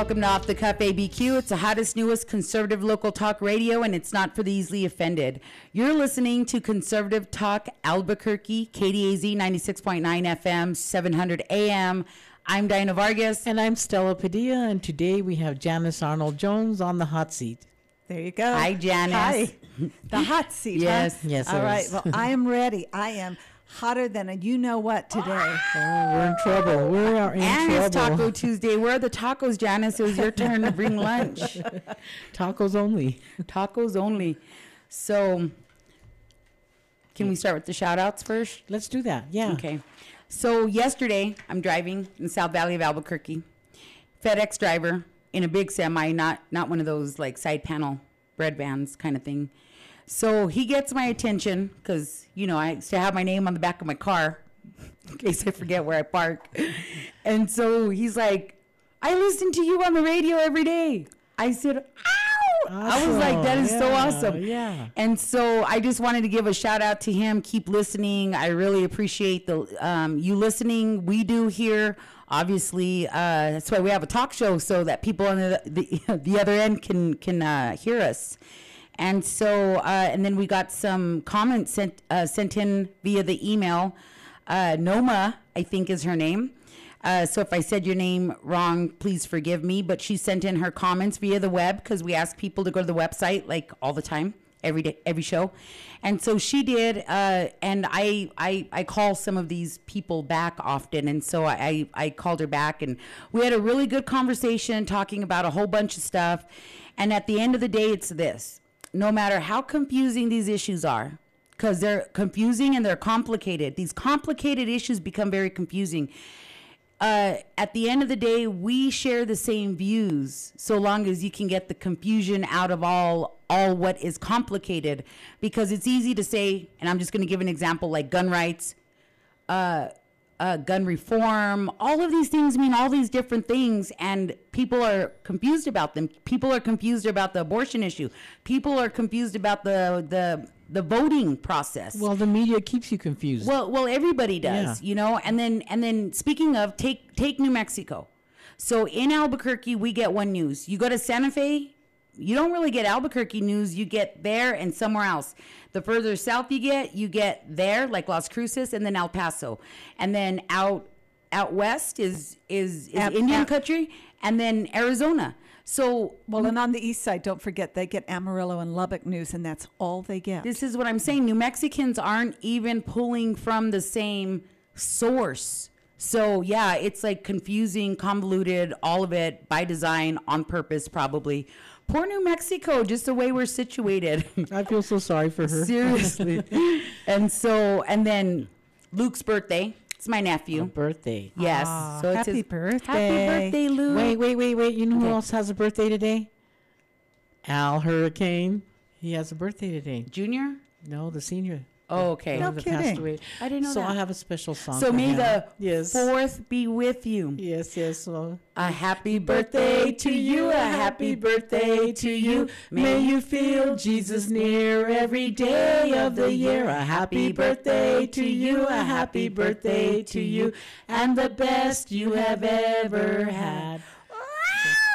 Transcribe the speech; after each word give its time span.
Welcome 0.00 0.22
to 0.22 0.28
Off 0.28 0.46
the 0.46 0.54
Cuff 0.54 0.78
ABQ. 0.78 1.40
It's 1.40 1.50
the 1.50 1.56
hottest, 1.56 1.94
newest 1.94 2.26
conservative 2.26 2.82
local 2.82 3.12
talk 3.12 3.42
radio, 3.42 3.82
and 3.82 3.94
it's 3.94 4.14
not 4.14 4.34
for 4.34 4.42
the 4.42 4.50
easily 4.50 4.86
offended. 4.86 5.40
You're 5.72 5.92
listening 5.92 6.46
to 6.46 6.58
Conservative 6.58 7.30
Talk 7.30 7.68
Albuquerque, 7.84 8.70
KDAZ 8.72 9.36
96.9 9.36 10.02
FM, 10.40 10.74
700 10.74 11.42
AM. 11.50 12.06
I'm 12.46 12.66
Diana 12.66 12.94
Vargas. 12.94 13.46
And 13.46 13.60
I'm 13.60 13.76
Stella 13.76 14.14
Padilla, 14.14 14.70
and 14.70 14.82
today 14.82 15.20
we 15.20 15.36
have 15.36 15.58
Janice 15.58 16.02
Arnold 16.02 16.38
Jones 16.38 16.80
on 16.80 16.96
the 16.96 17.04
hot 17.04 17.30
seat. 17.30 17.58
There 18.08 18.20
you 18.20 18.30
go. 18.30 18.54
Hi, 18.54 18.72
Janice. 18.72 19.14
Hi. 19.14 19.54
The 20.08 20.22
hot 20.22 20.50
seat. 20.50 20.80
Yes. 20.80 21.20
Huh? 21.20 21.28
Yes, 21.28 21.48
All 21.48 21.60
it 21.60 21.62
right. 21.62 21.84
is. 21.84 21.92
Well, 21.92 22.02
I 22.14 22.30
am 22.30 22.48
ready. 22.48 22.86
I 22.94 23.10
am 23.10 23.36
hotter 23.76 24.08
than 24.08 24.28
a 24.28 24.34
you 24.34 24.58
know 24.58 24.78
what 24.78 25.08
today. 25.10 25.56
Oh, 25.76 26.12
we're 26.12 26.26
in 26.26 26.36
trouble. 26.42 26.88
We 26.88 26.98
are 26.98 27.34
in 27.34 27.42
and 27.42 27.70
trouble. 27.70 27.86
it's 27.86 27.96
Taco 27.96 28.30
Tuesday. 28.30 28.76
Where 28.76 28.96
are 28.96 28.98
the 28.98 29.10
tacos, 29.10 29.56
Janice? 29.58 30.00
It 30.00 30.02
was 30.02 30.18
your 30.18 30.30
turn 30.30 30.62
to 30.62 30.72
bring 30.72 30.96
lunch. 30.96 31.40
Tacos 32.32 32.74
only. 32.74 33.20
Tacos 33.42 33.96
only. 33.96 34.36
So, 34.88 35.50
can 37.14 37.28
we 37.28 37.34
start 37.36 37.54
with 37.54 37.66
the 37.66 37.72
shout 37.72 37.98
outs 37.98 38.22
first? 38.22 38.62
Let's 38.68 38.88
do 38.88 39.02
that. 39.02 39.26
Yeah. 39.30 39.52
Okay. 39.52 39.80
So 40.28 40.66
yesterday, 40.66 41.34
I'm 41.48 41.60
driving 41.60 42.08
in 42.18 42.24
the 42.24 42.28
South 42.28 42.52
Valley 42.52 42.74
of 42.74 42.80
Albuquerque. 42.80 43.42
FedEx 44.24 44.58
driver 44.58 45.04
in 45.32 45.42
a 45.42 45.48
big 45.48 45.70
semi, 45.70 46.12
not 46.12 46.42
not 46.50 46.68
one 46.68 46.80
of 46.80 46.86
those 46.86 47.18
like 47.18 47.38
side 47.38 47.64
panel 47.64 48.00
bread 48.36 48.56
vans 48.56 48.96
kind 48.96 49.16
of 49.16 49.22
thing. 49.22 49.50
So 50.12 50.48
he 50.48 50.64
gets 50.64 50.92
my 50.92 51.04
attention 51.04 51.70
because 51.78 52.26
you 52.34 52.48
know 52.48 52.58
I 52.58 52.72
used 52.72 52.90
to 52.90 52.98
have 52.98 53.14
my 53.14 53.22
name 53.22 53.46
on 53.46 53.54
the 53.54 53.60
back 53.60 53.80
of 53.80 53.86
my 53.86 53.94
car 53.94 54.40
in 55.08 55.16
case 55.18 55.46
I 55.46 55.52
forget 55.52 55.84
where 55.84 55.96
I 55.96 56.02
park. 56.02 56.48
And 57.24 57.48
so 57.48 57.90
he's 57.90 58.16
like, 58.16 58.56
"I 59.00 59.14
listen 59.14 59.52
to 59.52 59.62
you 59.62 59.84
on 59.84 59.94
the 59.94 60.02
radio 60.02 60.36
every 60.36 60.64
day." 60.64 61.06
I 61.38 61.52
said, 61.52 61.76
"Ow!" 61.76 62.66
I 62.70 63.06
was 63.06 63.16
like, 63.18 63.40
"That 63.44 63.58
is 63.58 63.70
so 63.70 63.92
awesome." 63.92 64.42
Yeah. 64.42 64.88
And 64.96 65.18
so 65.18 65.62
I 65.62 65.78
just 65.78 66.00
wanted 66.00 66.22
to 66.22 66.28
give 66.28 66.48
a 66.48 66.54
shout 66.54 66.82
out 66.82 67.00
to 67.02 67.12
him. 67.12 67.40
Keep 67.40 67.68
listening. 67.68 68.34
I 68.34 68.48
really 68.48 68.82
appreciate 68.82 69.46
the 69.46 69.64
um, 69.78 70.18
you 70.18 70.34
listening. 70.34 71.06
We 71.06 71.22
do 71.22 71.46
here. 71.46 71.96
Obviously, 72.28 73.06
uh, 73.06 73.12
that's 73.12 73.70
why 73.70 73.78
we 73.78 73.90
have 73.90 74.02
a 74.02 74.06
talk 74.06 74.32
show 74.32 74.58
so 74.58 74.82
that 74.82 75.02
people 75.02 75.28
on 75.28 75.36
the 75.36 75.62
the, 75.66 76.16
the 76.24 76.40
other 76.40 76.52
end 76.52 76.82
can 76.82 77.14
can 77.14 77.42
uh, 77.42 77.76
hear 77.76 78.00
us. 78.00 78.36
And 79.00 79.24
so, 79.24 79.76
uh, 79.76 80.10
and 80.12 80.22
then 80.26 80.36
we 80.36 80.46
got 80.46 80.70
some 80.70 81.22
comments 81.22 81.72
sent 81.72 82.02
uh, 82.10 82.26
sent 82.26 82.58
in 82.58 82.90
via 83.02 83.22
the 83.22 83.50
email. 83.50 83.96
Uh, 84.46 84.76
Noma, 84.78 85.38
I 85.56 85.62
think, 85.62 85.88
is 85.88 86.02
her 86.02 86.14
name. 86.14 86.50
Uh, 87.02 87.24
so 87.24 87.40
if 87.40 87.50
I 87.50 87.60
said 87.60 87.86
your 87.86 87.96
name 87.96 88.34
wrong, 88.42 88.90
please 88.90 89.24
forgive 89.24 89.64
me. 89.64 89.80
But 89.80 90.02
she 90.02 90.18
sent 90.18 90.44
in 90.44 90.56
her 90.56 90.70
comments 90.70 91.16
via 91.16 91.40
the 91.40 91.48
web 91.48 91.82
because 91.82 92.02
we 92.02 92.14
ask 92.14 92.36
people 92.36 92.62
to 92.62 92.70
go 92.70 92.80
to 92.80 92.86
the 92.86 92.94
website 92.94 93.48
like 93.48 93.72
all 93.80 93.94
the 93.94 94.02
time, 94.02 94.34
every 94.62 94.82
day, 94.82 94.98
every 95.06 95.22
show. 95.22 95.50
And 96.02 96.20
so 96.20 96.36
she 96.36 96.62
did. 96.62 96.98
Uh, 97.08 97.48
and 97.62 97.86
I, 97.90 98.30
I, 98.36 98.68
I 98.70 98.84
call 98.84 99.14
some 99.14 99.38
of 99.38 99.48
these 99.48 99.78
people 99.78 100.22
back 100.22 100.58
often. 100.60 101.08
And 101.08 101.24
so 101.24 101.46
I, 101.46 101.88
I 101.94 102.10
called 102.10 102.40
her 102.40 102.46
back 102.46 102.82
and 102.82 102.98
we 103.32 103.44
had 103.44 103.54
a 103.54 103.60
really 103.60 103.86
good 103.86 104.04
conversation 104.04 104.84
talking 104.84 105.22
about 105.22 105.46
a 105.46 105.50
whole 105.50 105.66
bunch 105.66 105.96
of 105.96 106.02
stuff. 106.02 106.44
And 106.98 107.14
at 107.14 107.26
the 107.26 107.40
end 107.40 107.54
of 107.54 107.62
the 107.62 107.68
day, 107.68 107.88
it's 107.92 108.10
this 108.10 108.59
no 108.92 109.12
matter 109.12 109.40
how 109.40 109.62
confusing 109.62 110.28
these 110.28 110.48
issues 110.48 110.84
are, 110.84 111.18
because 111.52 111.80
they're 111.80 112.08
confusing 112.12 112.74
and 112.74 112.84
they're 112.84 112.96
complicated, 112.96 113.76
these 113.76 113.92
complicated 113.92 114.68
issues 114.68 114.98
become 114.98 115.30
very 115.30 115.50
confusing. 115.50 116.08
Uh, 117.00 117.36
at 117.56 117.72
the 117.72 117.88
end 117.88 118.02
of 118.02 118.08
the 118.08 118.16
day, 118.16 118.46
we 118.46 118.90
share 118.90 119.24
the 119.24 119.36
same 119.36 119.74
views, 119.74 120.52
so 120.56 120.76
long 120.76 121.06
as 121.06 121.24
you 121.24 121.30
can 121.30 121.46
get 121.46 121.68
the 121.68 121.74
confusion 121.74 122.44
out 122.50 122.70
of 122.70 122.82
all 122.82 123.38
all 123.48 123.74
what 123.74 124.00
is 124.00 124.16
complicated. 124.18 125.02
Because 125.40 125.72
it's 125.72 125.86
easy 125.86 126.14
to 126.14 126.22
say, 126.22 126.68
and 126.78 126.88
I'm 126.88 126.98
just 126.98 127.10
going 127.10 127.22
to 127.22 127.26
give 127.26 127.40
an 127.40 127.48
example, 127.48 127.90
like 127.90 128.10
gun 128.10 128.28
rights, 128.30 128.74
uh, 129.48 129.88
uh, 130.40 130.56
gun 130.56 130.84
reform, 130.86 131.70
all 131.78 132.00
of 132.00 132.10
these 132.10 132.28
things 132.28 132.56
mean 132.58 132.72
all 132.74 132.88
these 132.88 133.10
different 133.10 133.46
things, 133.46 133.92
and 133.98 134.34
people 134.52 134.82
are 134.82 135.12
confused 135.22 135.68
about 135.68 135.94
them. 135.94 136.08
People 136.24 136.50
are 136.52 136.60
confused 136.60 137.06
about 137.06 137.34
the 137.34 137.42
abortion 137.42 137.82
issue. 137.82 138.08
People 138.44 138.78
are 138.78 138.88
confused 138.88 139.36
about 139.36 139.62
the 139.64 140.04
the 140.08 140.48
the 140.72 140.82
voting 140.82 141.36
process. 141.36 141.96
Well, 142.00 142.14
the 142.14 142.26
media 142.26 142.60
keeps 142.60 142.90
you 142.92 142.96
confused. 142.98 143.46
Well, 143.46 143.70
well, 143.70 143.86
everybody 143.86 144.38
does, 144.40 144.80
Yeah. 144.80 144.88
you 144.88 144.94
know. 144.94 145.18
And 145.24 145.38
then, 145.38 145.62
and 145.62 145.82
then, 145.82 146.12
speaking 146.12 146.56
of, 146.56 146.76
take 146.76 147.14
take 147.16 147.38
New 147.38 147.50
Mexico. 147.50 148.08
So 148.56 148.86
in 148.88 149.10
Albuquerque, 149.12 149.74
we 149.76 149.92
get 149.92 150.12
one 150.12 150.32
news. 150.32 150.68
You 150.68 150.78
go 150.78 150.88
to 150.88 150.98
Santa 150.98 151.30
Fe, 151.30 151.74
you 152.20 152.34
don't 152.34 152.52
really 152.52 152.70
get 152.70 152.86
Albuquerque 152.86 153.40
news. 153.40 153.74
You 153.74 153.84
get 153.84 154.22
there 154.22 154.52
and 154.54 154.74
somewhere 154.74 155.04
else. 155.04 155.34
The 155.72 155.80
further 155.82 156.16
south 156.16 156.50
you 156.50 156.58
get, 156.58 156.94
you 156.94 157.08
get 157.08 157.44
there, 157.48 157.86
like 157.86 158.08
Las 158.08 158.28
Cruces, 158.28 158.72
and 158.74 158.84
then 158.84 158.96
El 158.96 159.08
Paso, 159.08 159.58
and 159.98 160.14
then 160.14 160.42
out 160.50 160.88
out 161.32 161.52
west 161.52 162.00
is 162.00 162.36
is, 162.48 162.88
is 162.88 162.94
Ab- 162.96 163.12
Indian 163.14 163.42
ab- 163.42 163.48
country, 163.48 163.90
and 164.22 164.38
then 164.38 164.68
Arizona. 164.74 165.36
So 165.64 166.14
Well, 166.26 166.46
and 166.46 166.58
on 166.58 166.72
the 166.72 166.84
east 166.84 167.02
side, 167.02 167.22
don't 167.22 167.40
forget 167.40 167.74
they 167.74 167.86
get 167.86 168.04
Amarillo 168.08 168.58
and 168.58 168.74
Lubbock 168.74 169.06
news, 169.06 169.32
and 169.34 169.46
that's 169.46 169.68
all 169.78 170.02
they 170.02 170.18
get. 170.18 170.42
This 170.42 170.64
is 170.64 170.76
what 170.76 170.88
I'm 170.88 170.98
saying. 170.98 171.24
New 171.24 171.36
Mexicans 171.36 171.98
aren't 171.98 172.36
even 172.40 172.82
pulling 172.82 173.36
from 173.36 173.70
the 173.70 173.80
same 173.80 174.42
source. 174.74 175.70
So, 175.96 176.40
yeah, 176.40 176.76
it's 176.76 177.04
like 177.04 177.24
confusing, 177.24 177.94
convoluted, 177.94 178.72
all 178.82 179.04
of 179.04 179.12
it 179.12 179.48
by 179.50 179.64
design, 179.64 180.18
on 180.26 180.44
purpose, 180.44 180.88
probably. 180.88 181.46
Poor 181.90 182.06
New 182.06 182.22
Mexico, 182.22 182.84
just 182.84 183.06
the 183.06 183.14
way 183.14 183.32
we're 183.32 183.46
situated. 183.46 184.24
I 184.52 184.62
feel 184.64 184.82
so 184.82 184.98
sorry 184.98 185.28
for 185.30 185.42
her. 185.42 185.64
Seriously. 185.64 186.42
and 187.06 187.30
so, 187.30 187.82
and 187.82 188.06
then 188.06 188.48
Luke's 188.92 189.22
birthday. 189.22 189.74
It's 189.96 190.06
my 190.08 190.18
A 190.18 190.22
nephew. 190.22 190.64
birthday. 190.64 191.32
Yes. 191.36 191.66
Ah, 191.68 191.98
so 192.00 192.08
it's 192.10 192.18
happy 192.18 192.32
his- 192.34 192.42
birthday. 192.44 193.08
Happy 193.26 193.44
birthday, 193.50 193.68
Luke. 193.68 193.96
Wait, 193.96 194.16
wait, 194.16 194.36
wait, 194.36 194.54
wait. 194.54 194.74
You 194.74 194.86
know 194.86 195.00
who 195.00 195.08
else 195.08 195.30
has 195.32 195.50
a 195.50 195.54
birthday 195.54 195.88
today? 195.88 196.30
Al 197.48 197.80
Hurricane. 197.80 198.62
He 199.00 199.12
has 199.14 199.32
a 199.32 199.34
birthday 199.34 199.70
today. 199.72 200.04
Junior? 200.10 200.56
No, 200.86 201.10
the 201.10 201.20
senior. 201.20 201.64
Oh, 201.90 202.10
okay. 202.12 202.38
No 202.38 202.46
one 202.46 202.54
that 202.56 202.64
passed 202.64 202.84
kidding. 202.84 202.98
away. 202.98 203.18
I 203.40 203.48
didn't 203.48 203.64
know 203.64 203.72
so 203.72 203.80
that. 203.80 203.90
I 203.90 203.94
have 203.94 204.10
a 204.10 204.14
special 204.14 204.54
song. 204.54 204.80
So 204.80 204.86
for 204.88 204.92
may 204.92 205.08
him. 205.08 205.16
the 205.16 205.44
yes, 205.58 205.92
fourth 205.92 206.48
be 206.48 206.66
with 206.66 207.04
you. 207.06 207.34
yes, 207.38 207.76
yes. 207.76 207.98
So 207.98 208.38
A 208.56 208.70
happy 208.70 209.18
birthday 209.18 209.92
to 209.92 210.10
you, 210.12 210.50
a 210.50 210.54
happy 210.54 211.14
birthday 211.16 211.92
to 211.92 212.10
you. 212.10 212.48
May 212.70 213.00
you 213.00 213.20
feel 213.20 213.74
Jesus 213.76 214.28
near 214.28 214.86
every 214.86 215.30
day 215.30 215.92
of 215.98 216.14
the 216.16 216.32
year. 216.32 216.68
A 216.68 216.84
happy 216.84 217.32
birthday 217.32 218.06
to 218.06 218.24
you, 218.24 218.66
a 218.66 218.82
happy 218.84 219.28
birthday 219.28 220.02
to 220.04 220.20
you, 220.20 220.52
and 220.88 221.16
the 221.18 221.28
best 221.28 221.90
you 221.90 222.12
have 222.12 222.42
ever 222.44 223.24
had. 223.24 223.82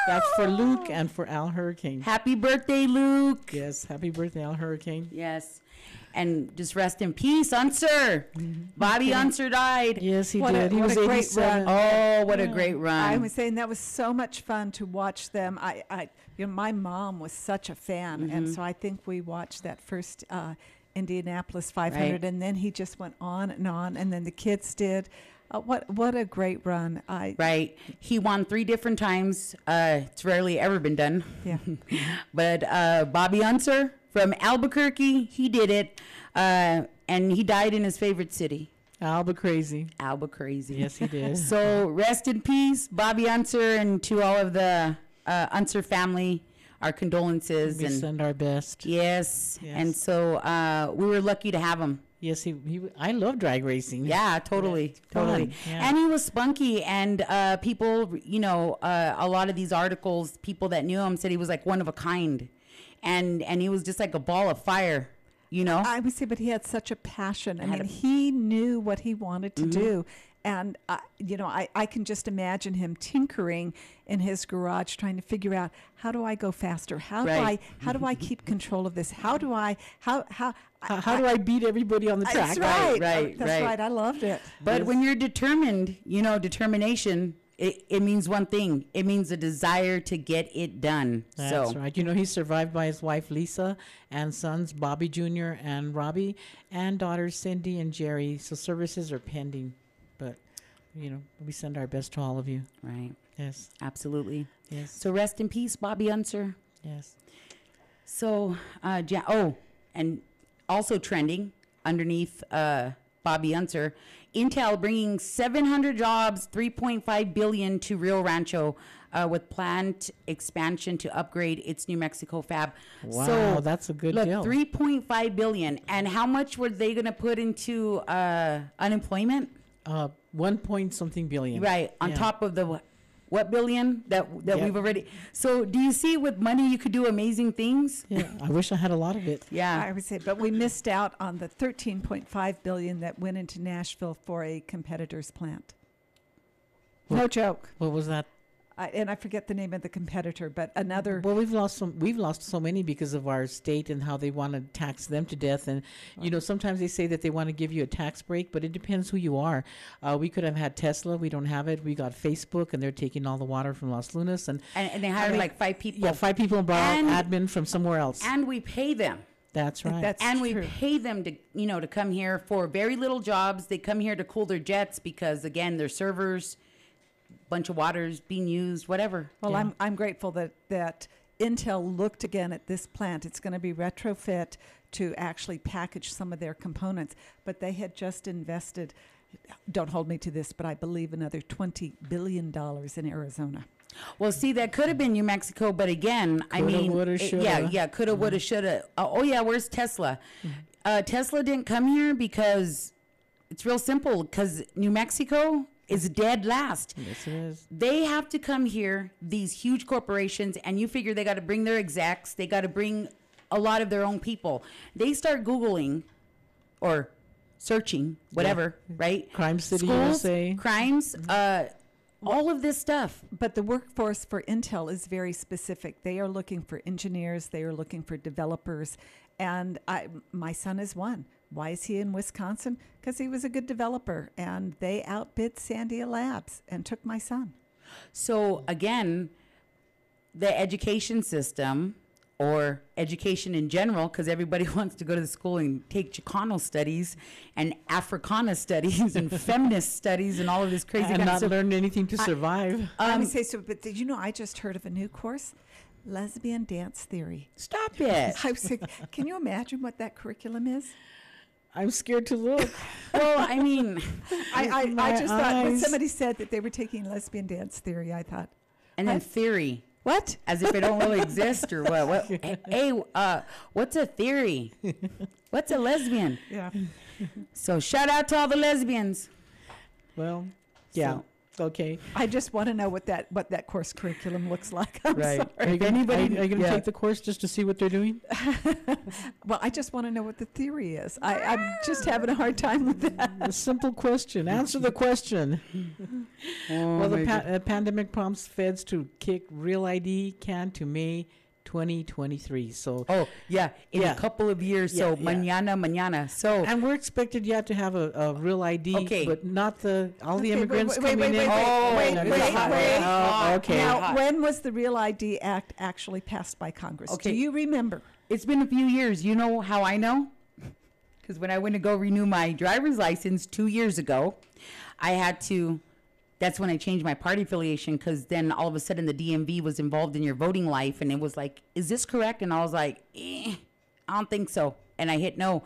that's 0.06 0.28
for 0.36 0.46
Luke 0.46 0.86
and 0.88 1.10
for 1.10 1.26
Al 1.26 1.48
Hurricane. 1.48 2.00
Happy 2.00 2.34
birthday, 2.36 2.86
Luke. 2.86 3.50
Yes, 3.52 3.84
happy 3.84 4.10
birthday, 4.10 4.42
Al 4.42 4.54
Hurricane. 4.54 5.08
Yes. 5.10 5.60
And 6.16 6.56
just 6.56 6.74
rest 6.74 7.02
in 7.02 7.12
peace, 7.12 7.52
Unser. 7.52 8.26
Bobby 8.76 9.12
Unser 9.12 9.50
died. 9.50 9.98
Yes, 10.00 10.30
he 10.30 10.40
What 10.40 10.54
a- 10.54 10.60
did. 10.60 10.72
he 10.72 10.78
what 10.78 10.88
was 10.88 10.96
a 10.96 11.04
great 11.04 11.18
87. 11.18 11.64
Oh, 11.68 12.24
what 12.24 12.40
a 12.40 12.46
great 12.46 12.74
run. 12.74 12.94
I 13.12 13.18
was 13.18 13.32
saying 13.32 13.56
that 13.56 13.68
was 13.68 13.78
so 13.78 14.14
much 14.14 14.40
fun 14.40 14.72
to 14.72 14.86
watch 14.86 15.30
them. 15.30 15.58
I, 15.60 15.84
I 15.90 16.08
you 16.38 16.46
know, 16.46 16.52
my 16.52 16.72
mom 16.72 17.20
was 17.20 17.32
such 17.32 17.68
a 17.68 17.74
fan, 17.74 18.20
Mm-hmm. 18.22 18.36
and 18.36 18.48
so 18.54 18.62
I 18.62 18.72
think 18.72 19.00
we 19.06 19.20
watched 19.20 19.62
that 19.64 19.78
first 19.80 20.24
uh, 20.30 20.54
Indianapolis 20.94 21.70
500, 21.70 22.00
Right. 22.12 22.24
and 22.24 22.40
then 22.40 22.54
he 22.54 22.70
just 22.70 22.98
went 22.98 23.14
on 23.20 23.50
and 23.50 23.68
on, 23.68 23.96
and 23.98 24.10
then 24.10 24.24
the 24.24 24.30
kids 24.30 24.74
did. 24.74 25.10
Uh, 25.50 25.60
what 25.60 25.88
what 25.90 26.14
a 26.16 26.24
great 26.24 26.60
run! 26.64 27.02
I 27.08 27.36
Right. 27.38 27.76
He 28.00 28.18
won 28.18 28.44
three 28.46 28.64
different 28.64 28.98
times. 28.98 29.54
Uh, 29.66 30.00
it's 30.10 30.24
rarely 30.24 30.58
ever 30.58 30.80
been 30.80 30.96
done. 30.96 31.22
yeah. 31.44 31.58
But 32.34 32.64
uh, 32.68 33.04
Bobby 33.04 33.44
Unser 33.44 33.92
from 34.16 34.32
Albuquerque, 34.40 35.24
he 35.24 35.48
did 35.50 35.70
it. 35.70 36.00
Uh, 36.34 36.82
and 37.06 37.32
he 37.32 37.44
died 37.44 37.74
in 37.74 37.84
his 37.84 37.98
favorite 37.98 38.32
city, 38.32 38.70
Alba 39.00 39.34
crazy. 39.34 39.88
Albuquerque. 40.00 40.64
Yes, 40.70 40.96
he 40.96 41.06
did. 41.06 41.36
So 41.52 41.88
rest 41.88 42.26
in 42.26 42.40
peace, 42.40 42.88
Bobby 42.88 43.28
Unser, 43.28 43.76
and 43.76 44.02
to 44.04 44.22
all 44.22 44.36
of 44.38 44.54
the 44.54 44.96
uh, 45.26 45.46
Unser 45.50 45.82
family, 45.82 46.42
our 46.80 46.92
condolences. 46.92 47.78
we 47.78 47.84
and 47.86 47.94
send 47.94 48.20
our 48.22 48.32
best. 48.32 48.86
yes. 48.86 49.58
Yes. 49.62 49.74
And 49.76 49.94
so 49.94 50.36
uh, 50.36 50.92
we 50.94 51.06
were 51.06 51.20
lucky 51.20 51.50
to 51.50 51.58
have 51.58 51.78
him. 51.78 52.00
Yes, 52.20 52.42
he, 52.42 52.54
he. 52.66 52.80
I 52.98 53.12
love 53.12 53.38
drag 53.38 53.62
racing. 53.64 54.06
Yeah, 54.06 54.38
totally, 54.42 54.94
fun, 55.12 55.26
totally. 55.26 55.50
yeah. 55.68 55.86
And 55.88 55.98
he 55.98 56.06
was 56.06 56.24
spunky, 56.24 56.82
and 56.82 57.20
uh, 57.28 57.58
people, 57.58 58.16
you 58.16 58.40
know, 58.40 58.78
uh, 58.80 59.14
a 59.18 59.28
lot 59.28 59.50
of 59.50 59.54
these 59.56 59.70
articles, 59.72 60.38
people 60.38 60.68
that 60.70 60.84
knew 60.86 61.00
him 61.00 61.18
said 61.18 61.30
he 61.30 61.36
was 61.36 61.50
like 61.50 61.66
one 61.66 61.80
of 61.82 61.88
a 61.88 61.92
kind, 61.92 62.48
and 63.06 63.42
and 63.42 63.62
he 63.62 63.68
was 63.70 63.82
just 63.82 63.98
like 64.00 64.14
a 64.14 64.18
ball 64.18 64.50
of 64.50 64.58
fire, 64.62 65.08
you 65.48 65.64
know. 65.64 65.82
I 65.86 66.00
would 66.00 66.12
say, 66.12 66.24
but 66.26 66.38
he 66.38 66.48
had 66.48 66.64
such 66.66 66.90
a 66.90 66.96
passion. 66.96 67.60
I 67.60 67.64
Had 67.66 67.78
mean, 67.78 67.88
a- 67.88 67.92
he 67.92 68.30
knew 68.30 68.80
what 68.80 69.00
he 69.00 69.14
wanted 69.14 69.54
to 69.56 69.62
Mhm. 69.62 69.70
do, 69.72 70.06
And, 70.44 70.78
I, 70.88 71.00
you 71.18 71.36
know, 71.36 71.46
I, 71.46 71.66
I 71.74 71.86
can 71.86 72.04
just 72.04 72.28
imagine 72.28 72.74
him 72.74 72.94
tinkering 72.94 73.74
in 74.06 74.20
his 74.20 74.46
garage 74.46 74.94
trying 74.94 75.16
to 75.16 75.22
figure 75.22 75.52
out 75.54 75.72
how 76.02 76.12
do 76.12 76.22
I 76.24 76.36
go 76.36 76.52
faster? 76.52 76.98
How 77.00 77.24
do 77.24 77.32
I, 77.32 77.58
how 77.84 77.92
do 77.92 78.04
I 78.06 78.14
keep 78.14 78.44
control 78.44 78.86
of 78.86 78.94
this? 78.94 79.10
How 79.10 79.36
do 79.38 79.52
I, 79.52 79.76
how, 80.06 80.24
how, 80.30 80.54
How, 80.82 81.00
how 81.00 81.16
do 81.16 81.26
I 81.26 81.36
beat 81.36 81.64
everybody 81.64 82.08
on 82.08 82.20
the 82.20 82.26
track? 82.26 82.54
That's 82.54 82.58
right. 82.60 83.00
right, 83.00 83.36
That's 83.36 83.50
right. 83.50 83.64
right. 83.70 83.80
I 83.80 83.88
loved 83.88 84.22
it. 84.22 84.40
But 84.62 84.84
when 84.84 85.02
you're 85.02 85.16
determined, 85.16 85.96
you 86.04 86.22
know, 86.22 86.38
determination, 86.38 87.34
it, 87.58 87.84
it 87.88 88.02
means 88.02 88.28
one 88.28 88.44
thing. 88.46 88.84
It 88.92 89.06
means 89.06 89.30
a 89.30 89.36
desire 89.36 89.98
to 90.00 90.18
get 90.18 90.50
it 90.54 90.80
done. 90.80 91.24
That's 91.36 91.72
so 91.72 91.78
right. 91.78 91.96
You 91.96 92.04
know, 92.04 92.12
he's 92.12 92.30
survived 92.30 92.72
by 92.72 92.86
his 92.86 93.00
wife 93.02 93.30
Lisa 93.30 93.76
and 94.10 94.34
sons 94.34 94.72
Bobby 94.74 95.08
Jr. 95.08 95.52
and 95.62 95.94
Robby, 95.94 96.36
and 96.70 96.98
daughters 96.98 97.34
Cindy 97.36 97.80
and 97.80 97.92
Jeri. 97.92 98.38
So 98.40 98.54
services 98.56 99.10
are 99.12 99.18
pending, 99.18 99.72
but 100.18 100.36
you 100.94 101.08
know, 101.10 101.22
we 101.44 101.52
send 101.52 101.78
our 101.78 101.86
best 101.86 102.12
to 102.14 102.20
all 102.20 102.38
of 102.38 102.48
you. 102.48 102.62
right, 102.82 103.12
Yes, 103.38 103.68
absolutely. 103.82 104.46
yes, 104.70 104.90
So 104.90 105.10
rest 105.10 105.40
in 105.40 105.48
peace, 105.48 105.76
Bobby 105.76 106.10
Unser. 106.10 106.56
yes. 106.82 107.14
So, 108.04 108.56
uh, 108.82 109.02
ja- 109.08 109.24
oh, 109.28 109.56
and 109.94 110.20
also 110.68 110.98
trending 110.98 111.52
underneath 111.84 112.42
uh, 112.50 112.90
Bobby 113.24 113.54
Unser, 113.54 113.94
Intel 114.36 114.78
bringing 114.80 115.18
700 115.18 115.96
jobs, 115.96 116.48
3.5 116.52 117.34
billion 117.34 117.78
to 117.80 117.96
Rio 117.96 118.20
Rancho 118.20 118.76
uh, 119.12 119.26
with 119.30 119.48
planned 119.48 120.10
expansion 120.26 120.98
to 120.98 121.16
upgrade 121.16 121.62
its 121.64 121.88
New 121.88 121.96
Mexico 121.96 122.42
fab. 122.42 122.72
Wow, 123.02 123.26
so, 123.26 123.60
that's 123.60 123.88
a 123.88 123.94
good 123.94 124.14
look, 124.14 124.26
deal. 124.26 124.44
3.5 124.44 125.36
billion, 125.36 125.80
and 125.88 126.06
how 126.06 126.26
much 126.26 126.58
were 126.58 126.68
they 126.68 126.92
going 126.92 127.06
to 127.06 127.12
put 127.12 127.38
into 127.38 127.98
uh, 128.00 128.60
unemployment? 128.78 129.48
Uh, 129.86 130.08
one 130.32 130.58
point 130.58 130.92
something 130.92 131.28
billion. 131.28 131.62
Right 131.62 131.92
on 132.00 132.10
Yeah. 132.10 132.16
top 132.16 132.42
of 132.42 132.54
the 132.54 132.80
what 133.28 133.50
billion 133.50 134.02
that 134.08 134.26
that 134.46 134.56
Yep. 134.58 134.64
we've 134.64 134.76
already. 134.76 135.06
So, 135.32 135.64
do 135.64 135.78
you 135.78 135.92
see 135.92 136.16
with 136.16 136.38
money 136.38 136.68
you 136.70 136.78
could 136.78 136.92
do 136.92 137.06
amazing 137.06 137.52
things? 137.52 138.04
Yeah, 138.08 138.30
I 138.40 138.48
wish 138.50 138.70
I 138.72 138.76
had 138.76 138.90
a 138.90 138.96
lot 138.96 139.16
of 139.16 139.26
it. 139.26 139.44
Yeah. 139.50 139.82
I 139.82 139.92
would 139.92 140.04
say, 140.04 140.18
but 140.18 140.38
we 140.38 140.50
missed 140.50 140.86
out 140.88 141.14
on 141.20 141.38
the 141.38 141.48
13.5 141.48 142.56
billion 142.62 143.00
that 143.00 143.18
went 143.18 143.36
into 143.36 143.60
Nashville 143.60 144.16
for 144.26 144.44
a 144.44 144.60
competitor's 144.60 145.30
plant. 145.30 145.74
No 147.10 147.28
joke. 147.28 147.68
What 147.78 147.92
was 147.92 148.06
that? 148.08 148.26
I, 148.78 148.88
and 148.88 149.10
I 149.10 149.14
forget 149.14 149.46
the 149.48 149.54
name 149.54 149.72
of 149.72 149.80
the 149.80 149.88
competitor, 149.88 150.50
but 150.50 150.70
another. 150.76 151.22
Well, 151.24 151.34
we've 151.34 151.50
lost 151.52 151.78
some. 151.78 151.98
We've 151.98 152.18
lost 152.18 152.42
so 152.42 152.60
many 152.60 152.82
because 152.82 153.14
of 153.14 153.26
our 153.26 153.46
state 153.46 153.88
and 153.88 154.02
how 154.02 154.18
they 154.18 154.30
want 154.30 154.52
to 154.52 154.60
tax 154.78 155.06
them 155.06 155.24
to 155.26 155.36
death. 155.36 155.66
And 155.68 155.80
you 156.20 156.30
know, 156.30 156.40
sometimes 156.40 156.78
they 156.78 156.88
say 156.88 157.06
that 157.06 157.22
they 157.22 157.30
want 157.30 157.48
to 157.48 157.52
give 157.54 157.72
you 157.72 157.82
a 157.82 157.86
tax 157.86 158.20
break, 158.20 158.52
but 158.52 158.64
it 158.64 158.72
depends 158.72 159.08
who 159.08 159.16
you 159.16 159.38
are. 159.38 159.64
Uh, 160.02 160.18
we 160.20 160.28
could 160.28 160.44
have 160.44 160.56
had 160.56 160.76
Tesla. 160.76 161.16
We 161.16 161.30
don't 161.30 161.46
have 161.46 161.68
it. 161.68 161.82
We 161.82 161.94
got 161.94 162.12
Facebook, 162.12 162.74
and 162.74 162.82
they're 162.82 162.92
taking 162.92 163.26
all 163.26 163.38
the 163.38 163.44
water 163.46 163.72
from 163.72 163.90
Los 163.90 164.14
Lunas. 164.14 164.48
And 164.48 164.60
and, 164.74 164.90
and 164.92 165.02
they 165.02 165.08
hired 165.08 165.30
mean, 165.32 165.38
like 165.40 165.56
five 165.56 165.78
people. 165.78 166.02
yeah, 166.04 166.12
five 166.12 166.36
people 166.36 166.58
and 166.58 166.66
brought 166.66 166.98
And- 166.98 167.08
admin 167.08 167.48
from 167.48 167.64
somewhere 167.64 167.98
else. 167.98 168.20
and 168.24 168.46
we 168.46 168.60
pay 168.60 168.92
them. 168.92 169.20
That's 169.54 169.86
right. 169.86 170.02
That's 170.02 170.22
and 170.22 170.42
we 170.42 170.52
pay 170.54 170.98
them 170.98 171.24
to 171.24 171.32
you 171.54 171.64
know 171.66 171.80
to 171.80 171.86
come 171.86 172.10
here 172.10 172.38
for 172.40 172.66
very 172.66 172.94
little 172.94 173.20
jobs. 173.20 173.68
They 173.68 173.78
come 173.78 174.00
here 174.00 174.14
to 174.14 174.22
cool 174.22 174.44
their 174.44 174.58
jets 174.58 174.98
because 174.98 175.46
again, 175.46 175.78
their 175.78 175.88
servers, 175.88 176.58
bunch 177.48 177.68
of 177.68 177.76
waters 177.76 178.20
being 178.20 178.46
used, 178.48 178.88
whatever. 178.88 179.30
Well, 179.40 179.52
Yeah. 179.52 179.58
I'm 179.58 179.74
I'm 179.80 179.94
grateful 179.94 180.30
that 180.32 180.52
that 180.68 181.06
Intel 181.40 181.96
looked 181.96 182.24
again 182.24 182.52
at 182.52 182.66
this 182.66 182.86
plant. 182.86 183.26
It's 183.26 183.40
going 183.40 183.52
to 183.52 183.58
be 183.58 183.72
retrofit 183.74 184.56
to 184.92 185.14
actually 185.16 185.58
package 185.58 186.12
some 186.12 186.32
of 186.32 186.40
their 186.40 186.54
components, 186.54 187.14
but 187.44 187.60
they 187.60 187.72
had 187.72 187.94
just 187.94 188.26
invested. 188.26 188.94
Don't 189.70 189.90
hold 189.90 190.08
me 190.08 190.16
to 190.18 190.30
this, 190.30 190.52
but 190.52 190.64
I 190.64 190.74
believe 190.74 191.12
another 191.12 191.40
twenty 191.42 191.92
billion 192.08 192.50
dollars 192.50 192.96
in 192.96 193.06
Arizona. 193.06 193.66
Well, 194.18 194.32
see, 194.32 194.52
that 194.52 194.72
could 194.72 194.88
have 194.88 194.98
been 194.98 195.12
New 195.12 195.22
Mexico, 195.24 195.72
but 195.72 195.88
again, 195.88 196.42
I 196.50 196.58
Coulda, 196.60 196.76
mean, 196.76 196.92
woulda, 196.92 197.12
it- 197.12 197.32
yeah, 197.32 197.60
yeah, 197.70 197.86
coulda, 197.86 198.14
woulda, 198.14 198.38
shoulda. 198.38 198.84
Uh, 198.96 199.08
oh 199.10 199.22
yeah, 199.22 199.40
where's 199.40 199.68
Tesla? 199.68 200.18
Uh, 200.84 201.02
Tesla 201.02 201.42
didn't 201.42 201.66
come 201.66 201.86
here 201.88 202.14
because 202.14 202.92
it's 203.50 203.66
real 203.66 203.78
simple. 203.78 204.22
Because 204.24 204.62
New 204.74 204.90
Mexico 204.90 205.66
is 205.88 206.08
dead 206.08 206.44
last. 206.44 206.94
yes, 206.96 207.26
it 207.26 207.32
is. 207.32 207.66
they 207.70 208.04
have 208.04 208.28
to 208.28 208.38
come 208.38 208.66
here 208.66 209.12
these 209.22 209.52
huge 209.52 209.86
corporations 209.86 210.56
and 210.64 210.80
you 210.80 210.88
figure 210.88 211.14
they 211.14 211.24
got 211.24 211.34
to 211.34 211.40
bring 211.40 211.64
their 211.64 211.78
execs 211.78 212.34
they 212.34 212.46
got 212.46 212.62
to 212.62 212.68
bring 212.68 213.08
a 213.50 213.58
lot 213.58 213.80
of 213.80 213.88
their 213.90 214.04
own 214.04 214.18
people 214.18 214.62
they 214.96 215.14
start 215.14 215.44
googling 215.44 216.02
or 216.80 217.08
searching 217.58 218.16
whatever 218.32 218.76
right 218.96 219.32
Crime 219.32 219.58
City 219.58 219.86
Schools, 219.86 220.24
USA. 220.24 220.54
crimes 220.54 221.14
uh 221.28 221.68
all 222.24 222.50
of 222.50 222.62
this 222.62 222.76
stuff 222.78 223.22
But 223.38 223.54
the 223.54 223.62
workforce 223.62 224.24
for 224.24 224.42
Intel 224.42 224.90
is 224.90 225.06
very 225.06 225.32
specific. 225.32 226.02
They 226.02 226.18
are 226.18 226.26
looking 226.26 226.62
for 226.62 226.82
engineers, 226.86 227.48
they 227.48 227.62
are 227.62 227.72
looking 227.74 228.02
for 228.02 228.16
developers, 228.16 228.96
and 229.38 229.78
I, 229.86 230.08
my 230.32 230.52
son 230.52 230.80
is 230.80 230.96
one. 230.96 231.26
Why 231.50 231.70
is 231.70 231.84
he 231.84 231.98
in 231.98 232.12
Wisconsin? 232.12 232.78
Because 233.00 233.18
he 233.18 233.28
was 233.28 233.44
a 233.44 233.48
good 233.48 233.66
developer, 233.66 234.30
and 234.36 234.74
they 234.80 235.02
outbid 235.04 235.56
Sandia 235.56 236.06
Labs 236.06 236.62
and 236.68 236.84
took 236.84 237.04
my 237.04 237.18
son. 237.18 237.52
so 238.12 238.64
again 238.68 239.30
the 240.34 240.58
education 240.58 241.22
system 241.22 241.94
or 242.38 242.82
education 242.98 243.54
in 243.54 243.70
general, 243.70 244.08
because 244.08 244.28
everybody 244.28 244.66
wants 244.76 244.94
to 244.96 245.04
go 245.04 245.14
to 245.14 245.20
the 245.22 245.26
school 245.26 245.56
and 245.56 245.88
take 245.88 246.12
Chicano 246.12 246.60
studies 246.60 247.16
and 247.56 247.74
Africana 247.88 248.54
studies 248.54 249.16
and 249.16 249.30
feminist 249.50 249.96
studies 249.96 250.38
and 250.40 250.50
all 250.50 250.62
of 250.62 250.70
this 250.70 250.84
crazy 250.84 251.14
and 251.14 251.24
not 251.24 251.40
learn 251.40 251.72
anything 251.72 252.06
to 252.08 252.18
survive. 252.18 252.78
Let 252.98 253.14
Um, 253.14 253.20
me 253.20 253.26
say 253.26 253.42
so, 253.42 253.60
but 253.62 253.80
did 253.80 253.96
you 253.98 254.04
know 254.04 254.16
I 254.18 254.30
just 254.32 254.58
heard 254.58 254.76
of 254.76 254.84
a 254.84 254.90
new 254.90 255.08
course? 255.08 255.54
Lesbian 256.04 256.64
dance 256.64 257.04
theory. 257.04 257.48
Stop 257.56 257.98
it. 258.00 258.44
I 258.44 258.52
was 258.52 258.70
like, 258.70 259.10
can 259.10 259.26
you 259.26 259.36
imagine 259.36 259.80
what 259.80 259.96
that 259.98 260.14
curriculum 260.14 260.66
is? 260.66 260.84
I'm 261.76 261.90
scared 261.90 262.26
to 262.26 262.36
look. 262.36 262.68
well, 263.14 263.38
I 263.38 263.58
mean, 263.58 264.02
I, 264.54 264.68
I, 264.68 264.82
I 264.82 264.86
My 264.86 265.10
just 265.12 265.26
thought 265.26 265.64
when 265.64 265.78
somebody 265.78 266.08
said 266.08 266.38
that 266.38 266.50
they 266.50 266.60
were 266.60 266.70
taking 266.70 267.08
lesbian 267.08 267.46
dance 267.46 267.78
theory, 267.78 268.12
I 268.12 268.22
thought, 268.22 268.48
and 268.96 269.06
then 269.06 269.20
theory, 269.20 269.84
what? 270.02 270.36
as 270.46 270.62
if 270.62 270.74
it 270.74 270.80
don't 270.80 270.98
really 271.00 271.20
exist 271.28 271.72
or 271.72 271.84
what? 271.84 272.08
What? 272.08 272.26
Hey, 272.68 272.92
uh, 273.14 273.42
what's 273.74 273.94
a 273.94 274.06
theory? 274.06 274.72
What's 275.50 275.70
a 275.70 275.78
lesbian? 275.78 276.38
Yeah. 276.50 276.70
So 277.52 277.78
shout 277.78 278.08
out 278.08 278.28
to 278.28 278.36
all 278.36 278.48
the 278.48 278.56
lesbians. 278.56 279.28
Well, 280.16 280.46
yeah. 280.92 281.18
Okay. 281.58 281.98
I 282.14 282.26
just 282.26 282.52
want 282.52 282.68
to 282.68 282.74
know 282.74 282.88
what 282.88 283.06
that 283.06 283.30
what 283.32 283.50
that 283.50 283.66
course 283.66 283.92
curriculum 283.92 284.50
looks 284.50 284.72
like. 284.72 285.00
I'm 285.04 285.14
Right. 285.16 285.36
sorry. 285.38 285.50
Are 285.58 285.68
you 285.72 285.76
gonna, 285.78 285.96
anybody- 285.98 286.38
are 286.38 286.42
you, 286.42 286.48
gonna 286.48 286.64
yeah. 286.64 286.70
take 286.74 286.84
the 286.84 286.92
course 286.92 287.20
just 287.20 287.40
to 287.40 287.48
see 287.48 287.64
what 287.64 287.78
they're 287.78 287.88
doing? 287.88 288.20
Well, 289.46 289.60
I 289.62 289.70
just 289.70 289.92
want 289.92 290.06
to 290.06 290.10
know 290.10 290.22
what 290.24 290.38
the 290.38 290.44
theory 290.46 290.96
is. 290.96 291.18
I, 291.22 291.38
I'm 291.40 291.74
just 291.86 292.04
having 292.04 292.28
a 292.28 292.34
hard 292.34 292.58
time 292.58 292.84
with 292.86 293.00
that. 293.02 293.30
A 293.40 293.52
simple 293.52 293.92
question. 293.92 294.48
Answer 294.48 294.80
the 294.80 294.90
question. 294.90 295.60
well, 296.70 297.08
the 297.08 297.24
pa- 297.24 297.44
uh, 297.48 297.58
pandemic 297.60 298.10
prompts 298.10 298.46
feds 298.46 298.82
to 298.84 299.08
kick 299.20 299.44
Real 299.50 299.86
ID 299.86 300.32
can 300.40 300.72
to 300.72 300.84
May 300.86 301.28
2023. 301.66 302.70
So, 302.70 303.04
Oh 303.08 303.28
yeah, 303.48 303.70
in 303.92 304.00
Yeah. 304.02 304.12
a 304.12 304.14
couple 304.14 304.48
of 304.48 304.62
years. 304.62 304.96
so 304.96 305.10
Yeah, 305.10 305.16
yeah. 305.18 305.34
mañana, 305.34 305.76
mañana. 305.78 306.30
So 306.30 306.64
and 306.64 306.82
we're 306.82 306.94
expected 306.94 307.44
yet 307.44 307.66
to 307.66 307.74
have 307.74 307.94
a, 307.94 308.10
a 308.14 308.32
Real 308.34 308.62
ID, 308.62 308.96
Okay. 309.04 309.26
but 309.26 309.44
not 309.44 309.80
the 309.80 310.10
all 310.22 310.38
the 310.38 310.52
Okay, 310.52 310.54
wait, 310.54 310.56
immigrants 310.56 310.96
wait, 310.98 311.04
wait, 311.04 311.10
coming 311.10 311.32
wait, 311.32 311.42
in. 311.44 311.50
wait, 311.50 311.64
Oh, 311.66 311.96
wait, 311.96 312.14
wait, 312.14 312.30
wait, 312.30 312.70
wait. 312.70 312.98
Oh, 313.02 313.54
okay. 313.56 313.76
Now, 313.78 314.14
when 314.14 314.40
was 314.40 314.60
the 314.60 314.72
Real 314.72 314.96
ID 314.96 315.40
Act 315.40 315.74
actually 315.78 316.20
passed 316.22 316.58
by 316.58 316.70
Congress? 316.70 317.10
Okay. 317.12 317.30
Do 317.32 317.36
you 317.36 317.50
remember? 317.50 318.00
it's 318.28 318.44
been 318.44 318.62
a 318.62 318.66
few 318.66 318.86
years. 318.86 319.24
You 319.24 319.34
know 319.36 319.60
how 319.60 319.82
I 319.84 319.96
know? 319.96 320.28
Because 321.20 321.38
when 321.38 321.50
I 321.50 321.58
went 321.58 321.74
to 321.74 321.78
go 321.80 321.94
renew 321.96 322.24
my 322.26 322.52
driver's 322.52 322.98
license 322.98 323.46
two 323.46 323.66
years 323.66 323.98
ago, 323.98 324.34
I 325.00 325.10
had 325.12 325.40
to. 325.42 325.80
That's 326.38 326.60
when 326.60 326.68
I 326.68 326.76
changed 326.76 327.04
my 327.04 327.14
party 327.14 327.42
affiliation 327.42 327.96
because 327.96 328.26
then 328.26 328.52
all 328.52 328.68
of 328.68 328.74
a 328.74 328.80
sudden 328.80 329.06
the 329.06 329.14
DMV 329.14 329.62
was 329.62 329.78
involved 329.78 330.16
in 330.16 330.22
your 330.22 330.34
voting 330.34 330.66
life 330.66 331.00
and 331.00 331.10
it 331.10 331.18
was 331.18 331.36
like, 331.36 331.62
is 331.74 331.88
this 331.88 332.04
correct? 332.04 332.42
And 332.42 332.52
I 332.52 332.60
was 332.60 332.72
like, 332.72 333.02
eh, 333.14 333.54
I 334.06 334.14
don't 334.14 334.28
think 334.28 334.50
so. 334.50 334.74
And 334.98 335.10
I 335.10 335.18
hit 335.18 335.38
no. 335.38 335.62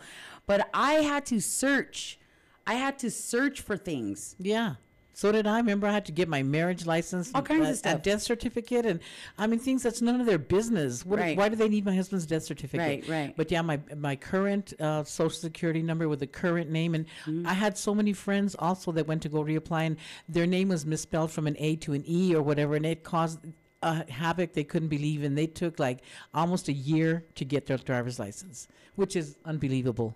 But 0.47 0.69
I 0.73 0.95
had 0.95 1.27
to 1.27 1.41
search. 1.41 2.19
I 2.67 2.75
had 2.75 2.99
to 3.00 3.11
search 3.11 3.61
for 3.61 3.77
things. 3.77 4.37
Yeah. 4.39 4.75
So 5.21 5.31
did 5.31 5.47
I. 5.47 5.59
Remember, 5.59 5.87
I 5.87 5.93
had 5.93 6.07
to 6.07 6.12
get 6.12 6.31
my 6.31 6.43
marriage 6.43 6.87
license, 6.87 7.31
All 7.35 7.43
kinds 7.43 7.81
of 7.85 7.93
a- 7.93 7.97
a 7.97 7.99
death 7.99 8.23
certificate, 8.23 8.87
and 8.87 9.00
I 9.37 9.47
mean 9.47 9.59
things 9.59 9.83
that's 9.83 10.00
none 10.00 10.19
of 10.19 10.25
their 10.25 10.39
business. 10.39 11.05
What, 11.05 11.19
Right. 11.19 11.37
Why 11.37 11.50
do 11.50 11.57
they 11.57 11.69
need 11.69 11.85
my 11.85 11.95
husband's 11.95 12.25
death 12.25 12.45
certificate? 12.45 13.07
Right, 13.07 13.07
right. 13.07 13.37
But 13.37 13.50
yeah, 13.50 13.61
my 13.61 13.81
my 13.99 14.17
current 14.17 14.73
uh, 14.81 15.05
social 15.05 15.39
security 15.39 15.83
number 15.83 16.09
with 16.09 16.21
the 16.21 16.27
current 16.27 16.71
name, 16.71 16.95
and 16.95 17.05
Mm-hmm. 17.27 17.47
I 17.47 17.53
had 17.53 17.77
so 17.77 17.95
many 17.95 18.15
friends 18.15 18.57
also 18.59 18.93
that 18.93 19.07
went 19.07 19.21
to 19.25 19.29
go 19.29 19.45
reapply, 19.45 19.83
and 19.89 19.97
their 20.27 20.47
name 20.47 20.69
was 20.71 20.87
misspelled 20.87 21.31
from 21.31 21.47
an 21.47 21.57
A 21.59 21.77
to 21.85 21.93
an 21.93 22.03
E 22.09 22.35
or 22.35 22.41
whatever, 22.41 22.75
and 22.77 22.87
it 22.87 23.05
caused 23.05 23.41
a 23.83 24.11
havoc 24.11 24.55
they 24.55 24.65
couldn't 24.65 24.89
believe, 24.89 25.23
and 25.23 25.37
they 25.37 25.47
took 25.47 25.79
like 25.79 25.99
almost 26.33 26.67
a 26.69 26.73
year 26.73 27.25
to 27.35 27.45
get 27.45 27.67
their 27.67 27.77
driver's 27.77 28.19
license, 28.19 28.69
which 28.97 29.15
is 29.17 29.37
unbelievable. 29.45 30.15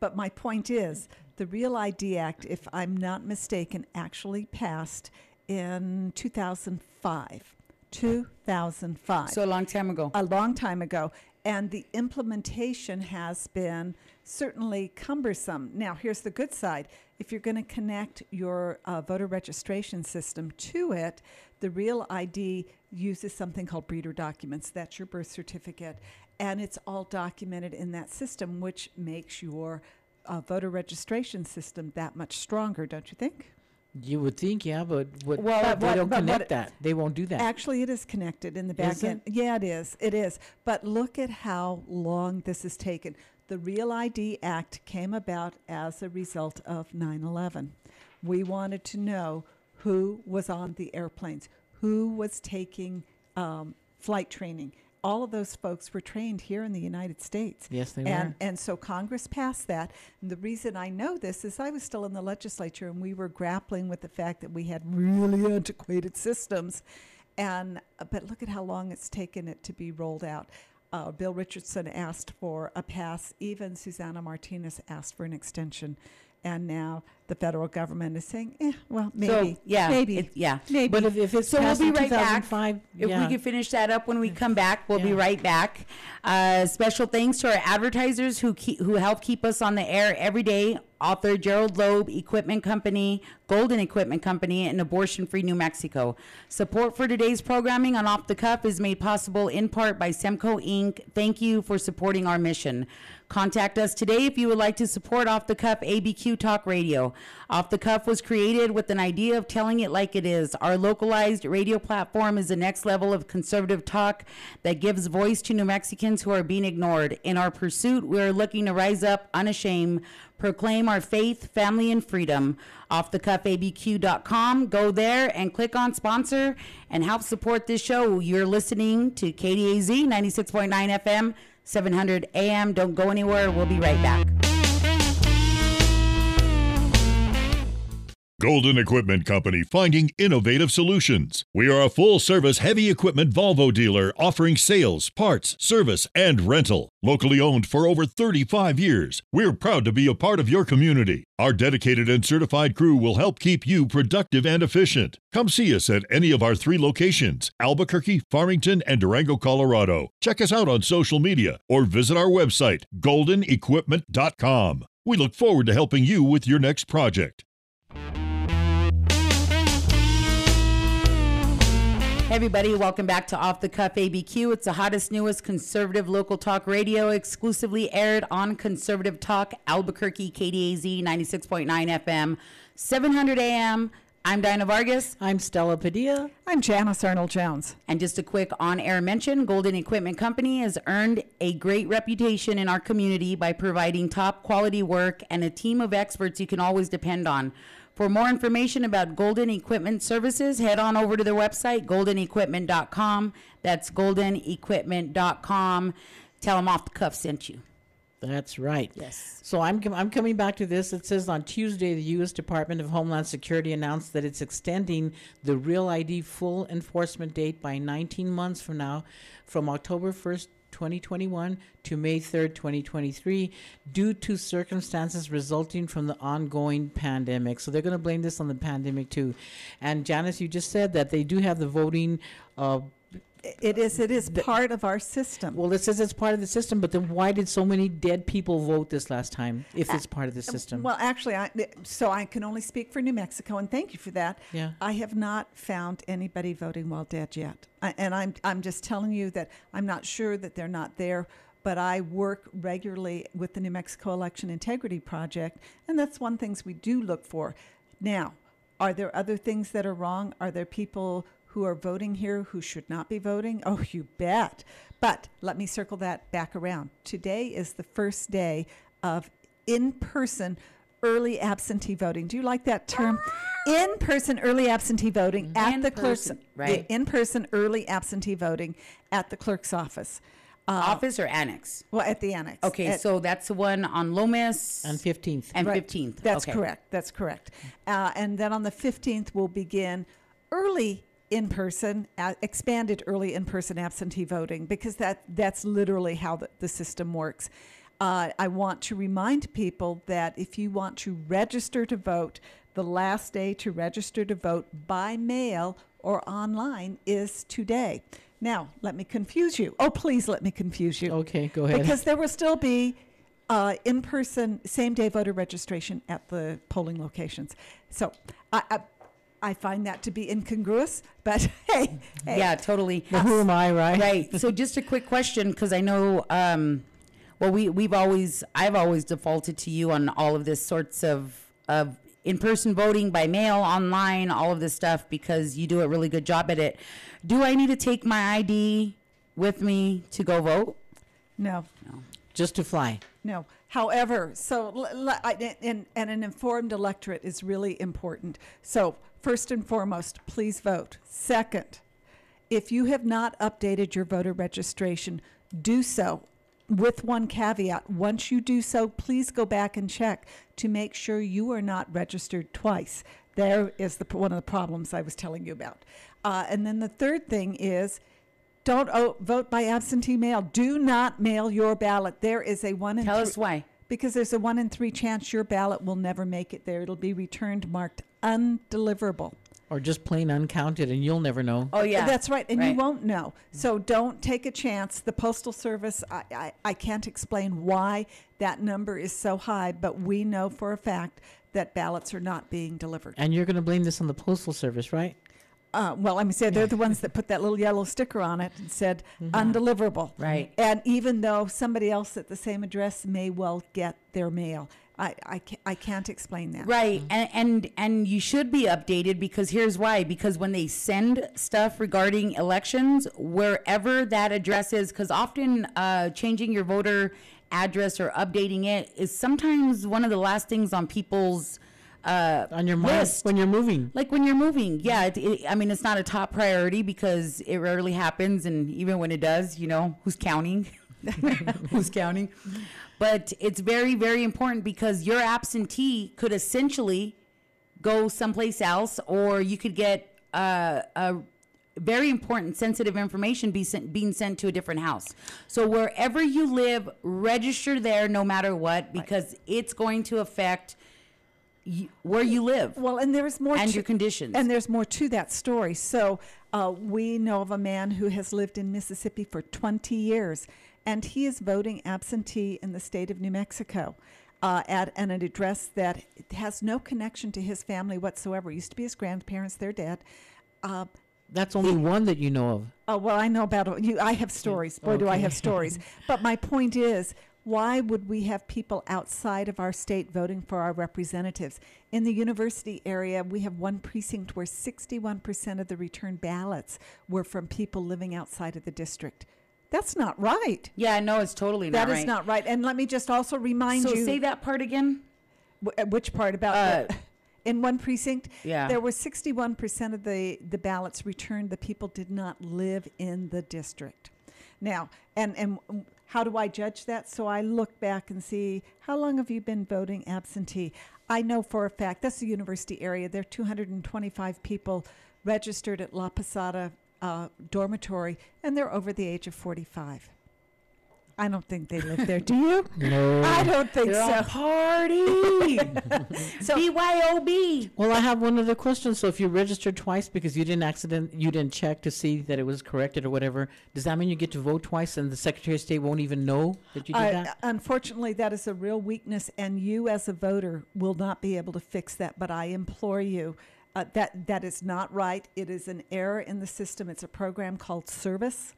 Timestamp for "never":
375.96-376.24, 381.20-381.42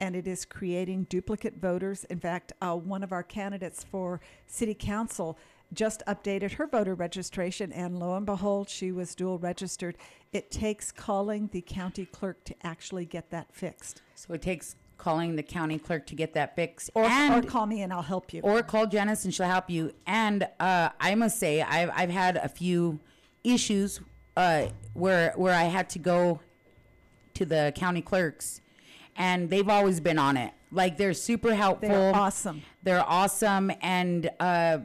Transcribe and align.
and 0.00 0.14
it 0.14 0.26
is 0.26 0.44
creating 0.44 1.04
duplicate 1.04 1.56
voters. 1.60 2.04
In 2.04 2.18
fact, 2.18 2.52
uh, 2.60 2.74
one 2.76 3.02
of 3.02 3.12
our 3.12 3.22
candidates 3.22 3.84
for 3.84 4.20
city 4.46 4.74
council 4.74 5.38
just 5.72 6.02
updated 6.06 6.52
her 6.52 6.66
voter 6.66 6.94
registration, 6.94 7.72
and 7.72 7.98
lo 7.98 8.16
and 8.16 8.24
behold, 8.24 8.68
she 8.68 8.92
was 8.92 9.14
dual 9.14 9.38
registered. 9.38 9.96
It 10.32 10.50
takes 10.50 10.92
calling 10.92 11.48
the 11.52 11.60
county 11.60 12.06
clerk 12.06 12.44
to 12.44 12.54
actually 12.62 13.04
get 13.04 13.30
that 13.30 13.52
fixed, 13.52 14.02
So 14.14 14.34
it 14.34 14.42
takes 14.42 14.76
calling 14.96 15.34
the 15.36 15.42
county 15.42 15.78
clerk 15.78 16.06
to 16.06 16.14
get 16.14 16.34
that 16.34 16.54
fixed, 16.54 16.90
or, 16.94 17.04
or 17.04 17.42
call 17.42 17.66
me 17.66 17.82
and 17.82 17.92
I'll 17.92 18.02
help 18.02 18.32
you. 18.32 18.40
or 18.42 18.62
call 18.62 18.86
Janice 18.86 19.24
and 19.24 19.34
she'll 19.34 19.46
help 19.46 19.68
you. 19.68 19.92
And 20.06 20.46
uh, 20.60 20.90
I 21.00 21.14
must 21.16 21.38
say, 21.38 21.62
I've 21.62 21.90
I've 21.94 22.10
had 22.10 22.36
a 22.36 22.48
few 22.48 23.00
issues 23.42 24.00
uh, 24.36 24.68
where 24.94 25.32
where 25.36 25.54
I 25.54 25.64
had 25.64 25.90
to 25.90 25.98
go 25.98 26.40
to 27.34 27.44
the 27.44 27.72
county 27.74 28.02
clerks, 28.02 28.60
and 29.16 29.50
they've 29.50 29.68
always 29.68 30.00
been 30.00 30.18
on 30.18 30.36
it. 30.36 30.52
Like 30.70 30.96
they're 30.96 31.14
super 31.14 31.54
helpful. 31.54 31.88
They're 31.88 32.14
awesome. 32.14 32.62
They're 32.82 33.04
awesome, 33.06 33.72
and 33.80 34.30
uh, 34.40 34.78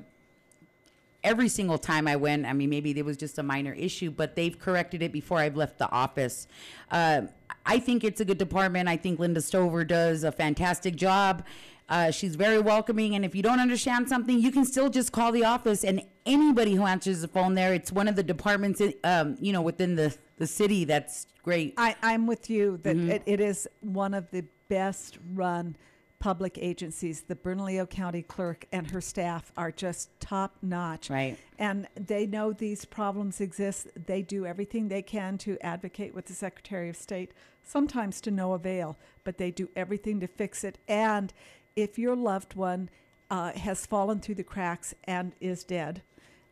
every 1.23 1.49
single 1.49 1.77
time 1.77 2.07
I 2.07 2.15
went, 2.15 2.45
I 2.45 2.53
mean, 2.53 2.69
maybe 2.69 2.93
there 2.93 3.03
was 3.03 3.17
just 3.17 3.37
a 3.37 3.43
minor 3.43 3.73
issue, 3.73 4.11
but 4.11 4.35
they've 4.35 4.57
corrected 4.57 5.01
it 5.01 5.11
before 5.11 5.39
I've 5.39 5.55
left 5.55 5.77
the 5.77 5.89
office. 5.89 6.47
Uh, 6.91 7.23
I 7.65 7.79
think 7.79 8.03
it's 8.03 8.21
a 8.21 8.25
good 8.25 8.37
department. 8.37 8.89
I 8.89 8.97
think 8.97 9.19
Linda 9.19 9.41
Stover 9.41 9.83
does 9.83 10.23
a 10.23 10.31
fantastic 10.31 10.95
job. 10.95 11.43
Uh, 11.89 12.09
she's 12.09 12.35
very 12.35 12.59
welcoming, 12.59 13.15
and 13.15 13.25
if 13.25 13.35
you 13.35 13.43
don't 13.43 13.59
understand 13.59 14.07
something, 14.07 14.39
you 14.39 14.49
can 14.49 14.63
still 14.63 14.89
just 14.89 15.11
call 15.11 15.31
the 15.31 15.43
office. 15.43 15.83
And 15.83 16.01
anybody 16.25 16.75
who 16.75 16.85
answers 16.85 17.21
the 17.21 17.27
phone 17.27 17.53
there, 17.53 17.73
it's 17.73 17.91
one 17.91 18.07
of 18.07 18.15
the 18.15 18.23
departments, 18.23 18.81
um, 19.03 19.35
you 19.41 19.51
know, 19.51 19.61
within 19.61 19.95
the 19.95 20.15
the 20.41 20.47
city. 20.47 20.85
That's 20.85 21.27
great. 21.43 21.75
I, 21.77 21.95
I'm 22.01 22.25
with 22.25 22.49
you 22.49 22.77
that 22.81 22.97
it, 22.97 23.21
it 23.27 23.39
is 23.39 23.67
one 23.81 24.15
of 24.15 24.29
the 24.31 24.43
best 24.69 25.19
run 25.33 25.75
public 26.19 26.57
agencies. 26.59 27.21
The 27.21 27.35
Bernalillo 27.35 27.85
County 27.85 28.23
Clerk 28.23 28.65
and 28.71 28.89
her 28.89 29.01
staff 29.01 29.51
are 29.55 29.71
just 29.71 30.09
top 30.19 30.57
notch. 30.63 31.11
Right. 31.11 31.37
And 31.59 31.87
they 31.95 32.25
know 32.25 32.53
these 32.53 32.85
problems 32.85 33.39
exist. 33.39 33.87
They 34.07 34.23
do 34.23 34.47
everything 34.47 34.87
they 34.87 35.03
can 35.03 35.37
to 35.39 35.59
advocate 35.63 36.15
with 36.15 36.25
the 36.25 36.33
Secretary 36.33 36.89
of 36.89 36.95
State, 36.95 37.33
sometimes 37.63 38.19
to 38.21 38.31
no 38.31 38.53
avail, 38.53 38.97
but 39.23 39.37
they 39.37 39.51
do 39.51 39.69
everything 39.75 40.19
to 40.21 40.27
fix 40.27 40.63
it. 40.63 40.79
And 40.87 41.31
if 41.75 41.99
your 41.99 42.15
loved 42.15 42.55
one 42.55 42.89
uh, 43.29 43.51
has 43.53 43.85
fallen 43.85 44.19
through 44.19 44.35
the 44.35 44.43
cracks 44.43 44.95
and 45.03 45.33
is 45.39 45.63
dead, 45.63 46.01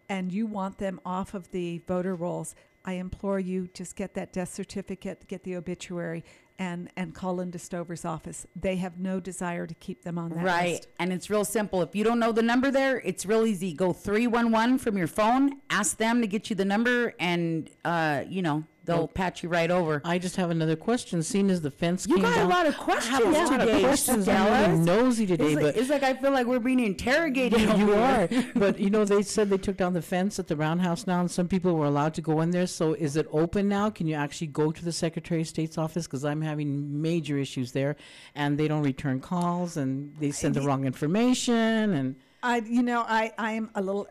and 0.07 0.31
you 0.31 0.47
want 0.47 0.79
them 0.79 0.99
off 1.05 1.33
of 1.35 1.51
the 1.51 1.81
voter 1.87 2.15
rolls, 2.15 2.55
I 2.89 2.93
implore 2.93 3.39
you 3.39 3.67
just 3.75 3.95
get 3.95 4.15
that 4.15 4.33
death 4.33 4.51
certificate, 4.51 5.27
get 5.27 5.43
the 5.43 5.55
obituary, 5.55 6.23
and 6.57 6.89
and 6.97 7.13
call 7.13 7.35
Linda 7.35 7.59
Stover's 7.59 8.03
office. 8.03 8.47
They 8.55 8.77
have 8.77 8.99
no 8.99 9.19
desire 9.19 9.67
to 9.67 9.75
keep 9.75 10.01
them 10.03 10.17
on 10.17 10.29
that 10.31 10.43
Right. 10.43 10.71
list. 10.71 10.87
And 10.99 11.13
it's 11.13 11.29
real 11.29 11.45
simple. 11.45 11.83
If 11.83 11.95
you 11.95 12.03
don't 12.03 12.17
know 12.19 12.31
the 12.31 12.41
number 12.41 12.71
there, 12.71 12.99
it's 13.05 13.27
real 13.27 13.45
easy. 13.45 13.73
Go 13.73 13.93
311 13.93 14.79
from 14.79 14.97
your 14.97 15.05
phone, 15.07 15.61
ask 15.69 15.97
them 15.97 16.19
to 16.21 16.27
get 16.27 16.49
you 16.49 16.55
the 16.55 16.65
number, 16.65 17.13
and, 17.19 17.69
uh, 17.85 18.23
you 18.27 18.41
know, 18.41 18.63
they'll 18.89 19.07
patch 19.07 19.43
you 19.43 19.49
right 19.49 19.69
over. 19.71 20.01
I 20.03 20.17
just 20.19 20.35
have 20.37 20.49
another 20.49 20.75
question. 20.75 21.21
Seeing 21.23 21.49
as 21.49 21.61
the 21.61 21.71
fence 21.71 22.07
You 22.07 22.15
came 22.15 22.23
got 22.23 22.33
a 22.33 22.35
down, 22.41 22.49
lot 22.49 22.65
of 22.67 22.75
I 22.89 23.01
have 23.01 23.19
a 23.21 23.23
questions 23.23 23.49
lot 23.51 23.59
of 23.61 23.67
today, 23.67 23.81
questions. 23.81 24.27
I'm 24.27 24.71
really 24.71 24.83
nosy 24.85 25.25
today, 25.25 25.45
It's 25.45 25.55
like, 25.55 25.63
but 25.63 25.77
it's 25.77 25.89
like 25.89 26.03
I 26.03 26.13
feel 26.15 26.31
like 26.31 26.47
we're 26.47 26.59
being 26.59 26.79
interrogated. 26.79 27.61
over 27.69 27.77
you 27.77 27.93
are. 27.93 28.27
But 28.55 28.79
you 28.79 28.89
know, 28.89 29.05
they 29.13 29.21
said 29.21 29.49
they 29.49 29.57
took 29.57 29.77
down 29.77 29.93
the 29.93 30.01
fence 30.01 30.39
at 30.39 30.47
the 30.47 30.55
roundhouse 30.55 31.07
now, 31.07 31.19
and 31.21 31.29
some 31.29 31.47
people 31.47 31.75
were 31.75 31.85
allowed 31.85 32.13
to 32.15 32.21
go 32.21 32.41
in 32.41 32.51
there. 32.51 32.67
So 32.67 32.93
is 32.93 33.15
it 33.15 33.27
open 33.31 33.67
now? 33.67 33.89
Can 33.89 34.07
you 34.07 34.15
actually 34.15 34.47
go 34.47 34.71
to 34.71 34.83
the 34.83 34.91
Secretary 34.91 35.41
of 35.41 35.47
State's 35.47 35.77
office? 35.77 36.07
Because 36.07 36.25
I'm 36.25 36.41
having 36.41 37.01
major 37.01 37.37
issues 37.37 37.71
there, 37.71 37.95
and 38.35 38.57
they 38.57 38.67
don't 38.67 38.83
return 38.83 39.19
calls, 39.19 39.77
and 39.77 40.13
they 40.19 40.31
send 40.31 40.55
the 40.55 40.61
wrong 40.61 40.85
information, 40.85 41.93
and 41.93 42.15
I, 42.41 42.57
you 42.59 42.81
know, 42.83 43.01
I, 43.07 43.31
I 43.37 43.51
am 43.53 43.69
a 43.75 43.81
little 43.81 44.07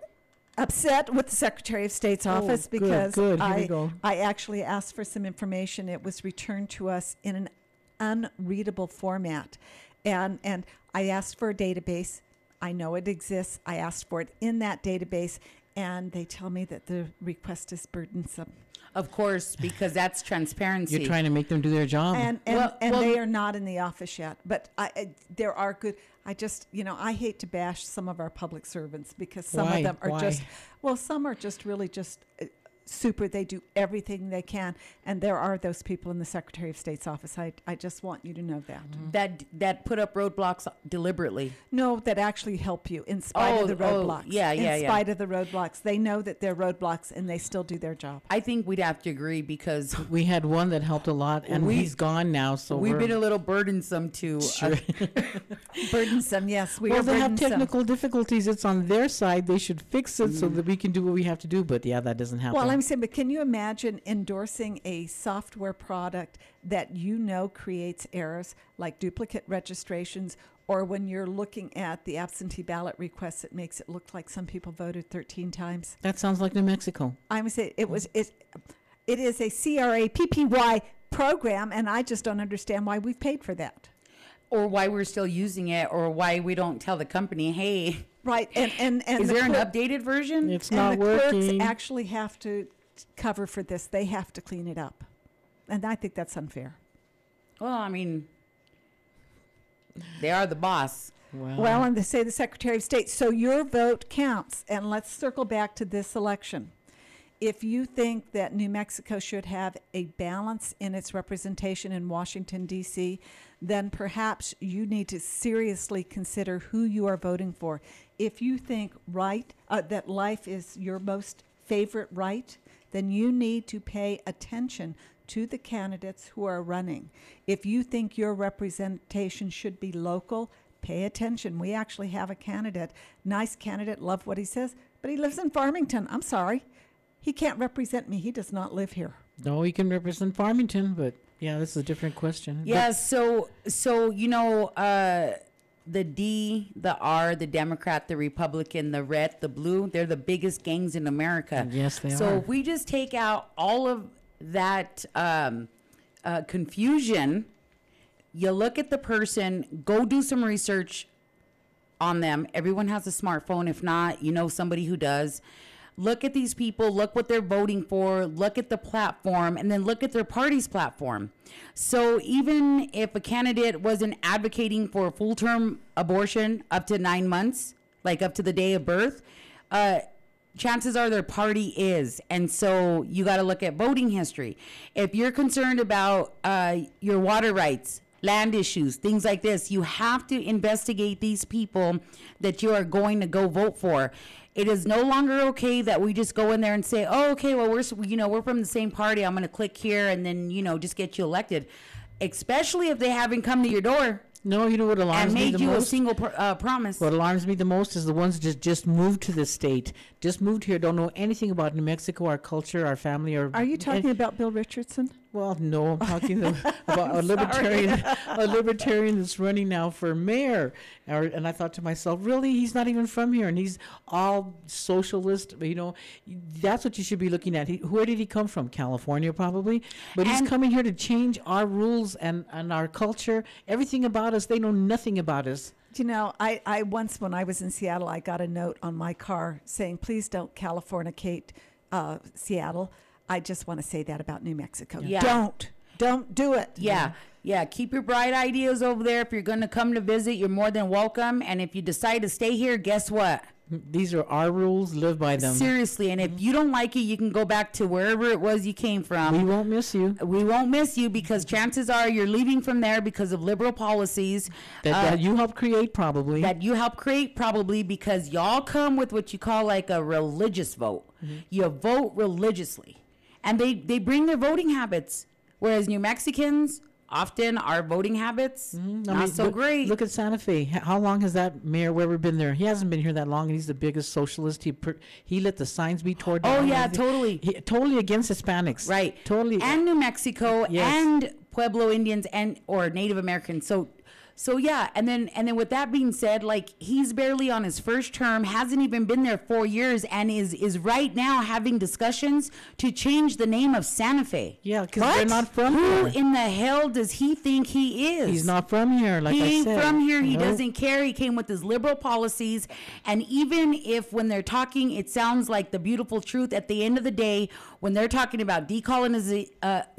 upset 0.58 1.12
with 1.14 1.28
the 1.28 1.36
Secretary 1.36 1.84
of 1.84 1.92
State's 1.92 2.26
oh, 2.26 2.30
office 2.32 2.66
Oh, 2.66 2.70
good, 2.70 2.80
because 2.80 3.14
good. 3.14 3.40
Here 3.40 3.54
we 3.56 3.62
I, 3.62 3.66
go. 3.66 3.92
I 4.02 4.16
actually 4.16 4.62
asked 4.62 4.94
for 4.94 5.04
some 5.04 5.24
information. 5.24 5.88
It 5.88 6.02
was 6.02 6.24
returned 6.24 6.70
to 6.70 6.88
us 6.88 7.16
in 7.22 7.36
an 7.36 7.48
unreadable 8.00 8.88
format, 8.88 9.56
and 10.04 10.38
and 10.44 10.66
I 10.94 11.06
asked 11.06 11.38
for 11.38 11.50
a 11.50 11.54
database. 11.54 12.20
I 12.60 12.72
know 12.72 12.96
it 12.96 13.06
exists. 13.06 13.60
I 13.64 13.76
asked 13.76 14.08
for 14.08 14.20
it 14.20 14.30
in 14.40 14.58
that 14.58 14.82
database, 14.82 15.38
and 15.76 16.10
they 16.10 16.24
tell 16.24 16.50
me 16.50 16.64
that 16.66 16.86
the 16.86 17.06
request 17.20 17.72
is 17.72 17.86
burdensome. 17.86 18.52
Of 18.94 19.10
course, 19.10 19.56
because 19.56 19.92
that's 19.92 20.22
transparency. 20.30 20.96
you're 20.98 21.06
trying 21.06 21.24
to 21.24 21.30
make 21.30 21.48
them 21.48 21.60
do 21.60 21.70
their 21.70 21.86
job. 21.86 22.16
and 22.16 22.40
and, 22.46 22.56
Well- 22.56 22.76
and 22.80 22.92
well- 22.92 23.00
they 23.00 23.18
are 23.18 23.26
not 23.26 23.54
in 23.56 23.64
the 23.64 23.78
office 23.80 24.18
yet. 24.18 24.38
But 24.46 24.68
I, 24.78 24.90
I, 24.96 25.08
there 25.34 25.52
are 25.52 25.72
good. 25.74 25.96
I 26.26 26.34
just, 26.34 26.68
you 26.72 26.84
know, 26.84 26.94
I 26.98 27.12
hate 27.12 27.38
to 27.38 27.46
bash 27.46 27.84
some 27.84 28.06
of 28.08 28.20
our 28.20 28.28
public 28.28 28.66
servants 28.66 29.14
because 29.14 29.46
some 29.46 29.66
Why? 29.66 29.78
of 29.78 29.82
them 29.84 29.96
are 30.02 30.10
Why? 30.10 30.20
just, 30.20 30.42
well, 30.82 30.96
some 30.96 31.24
are 31.26 31.34
just 31.34 31.64
really 31.64 31.88
just 31.88 32.24
uh, 32.42 32.46
super. 32.90 33.28
They 33.28 33.44
do 33.44 33.62
everything 33.76 34.30
they 34.30 34.42
can, 34.42 34.74
and 35.04 35.20
there 35.20 35.38
are 35.38 35.58
those 35.58 35.82
people 35.82 36.10
in 36.10 36.18
the 36.18 36.24
Secretary 36.24 36.70
of 36.70 36.76
State's 36.76 37.06
office. 37.06 37.38
I, 37.38 37.52
I 37.66 37.74
just 37.74 38.02
want 38.02 38.24
you 38.24 38.34
to 38.34 38.42
know 38.42 38.62
that. 38.66 38.82
that 39.12 39.44
that 39.52 39.84
put 39.84 39.98
up 39.98 40.14
roadblocks 40.14 40.66
deliberately. 40.88 41.52
No, 41.70 42.00
that 42.00 42.18
actually 42.18 42.56
help 42.56 42.90
you 42.90 43.04
in 43.06 43.20
spite 43.22 43.52
of 43.54 43.58
Oh, 43.62 43.66
the 43.74 43.84
oh, 43.84 44.04
roadblocks. 44.04 44.24
yeah, 44.26 44.52
yeah, 44.52 44.74
In 44.76 44.82
yeah. 44.82 44.88
spite 44.88 45.08
of 45.08 45.18
the 45.18 45.26
roadblocks, 45.26 45.82
they 45.82 45.98
know 45.98 46.22
that 46.22 46.40
they're 46.40 46.56
roadblocks, 46.56 47.10
and 47.10 47.28
they 47.28 47.38
still 47.38 47.64
do 47.64 47.78
their 47.78 47.94
job. 47.94 48.22
I 48.30 48.40
think 48.40 48.66
we'd 48.66 48.78
have 48.78 49.00
to 49.02 49.10
agree 49.10 49.42
because 49.42 49.96
we 50.10 50.24
had 50.24 50.44
one 50.44 50.70
that 50.70 50.82
helped 50.82 51.06
a 51.08 51.12
lot, 51.12 51.44
and 51.48 51.66
We- 51.66 51.76
he's 51.76 51.94
gone 51.94 52.32
now. 52.32 52.54
So 52.56 52.76
we've 52.76 52.92
we're, 52.94 52.98
been 52.98 53.10
a 53.12 53.18
little 53.18 53.38
burdensome 53.38 54.10
to. 54.12 54.40
uh, 54.62 54.76
burdensome, 55.90 56.48
yes, 56.48 56.80
we 56.80 56.90
well, 56.90 57.00
are 57.00 57.02
they 57.02 57.18
have 57.18 57.36
technical 57.36 57.84
difficulties. 57.84 58.46
It's 58.46 58.64
on 58.64 58.86
their 58.86 59.08
side. 59.08 59.46
They 59.46 59.58
should 59.58 59.82
fix 59.82 60.18
it 60.20 60.34
so 60.34 60.48
that 60.48 60.66
we 60.66 60.76
can 60.76 60.92
do 60.92 61.02
what 61.02 61.14
we 61.14 61.22
have 61.24 61.38
to 61.40 61.46
do. 61.46 61.64
But 61.64 61.84
yeah, 61.84 62.00
that 62.00 62.16
doesn't 62.16 62.38
happen. 62.40 62.56
Well, 62.58 62.70
I'm 62.78 62.82
saying, 62.82 63.00
but 63.00 63.10
can 63.10 63.28
you 63.28 63.42
imagine 63.42 64.00
endorsing 64.06 64.80
a 64.84 65.06
software 65.08 65.72
product 65.72 66.38
that 66.62 66.94
you 66.94 67.18
know 67.18 67.48
creates 67.48 68.06
errors 68.12 68.54
like 68.76 69.00
duplicate 69.00 69.42
registrations, 69.48 70.36
or 70.68 70.84
when 70.84 71.08
you're 71.08 71.26
looking 71.26 71.76
at 71.76 72.04
the 72.04 72.18
absentee 72.18 72.62
ballot 72.62 72.94
requests, 72.96 73.42
it 73.42 73.52
makes 73.52 73.80
it 73.80 73.88
look 73.88 74.14
like 74.14 74.30
some 74.30 74.46
people 74.46 74.70
voted 74.70 75.10
13 75.10 75.50
times? 75.50 75.96
that 76.02 76.20
sounds 76.20 76.40
like 76.40 76.54
New 76.54 76.62
Mexico. 76.62 77.16
I'm 77.32 77.48
saying 77.48 77.72
it 77.76 77.90
was 77.90 78.08
it. 78.14 78.30
It 79.08 79.18
is 79.18 79.40
a 79.40 79.50
CRA 79.50 80.08
PPY 80.08 80.80
program, 81.10 81.72
and 81.72 81.90
I 81.90 82.02
just 82.02 82.22
don't 82.22 82.38
understand 82.40 82.86
why 82.86 82.98
we've 82.98 83.18
paid 83.18 83.42
for 83.42 83.56
that. 83.56 83.88
or 84.50 84.68
why 84.68 84.86
we're 84.86 85.02
still 85.04 85.26
using 85.26 85.66
it, 85.68 85.88
or 85.90 86.08
why 86.10 86.38
we 86.38 86.54
don't 86.54 86.80
tell 86.80 86.96
the 86.96 87.04
company, 87.04 87.50
hey, 87.50 88.06
Right, 88.28 88.50
and 88.54 88.70
and 88.78 89.08
and 89.08 89.22
is 89.22 89.28
the 89.28 89.34
there 89.34 89.44
an 89.46 89.52
clerk- 89.52 89.72
updated 89.72 90.02
version? 90.02 90.50
It's 90.50 90.68
and 90.68 90.76
not 90.76 90.90
the 90.90 90.96
clerks 90.98 91.34
working. 91.34 91.62
actually 91.62 92.04
have 92.04 92.38
to 92.40 92.66
cover 93.16 93.46
for 93.46 93.62
this. 93.62 93.86
They 93.86 94.04
have 94.04 94.32
to 94.34 94.42
clean 94.42 94.68
it 94.68 94.76
up, 94.76 95.02
and 95.66 95.82
I 95.84 95.94
think 95.94 96.14
that's 96.14 96.36
unfair. 96.36 96.76
well, 97.58 97.72
I 97.72 97.88
mean, 97.88 98.28
they 100.20 100.30
are 100.30 100.46
the 100.46 100.54
boss. 100.56 101.12
Well, 101.32 101.82
and 101.84 101.96
they 101.96 102.02
say 102.02 102.22
the 102.22 102.30
Secretary 102.30 102.76
of 102.76 102.82
State. 102.82 103.08
So 103.10 103.30
your 103.30 103.64
vote 103.64 104.08
counts. 104.10 104.64
And 104.68 104.88
let's 104.90 105.10
circle 105.10 105.44
back 105.44 105.74
to 105.76 105.84
this 105.84 106.14
election. 106.16 106.72
If 107.40 107.62
you 107.62 107.84
think 107.84 108.32
that 108.32 108.52
New 108.52 108.68
Mexico 108.68 109.20
should 109.20 109.44
have 109.44 109.76
a 109.94 110.06
balance 110.06 110.74
in 110.80 110.94
its 110.94 111.14
representation 111.14 111.92
in 111.92 112.08
Washington, 112.08 112.66
D.C., 112.66 113.20
then 113.62 113.90
perhaps 113.90 114.56
you 114.58 114.86
need 114.86 115.06
to 115.08 115.20
seriously 115.20 116.02
consider 116.02 116.58
who 116.58 116.82
you 116.82 117.06
are 117.06 117.16
voting 117.16 117.52
for. 117.52 117.80
If 118.18 118.42
you 118.42 118.58
think 118.58 118.92
right 119.06 119.54
uh, 119.68 119.82
that 119.82 120.08
life 120.08 120.48
is 120.48 120.76
your 120.76 120.98
most 120.98 121.44
favorite 121.64 122.08
right, 122.10 122.56
then 122.90 123.10
you 123.10 123.30
need 123.30 123.68
to 123.68 123.78
pay 123.78 124.20
attention 124.26 124.96
to 125.28 125.46
the 125.46 125.58
candidates 125.58 126.28
who 126.28 126.44
are 126.44 126.62
running. 126.62 127.10
If 127.46 127.64
you 127.64 127.84
think 127.84 128.18
your 128.18 128.34
representation 128.34 129.50
should 129.50 129.78
be 129.78 129.92
local, 129.92 130.50
pay 130.82 131.04
attention. 131.04 131.58
We 131.58 131.72
actually 131.72 132.08
have 132.08 132.30
a 132.30 132.34
candidate, 132.34 132.90
nice 133.24 133.54
candidate, 133.54 134.00
love 134.00 134.26
what 134.26 134.38
he 134.38 134.44
says, 134.44 134.74
but 135.02 135.10
he 135.10 135.16
lives 135.16 135.38
in 135.38 135.50
Farmington. 135.50 136.08
I'm 136.10 136.22
sorry. 136.22 136.64
He 137.28 137.34
can't 137.34 137.58
represent 137.58 138.08
me. 138.08 138.20
He 138.20 138.30
does 138.30 138.54
not 138.54 138.74
live 138.74 138.92
here. 138.92 139.12
No, 139.44 139.60
he 139.60 139.70
can 139.70 139.90
represent 139.90 140.34
Farmington, 140.34 140.94
but 140.94 141.12
yeah, 141.40 141.58
this 141.58 141.72
is 141.72 141.76
a 141.76 141.82
different 141.82 142.14
question. 142.14 142.60
But 142.60 142.68
Yeah, 142.68 142.90
so 142.92 143.50
so 143.66 144.08
you 144.08 144.28
know, 144.28 144.68
uh, 144.68 145.32
the 145.86 146.04
D, 146.04 146.72
the 146.74 146.96
R, 146.96 147.36
the 147.36 147.46
Democrat, 147.46 148.08
the 148.08 148.16
Republican, 148.16 148.92
the 148.92 149.04
red, 149.04 149.36
the 149.42 149.48
blue, 149.50 149.90
they're 149.90 150.06
the 150.06 150.16
biggest 150.16 150.62
gangs 150.62 150.96
in 150.96 151.06
America. 151.06 151.68
Yes, 151.70 151.98
they 151.98 152.08
so 152.08 152.28
are. 152.28 152.38
if 152.38 152.48
we 152.48 152.62
just 152.62 152.88
take 152.88 153.12
out 153.12 153.50
all 153.58 153.86
of 153.86 154.06
that 154.40 155.04
um, 155.14 155.68
uh, 156.24 156.40
confusion, 156.48 157.44
you 158.32 158.52
look 158.52 158.78
at 158.78 158.88
the 158.88 158.96
person, 158.96 159.82
go 159.84 160.06
do 160.06 160.22
some 160.22 160.42
research 160.42 161.06
on 162.00 162.20
them. 162.20 162.46
Everyone 162.54 162.88
has 162.88 163.06
a 163.06 163.10
smartphone. 163.10 163.68
If 163.68 163.82
not, 163.82 164.22
you 164.22 164.32
know 164.32 164.48
somebody 164.48 164.86
who 164.86 164.96
does. 164.96 165.42
Look 165.98 166.22
at 166.22 166.32
these 166.32 166.54
people, 166.54 166.92
look 166.92 167.16
what 167.16 167.26
they're 167.26 167.42
voting 167.42 167.82
for, 167.82 168.24
look 168.24 168.56
at 168.56 168.70
the 168.70 168.78
platform, 168.78 169.56
and 169.56 169.68
then 169.68 169.82
look 169.82 170.04
at 170.04 170.12
their 170.12 170.22
party's 170.22 170.68
platform. 170.68 171.32
So 171.74 172.20
even 172.22 172.88
if 172.92 173.16
a 173.16 173.20
candidate 173.20 173.80
wasn't 173.80 174.14
advocating 174.22 174.86
for 174.86 175.10
full 175.10 175.34
term 175.34 175.80
abortion 175.96 176.62
up 176.70 176.86
to 176.86 176.98
nine 176.98 177.26
months, 177.26 177.74
like 178.04 178.22
up 178.22 178.32
to 178.36 178.44
the 178.44 178.52
day 178.52 178.74
of 178.74 178.84
birth, 178.84 179.22
uh, 179.72 179.98
chances 180.56 180.94
are 180.94 181.10
their 181.10 181.24
party 181.24 181.74
is. 181.76 182.20
And 182.30 182.48
so 182.48 183.02
you 183.02 183.24
got 183.24 183.38
to 183.38 183.42
look 183.42 183.64
at 183.64 183.74
voting 183.74 184.10
history. 184.10 184.56
If 184.94 185.16
you're 185.16 185.32
concerned 185.32 185.80
about 185.80 186.34
uh, 186.44 186.78
your 187.00 187.18
water 187.18 187.52
rights, 187.52 188.02
land 188.22 188.54
issues, 188.54 188.96
things 188.96 189.24
like 189.24 189.42
this, 189.42 189.70
you 189.70 189.82
have 189.82 190.26
to 190.28 190.40
investigate 190.40 191.20
these 191.20 191.44
people 191.44 191.98
that 192.40 192.62
you 192.62 192.72
are 192.72 192.84
going 192.84 193.20
to 193.20 193.26
go 193.26 193.48
vote 193.48 193.76
for. 193.76 194.12
It 194.58 194.68
is 194.68 194.86
no 194.86 195.02
longer 195.02 195.40
okay 195.48 195.82
that 195.82 196.00
we 196.00 196.12
just 196.12 196.34
go 196.34 196.52
in 196.52 196.60
there 196.60 196.74
and 196.74 196.84
say, 196.84 197.06
"Oh, 197.08 197.30
okay, 197.32 197.54
well 197.54 197.70
we're 197.70 197.84
you 198.04 198.16
know 198.16 198.28
we're 198.28 198.42
from 198.42 198.60
the 198.60 198.66
same 198.66 198.90
party. 198.90 199.24
I'm 199.24 199.32
going 199.32 199.42
to 199.42 199.48
click 199.48 199.76
here 199.76 200.08
and 200.08 200.26
then 200.26 200.50
you 200.50 200.62
know 200.62 200.78
just 200.78 200.96
get 200.96 201.16
you 201.16 201.24
elected." 201.24 201.68
Especially 202.20 202.88
if 202.88 202.98
they 202.98 203.10
haven't 203.10 203.42
come 203.42 203.62
to 203.62 203.68
your 203.68 203.80
door 203.80 204.22
no, 204.44 204.66
you 204.66 204.76
know 204.76 204.86
what 204.86 204.98
alarms 204.98 205.34
me? 205.34 205.40
and 205.42 205.46
me 205.46 205.52
made 205.52 205.54
the 205.60 205.64
you 205.64 205.76
a 205.76 205.82
single 205.82 206.14
pr- 206.14 206.28
uh, 206.36 206.54
promise. 206.54 207.00
What 207.00 207.12
alarms 207.12 207.46
me 207.46 207.54
the 207.54 207.64
most 207.64 207.96
is 207.96 208.04
the 208.06 208.14
ones 208.14 208.36
that 208.36 208.42
just 208.42 208.60
just 208.60 208.86
moved 208.86 209.22
to 209.22 209.32
the 209.32 209.44
state, 209.44 209.92
just 210.20 210.40
moved 210.40 210.64
here, 210.64 210.78
don't 210.78 210.96
know 210.96 211.10
anything 211.16 211.50
about 211.50 211.74
New 211.74 211.82
Mexico, 211.82 212.26
our 212.26 212.38
culture, 212.38 212.86
our 212.86 212.96
family, 212.96 213.34
or 213.34 213.50
Are 213.54 213.64
you 213.64 213.76
talking 213.76 214.10
about 214.10 214.38
Bill 214.38 214.50
Richardson? 214.50 215.10
Well, 215.32 215.56
no, 215.60 215.88
I'm 215.92 215.98
talking 215.98 216.42
about 216.88 217.16
a 217.16 217.22
libertarian, 217.22 218.02
a 218.28 218.46
libertarian 218.48 219.18
that's 219.18 219.38
running 219.38 219.68
now 219.68 219.90
for 219.90 220.14
mayor. 220.14 220.72
And 221.06 221.46
I 221.46 221.52
thought 221.52 221.74
to 221.74 221.82
myself, 221.82 222.20
really, 222.22 222.52
he's 222.52 222.74
not 222.74 222.88
even 222.88 223.06
from 223.06 223.32
here, 223.34 223.48
and 223.48 223.58
he's 223.58 223.78
all 224.06 224.54
socialist. 224.66 225.54
You 225.60 225.74
know, 225.74 225.94
that's 226.26 226.84
what 226.84 226.96
you 226.96 227.04
should 227.04 227.18
be 227.18 227.28
looking 227.28 227.56
at. 227.56 227.68
He, 227.68 227.76
where 227.78 228.06
did 228.06 228.16
he 228.18 228.24
come 228.26 228.46
from? 228.46 228.68
California, 228.68 229.32
probably. 229.32 229.82
But 230.16 230.26
And- 230.26 230.38
he's 230.38 230.48
coming 230.48 230.70
here 230.70 230.82
to 230.82 230.92
change 230.92 231.38
our 231.44 231.66
rules 231.66 232.14
and, 232.16 232.46
and 232.50 232.72
our 232.72 232.88
culture, 232.88 233.44
everything 233.66 234.04
about 234.06 234.32
us. 234.32 234.46
They 234.46 234.58
know 234.58 234.70
nothing 234.70 235.18
about 235.18 235.46
us. 235.46 235.74
You 235.94 236.04
know, 236.04 236.32
I, 236.38 236.60
I 236.64 236.82
once, 236.84 237.20
when 237.20 237.34
I 237.34 237.44
was 237.44 237.60
in 237.60 237.70
Seattle, 237.70 238.08
I 238.08 238.20
got 238.20 238.40
a 238.40 238.46
note 238.46 238.78
on 238.82 238.94
my 238.94 239.14
car 239.14 239.60
saying, 239.64 239.98
please 239.98 240.28
don't 240.28 240.54
Californicate 240.54 241.50
uh, 241.92 242.18
Seattle. 242.34 242.92
I 243.28 243.40
just 243.40 243.66
want 243.66 243.80
to 243.80 243.86
say 243.86 244.02
that 244.04 244.20
about 244.20 244.42
New 244.42 244.54
Mexico. 244.54 245.00
Yeah. 245.00 245.20
Don't. 245.20 245.70
Don't 245.98 246.32
do 246.34 246.54
it. 246.54 246.70
Yeah, 246.76 247.12
yeah. 247.42 247.64
Keep 247.64 247.92
your 247.92 248.02
bright 248.02 248.32
ideas 248.32 248.84
over 248.84 249.02
there. 249.02 249.20
If 249.22 249.32
you're 249.32 249.42
going 249.42 249.62
to 249.62 249.68
come 249.68 249.94
to 249.94 250.00
visit, 250.00 250.34
you're 250.34 250.48
more 250.48 250.70
than 250.70 250.88
welcome. 250.88 251.42
And 251.42 251.60
if 251.60 251.74
you 251.74 251.82
decide 251.82 252.22
to 252.22 252.28
stay 252.28 252.56
here, 252.56 252.76
guess 252.76 253.10
what? 253.10 253.42
These 253.68 254.14
are 254.14 254.24
our 254.28 254.50
rules. 254.52 254.94
Live 254.94 255.18
by 255.18 255.36
them. 255.36 255.54
Seriously. 255.54 256.10
And 256.12 256.20
if 256.20 256.40
you 256.40 256.52
don't 256.52 256.70
like 256.70 256.94
it, 256.94 257.00
you 257.00 257.16
can 257.18 257.30
go 257.30 257.44
back 257.44 257.72
to 257.74 257.86
wherever 257.88 258.26
it 258.30 258.40
was 258.40 258.64
you 258.64 258.72
came 258.72 259.02
from. 259.02 259.36
We 259.36 259.44
won't 259.44 259.68
miss 259.68 259.92
you. 259.92 260.16
we 260.22 260.42
won't 260.44 260.70
miss 260.70 260.96
you 260.96 261.10
because 261.10 261.44
chances 261.44 261.90
are 261.90 262.08
you're 262.08 262.28
leaving 262.28 262.62
from 262.62 262.80
there 262.80 263.00
because 263.02 263.32
of 263.32 263.42
liberal 263.42 263.72
policies 263.72 264.48
That, 264.84 264.94
uh, 264.94 265.10
that 265.10 265.18
you 265.18 265.34
helped 265.36 265.54
create, 265.56 265.92
probably. 265.92 266.40
that 266.42 266.62
you 266.62 266.74
help 266.74 266.96
create 266.96 267.34
probably 267.36 267.82
because 267.82 268.30
y'all 268.30 268.60
come 268.62 268.96
with 268.96 269.12
what 269.12 269.32
you 269.34 269.38
call 269.38 269.64
like 269.66 269.90
a 269.90 270.02
religious 270.02 270.74
vote 270.74 271.04
you 271.50 271.68
vote 271.68 272.12
religiously 272.14 272.96
and 273.44 273.58
they 273.58 273.74
they 273.74 273.98
bring 273.98 274.26
their 274.26 274.36
voting 274.36 274.70
habits 274.70 275.26
whereas 275.58 275.88
new 275.88 275.98
mexicans 276.00 276.80
often 277.10 277.56
our 277.56 277.82
voting 277.82 278.14
habits 278.16 278.74
mm-hmm. 278.74 279.08
I 279.08 279.12
not 279.14 279.18
mean, 279.24 279.28
so 279.28 279.44
look, 279.44 279.54
great 279.54 279.88
Look 279.88 280.02
at 280.02 280.10
Santa 280.10 280.36
Fe. 280.38 280.64
How 280.64 280.98
long 280.98 281.22
has 281.22 281.32
that 281.32 281.64
mayor 281.64 281.90
Webber 281.90 282.18
been 282.18 282.36
there? 282.36 282.52
He 282.52 282.64
hasn't 282.64 282.90
been 282.90 283.00
here 283.00 283.14
that 283.14 283.26
long, 283.28 283.44
and 283.46 283.52
he's 283.52 283.66
the 283.66 283.72
biggest 283.72 284.12
socialist. 284.12 284.64
He 284.64 284.72
per, 284.72 284.96
he 285.24 285.40
let 285.40 285.56
the 285.56 285.64
signs 285.64 286.02
be 286.02 286.14
torn 286.14 286.42
down. 286.42 286.58
oh 286.58 286.62
yeah 286.66 286.86
totally 286.86 287.38
He, 287.42 287.54
totally 287.62 287.96
against 287.98 288.30
Hispanics. 288.30 288.90
right 288.90 289.16
Totally. 289.24 289.58
and 289.62 289.86
new 289.86 289.94
mexico 289.94 290.66
Yes. 290.68 290.86
and 291.02 291.34
pueblo 291.50 291.90
indians 291.90 292.26
and 292.30 292.60
or 292.66 292.90
native 292.90 293.16
americans 293.16 293.66
so 293.66 293.88
so 294.40 294.56
yeah 294.56 294.88
and 294.94 295.08
then 295.08 295.26
and 295.34 295.48
then 295.48 295.56
with 295.56 295.68
that 295.70 295.90
being 295.90 296.12
said 296.12 296.44
like 296.44 296.70
he's 296.78 297.12
barely 297.12 297.50
on 297.50 297.64
his 297.64 297.80
first 297.80 298.12
term 298.14 298.44
hasn't 298.44 298.80
even 298.80 299.04
been 299.04 299.24
there 299.24 299.36
four 299.36 299.66
years 299.66 300.04
and 300.04 300.30
is 300.30 300.54
is 300.54 300.78
right 300.78 301.16
now 301.16 301.42
having 301.42 301.76
discussions 301.76 302.50
to 302.76 302.92
change 302.92 303.36
the 303.36 303.46
name 303.46 303.74
of 303.74 303.84
santa 303.84 304.24
fe 304.24 304.60
yeah, 304.62 304.82
because 304.84 305.02
they're 305.16 305.26
not 305.26 305.48
from 305.48 305.74
Who 305.74 306.04
here. 306.06 306.12
in 306.14 306.32
the 306.32 306.38
hell 306.38 306.88
does 306.88 307.10
he 307.12 307.34
think 307.34 307.66
he 307.68 308.16
is? 308.18 308.28
He's 308.30 308.46
not 308.46 308.68
from 308.68 308.96
here. 308.98 309.20
Like 309.20 309.34
he 309.34 309.42
I 309.42 309.46
ain't 309.46 309.64
said. 309.64 309.82
from 309.82 310.00
here. 310.00 310.22
He 310.22 310.36
Nope. 310.36 310.42
doesn't 310.48 310.72
care. 310.72 311.02
He 311.04 311.12
came 311.12 311.34
with 311.34 311.48
his 311.48 311.64
liberal 311.64 311.96
policies. 311.96 312.68
And 313.04 313.22
even 313.24 313.74
if 313.74 314.12
when 314.12 314.28
they're 314.28 314.42
talking, 314.42 314.90
it 314.92 315.08
sounds 315.10 315.48
like 315.48 315.70
the 315.70 315.78
beautiful 315.78 316.20
truth, 316.20 316.52
at 316.52 316.68
the 316.68 316.84
end 316.84 316.98
of 316.98 317.04
the 317.04 317.10
day, 317.10 317.48
when 317.80 317.92
they're 317.94 318.08
talking 318.08 318.40
about 318.40 318.62
uh, 318.64 318.66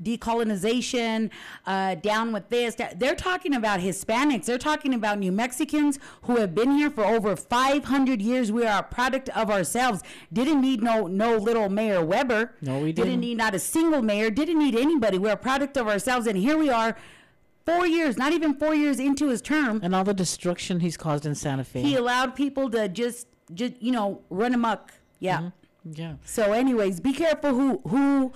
decolonization, 0.02 1.30
uh, 1.66 1.96
down 1.96 2.32
with 2.32 2.50
this, 2.50 2.76
they're 2.98 3.16
talking 3.16 3.54
about 3.54 3.80
Hispanics. 3.80 4.46
They're 4.46 4.58
talking 4.58 4.94
about 4.94 5.20
New 5.20 5.32
Mexicans 5.32 6.00
who 6.24 6.38
have 6.38 6.54
been 6.54 6.72
here 6.72 6.90
for 6.90 7.06
over 7.06 7.36
500 7.36 8.22
years. 8.22 8.52
We 8.52 8.66
are 8.66 8.80
a 8.80 8.84
product 8.84 9.30
of 9.30 9.50
ourselves. 9.50 10.04
Didn't 10.32 10.62
need 10.62 10.82
no 10.84 11.08
no 11.08 11.38
little 11.38 11.70
Mayor 11.70 12.04
Webber. 12.04 12.54
No, 12.62 12.80
we 12.80 12.92
Didn't 12.92 13.10
didn't. 13.10 13.20
need 13.22 13.38
not 13.38 13.56
a 13.56 13.60
single 13.60 14.02
mayor. 14.02 14.30
Didn't 14.30 14.60
need 14.60 14.76
anybody. 14.76 15.18
We're 15.18 15.34
a 15.34 15.38
product 15.38 15.78
of 15.78 15.88
ourselves. 15.88 16.28
And 16.28 16.38
here 16.38 16.58
we 16.58 16.70
are. 16.70 16.96
Four 17.66 17.86
years, 17.86 18.18
not 18.18 18.34
even 18.34 18.56
four 18.56 18.74
years 18.74 19.00
into 19.00 19.28
his 19.28 19.42
term, 19.44 19.80
And 19.84 19.94
all 19.94 20.04
the 20.04 20.14
destruction 20.14 20.80
he's 20.80 20.98
caused 20.98 21.26
in 21.28 21.36
Santa 21.36 21.64
Fe. 21.64 21.82
he 21.84 21.96
allowed 21.96 22.36
people 22.36 22.68
to 22.72 22.90
just, 22.90 23.28
just 23.54 23.74
you 23.80 23.92
know, 23.92 24.22
run 24.32 24.56
amok. 24.56 24.92
Yeah. 25.20 25.52
Yeah. 25.94 26.16
So, 26.26 26.54
anyways, 26.54 27.00
be 27.00 27.14
careful 27.14 27.54
who 27.54 27.78
who 27.88 28.34